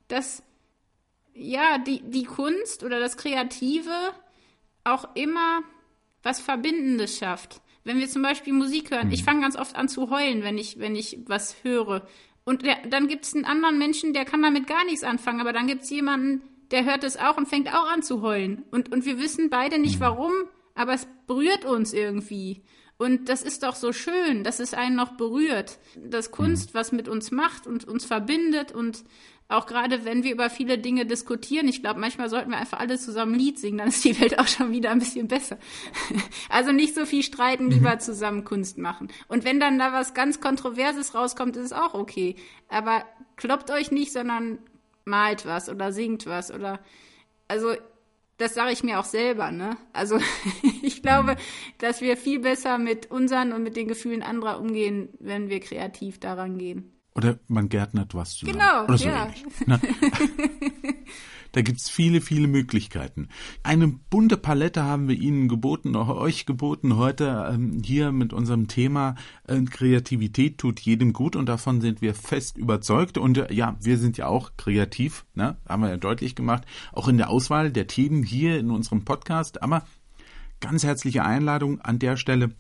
dass 0.07 0.43
ja 1.35 1.79
die, 1.79 2.03
die 2.03 2.25
Kunst 2.25 2.85
oder 2.85 3.01
das 3.01 3.17
Kreative 3.17 4.13
auch 4.85 5.17
immer 5.17 5.63
was 6.23 6.41
Verbindendes 6.41 7.19
schafft. 7.19 7.61
Wenn 7.85 7.99
wir 7.99 8.09
zum 8.09 8.23
Beispiel 8.23 8.53
Musik 8.53 8.91
hören, 8.91 9.11
ich 9.11 9.21
hm. 9.21 9.27
fange 9.27 9.41
ganz 9.43 9.57
oft 9.57 9.77
an 9.77 9.89
zu 9.89 10.11
heulen, 10.11 10.43
wenn 10.43 10.59
ich, 10.59 10.79
wenn 10.79 10.95
ich 10.95 11.19
was 11.27 11.57
höre. 11.63 12.07
Und 12.45 12.63
der, 12.63 12.77
dann 12.89 13.09
gibt 13.09 13.25
es 13.25 13.35
einen 13.35 13.45
anderen 13.45 13.79
Menschen, 13.79 14.13
der 14.13 14.25
kann 14.25 14.43
damit 14.43 14.67
gar 14.67 14.85
nichts 14.85 15.05
anfangen, 15.05 15.41
aber 15.41 15.53
dann 15.53 15.67
gibt 15.67 15.83
es 15.83 15.91
jemanden, 15.91 16.43
der 16.71 16.85
hört 16.85 17.05
es 17.05 17.17
auch 17.17 17.37
und 17.37 17.49
fängt 17.49 17.69
auch 17.69 17.89
an 17.89 18.03
zu 18.03 18.23
heulen. 18.23 18.65
Und, 18.71 18.93
und 18.93 19.05
wir 19.05 19.19
wissen 19.19 19.51
beide 19.51 19.79
nicht 19.79 19.97
mhm. 19.97 20.05
warum, 20.05 20.33
aber 20.75 20.95
es 20.95 21.07
berührt 21.27 21.65
uns 21.65 21.93
irgendwie. 21.93 22.63
Und 22.99 23.29
das 23.29 23.43
ist 23.43 23.63
doch 23.63 23.77
so 23.77 23.93
schön, 23.93 24.43
dass 24.43 24.59
es 24.59 24.75
einen 24.75 24.97
noch 24.97 25.13
berührt. 25.13 25.79
Dass 25.97 26.31
Kunst 26.31 26.75
mhm. 26.75 26.79
was 26.79 26.93
mit 26.93 27.09
uns 27.09 27.31
macht 27.31 27.67
und 27.67 27.85
uns 27.87 28.05
verbindet 28.05 28.73
und 28.73 29.05
auch 29.51 29.65
gerade 29.65 30.05
wenn 30.05 30.25
wir 30.25 30.33
über 30.33 30.51
viele 30.51 30.77
Dinge 30.77 31.07
diskutieren, 31.07 31.69
ich 31.69 31.81
glaube, 31.81 32.01
manchmal 32.01 32.29
sollten 32.29 32.51
wir 32.51 32.59
einfach 32.59 32.81
alle 32.81 32.99
zusammen 32.99 33.33
ein 33.33 33.39
Lied 33.39 33.59
singen, 33.59 33.79
dann 33.79 33.89
ist 33.89 34.05
die 34.05 34.21
Welt 34.21 34.39
auch 34.39 34.47
schon 34.47 34.73
wieder 34.73 34.91
ein 34.91 34.99
bisschen 34.99 35.29
besser. 35.29 35.59
Also 36.51 36.73
nicht 36.73 36.95
so 36.95 37.07
viel 37.07 37.23
streiten, 37.23 37.67
mhm. 37.67 37.71
lieber 37.71 37.99
zusammen 37.99 38.45
Kunst 38.45 38.79
machen. 38.79 39.09
Und 39.29 39.45
wenn 39.45 39.61
dann 39.61 39.79
da 39.79 39.93
was 39.93 40.13
ganz 40.13 40.41
Kontroverses 40.41 41.15
rauskommt, 41.15 41.57
ist 41.57 41.67
es 41.67 41.73
auch 41.73 41.95
okay. 41.95 42.37
Aber 42.69 43.05
kloppt 43.37 43.71
euch 43.71 43.91
nicht, 43.91 44.13
sondern 44.13 44.59
malt 45.09 45.47
was 45.47 45.69
oder 45.69 45.93
singt 45.93 46.27
was 46.27 46.53
oder 46.53 46.79
also 47.49 47.75
das 48.37 48.55
sage 48.55 48.73
ich 48.73 48.85
mir 48.85 49.01
auch 49.01 49.05
selber, 49.05 49.51
ne? 49.51 49.77
Also 49.93 50.19
ich 50.83 51.03
glaube, 51.03 51.37
dass 51.79 52.01
wir 52.01 52.17
viel 52.17 52.39
besser 52.39 52.79
mit 52.79 53.11
unseren 53.11 53.53
und 53.53 53.65
mit 53.65 53.77
den 53.77 53.89
Gefühlen 53.89 54.23
anderer 54.23 54.61
umgehen, 54.61 55.09
wenn 55.19 55.49
wir 55.49 55.61
kreativ 55.61 56.21
daran 56.21 56.57
gehen. 56.57 56.93
Oder 57.15 57.41
man 57.49 57.69
gärtnert 57.69 58.15
was 58.15 58.37
zusammen. 58.37 58.59
Genau, 58.59 58.85
Oder 58.85 58.99
so 58.99 59.09
ja. 59.09 59.25
ähnlich. 59.25 59.45
Ne? 59.67 59.81
Da 61.59 61.63
gibt's 61.63 61.91
viele, 61.91 62.21
viele 62.21 62.47
Möglichkeiten. 62.47 63.27
Eine 63.65 63.89
bunte 63.89 64.37
Palette 64.37 64.85
haben 64.85 65.09
wir 65.09 65.17
Ihnen 65.17 65.49
geboten, 65.49 65.97
auch 65.97 66.09
euch 66.09 66.47
geboten 66.47 66.95
heute 66.95 67.51
ähm, 67.53 67.83
hier 67.85 68.13
mit 68.13 68.33
unserem 68.33 68.69
Thema 68.69 69.17
äh, 69.49 69.61
Kreativität 69.63 70.59
tut 70.59 70.79
jedem 70.79 71.13
gut 71.13 71.35
und 71.35 71.47
davon 71.47 71.81
sind 71.81 72.01
wir 72.01 72.15
fest 72.15 72.59
überzeugt. 72.59 73.19
Und 73.19 73.39
äh, 73.39 73.53
ja, 73.53 73.77
wir 73.81 73.99
sind 73.99 74.19
ja 74.19 74.29
auch 74.29 74.53
kreativ, 74.57 75.27
ne? 75.35 75.57
haben 75.69 75.83
wir 75.83 75.89
ja 75.89 75.97
deutlich 75.97 76.37
gemacht, 76.37 76.63
auch 76.93 77.09
in 77.09 77.17
der 77.17 77.29
Auswahl 77.29 77.73
der 77.73 77.89
Themen 77.89 78.23
hier 78.23 78.57
in 78.61 78.71
unserem 78.71 79.05
Podcast. 79.05 79.61
Aber 79.61 79.83
ganz 80.61 80.85
herzliche 80.85 81.25
Einladung 81.25 81.81
an 81.81 81.99
der 81.99 82.17
Stelle. 82.17 82.51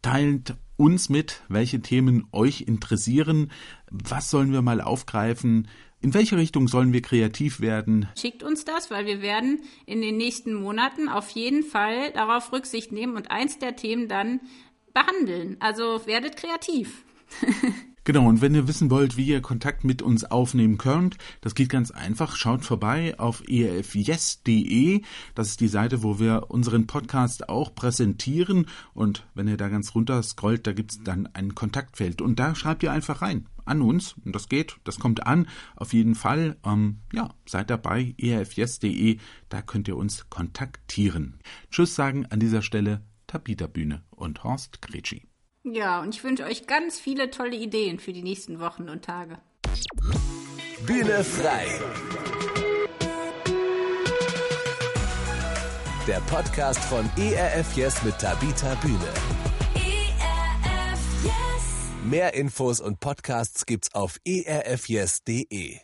Teilt 0.00 0.56
uns 0.78 1.10
mit, 1.10 1.42
welche 1.48 1.80
Themen 1.80 2.28
euch 2.32 2.62
interessieren. 2.62 3.50
Was 3.90 4.30
sollen 4.30 4.52
wir 4.52 4.62
mal 4.62 4.80
aufgreifen? 4.80 5.68
In 6.00 6.14
welche 6.14 6.36
Richtung 6.36 6.68
sollen 6.68 6.92
wir 6.92 7.02
kreativ 7.02 7.60
werden? 7.60 8.08
Schickt 8.16 8.44
uns 8.44 8.64
das, 8.64 8.90
weil 8.90 9.06
wir 9.06 9.20
werden 9.20 9.62
in 9.84 10.00
den 10.00 10.16
nächsten 10.16 10.54
Monaten 10.54 11.08
auf 11.08 11.30
jeden 11.30 11.64
Fall 11.64 12.12
darauf 12.12 12.52
Rücksicht 12.52 12.92
nehmen 12.92 13.16
und 13.16 13.30
eins 13.32 13.58
der 13.58 13.74
Themen 13.74 14.08
dann 14.08 14.40
behandeln. 14.94 15.56
Also 15.58 16.06
werdet 16.06 16.36
kreativ. 16.36 17.04
Genau, 18.08 18.26
und 18.26 18.40
wenn 18.40 18.54
ihr 18.54 18.66
wissen 18.66 18.90
wollt, 18.90 19.18
wie 19.18 19.26
ihr 19.26 19.42
Kontakt 19.42 19.84
mit 19.84 20.00
uns 20.00 20.24
aufnehmen 20.24 20.78
könnt, 20.78 21.18
das 21.42 21.54
geht 21.54 21.68
ganz 21.68 21.90
einfach. 21.90 22.36
Schaut 22.36 22.64
vorbei 22.64 23.14
auf 23.18 23.46
efyes.de. 23.46 25.02
Das 25.34 25.48
ist 25.48 25.60
die 25.60 25.68
Seite, 25.68 26.02
wo 26.02 26.18
wir 26.18 26.46
unseren 26.48 26.86
Podcast 26.86 27.50
auch 27.50 27.74
präsentieren. 27.74 28.66
Und 28.94 29.26
wenn 29.34 29.46
ihr 29.46 29.58
da 29.58 29.68
ganz 29.68 29.94
runter 29.94 30.22
scrollt, 30.22 30.66
da 30.66 30.72
gibt's 30.72 31.02
dann 31.04 31.28
ein 31.34 31.54
Kontaktfeld. 31.54 32.22
Und 32.22 32.38
da 32.38 32.54
schreibt 32.54 32.82
ihr 32.82 32.92
einfach 32.92 33.20
rein 33.20 33.46
an 33.66 33.82
uns. 33.82 34.14
Und 34.24 34.34
das 34.34 34.48
geht, 34.48 34.78
das 34.84 34.98
kommt 34.98 35.26
an. 35.26 35.46
Auf 35.76 35.92
jeden 35.92 36.14
Fall, 36.14 36.56
ähm, 36.64 37.00
ja, 37.12 37.34
seid 37.44 37.68
dabei, 37.68 38.14
efyes.de. 38.16 39.18
Da 39.50 39.60
könnt 39.60 39.86
ihr 39.86 39.98
uns 39.98 40.30
kontaktieren. 40.30 41.40
Tschüss 41.70 41.94
sagen 41.94 42.24
an 42.24 42.40
dieser 42.40 42.62
Stelle 42.62 43.02
Tabita 43.26 43.66
Bühne 43.66 44.02
und 44.08 44.44
Horst 44.44 44.80
Gretschi. 44.80 45.27
Ja, 45.72 46.00
und 46.00 46.14
ich 46.14 46.24
wünsche 46.24 46.44
euch 46.44 46.66
ganz 46.66 46.98
viele 46.98 47.30
tolle 47.30 47.56
Ideen 47.56 47.98
für 47.98 48.12
die 48.12 48.22
nächsten 48.22 48.60
Wochen 48.60 48.88
und 48.88 49.04
Tage. 49.04 49.38
Bühne 50.86 51.24
frei. 51.24 51.66
Der 56.06 56.20
Podcast 56.20 56.80
von 56.84 57.08
ERF 57.18 57.76
Yes 57.76 58.02
mit 58.02 58.18
Tabita 58.18 58.74
Bühne. 58.76 59.12
ERF 59.74 61.00
Yes. 61.22 61.32
Mehr 62.04 62.32
Infos 62.34 62.80
und 62.80 63.00
Podcasts 63.00 63.66
gibt's 63.66 63.94
auf 63.94 64.18
erfyes.de. 64.24 65.80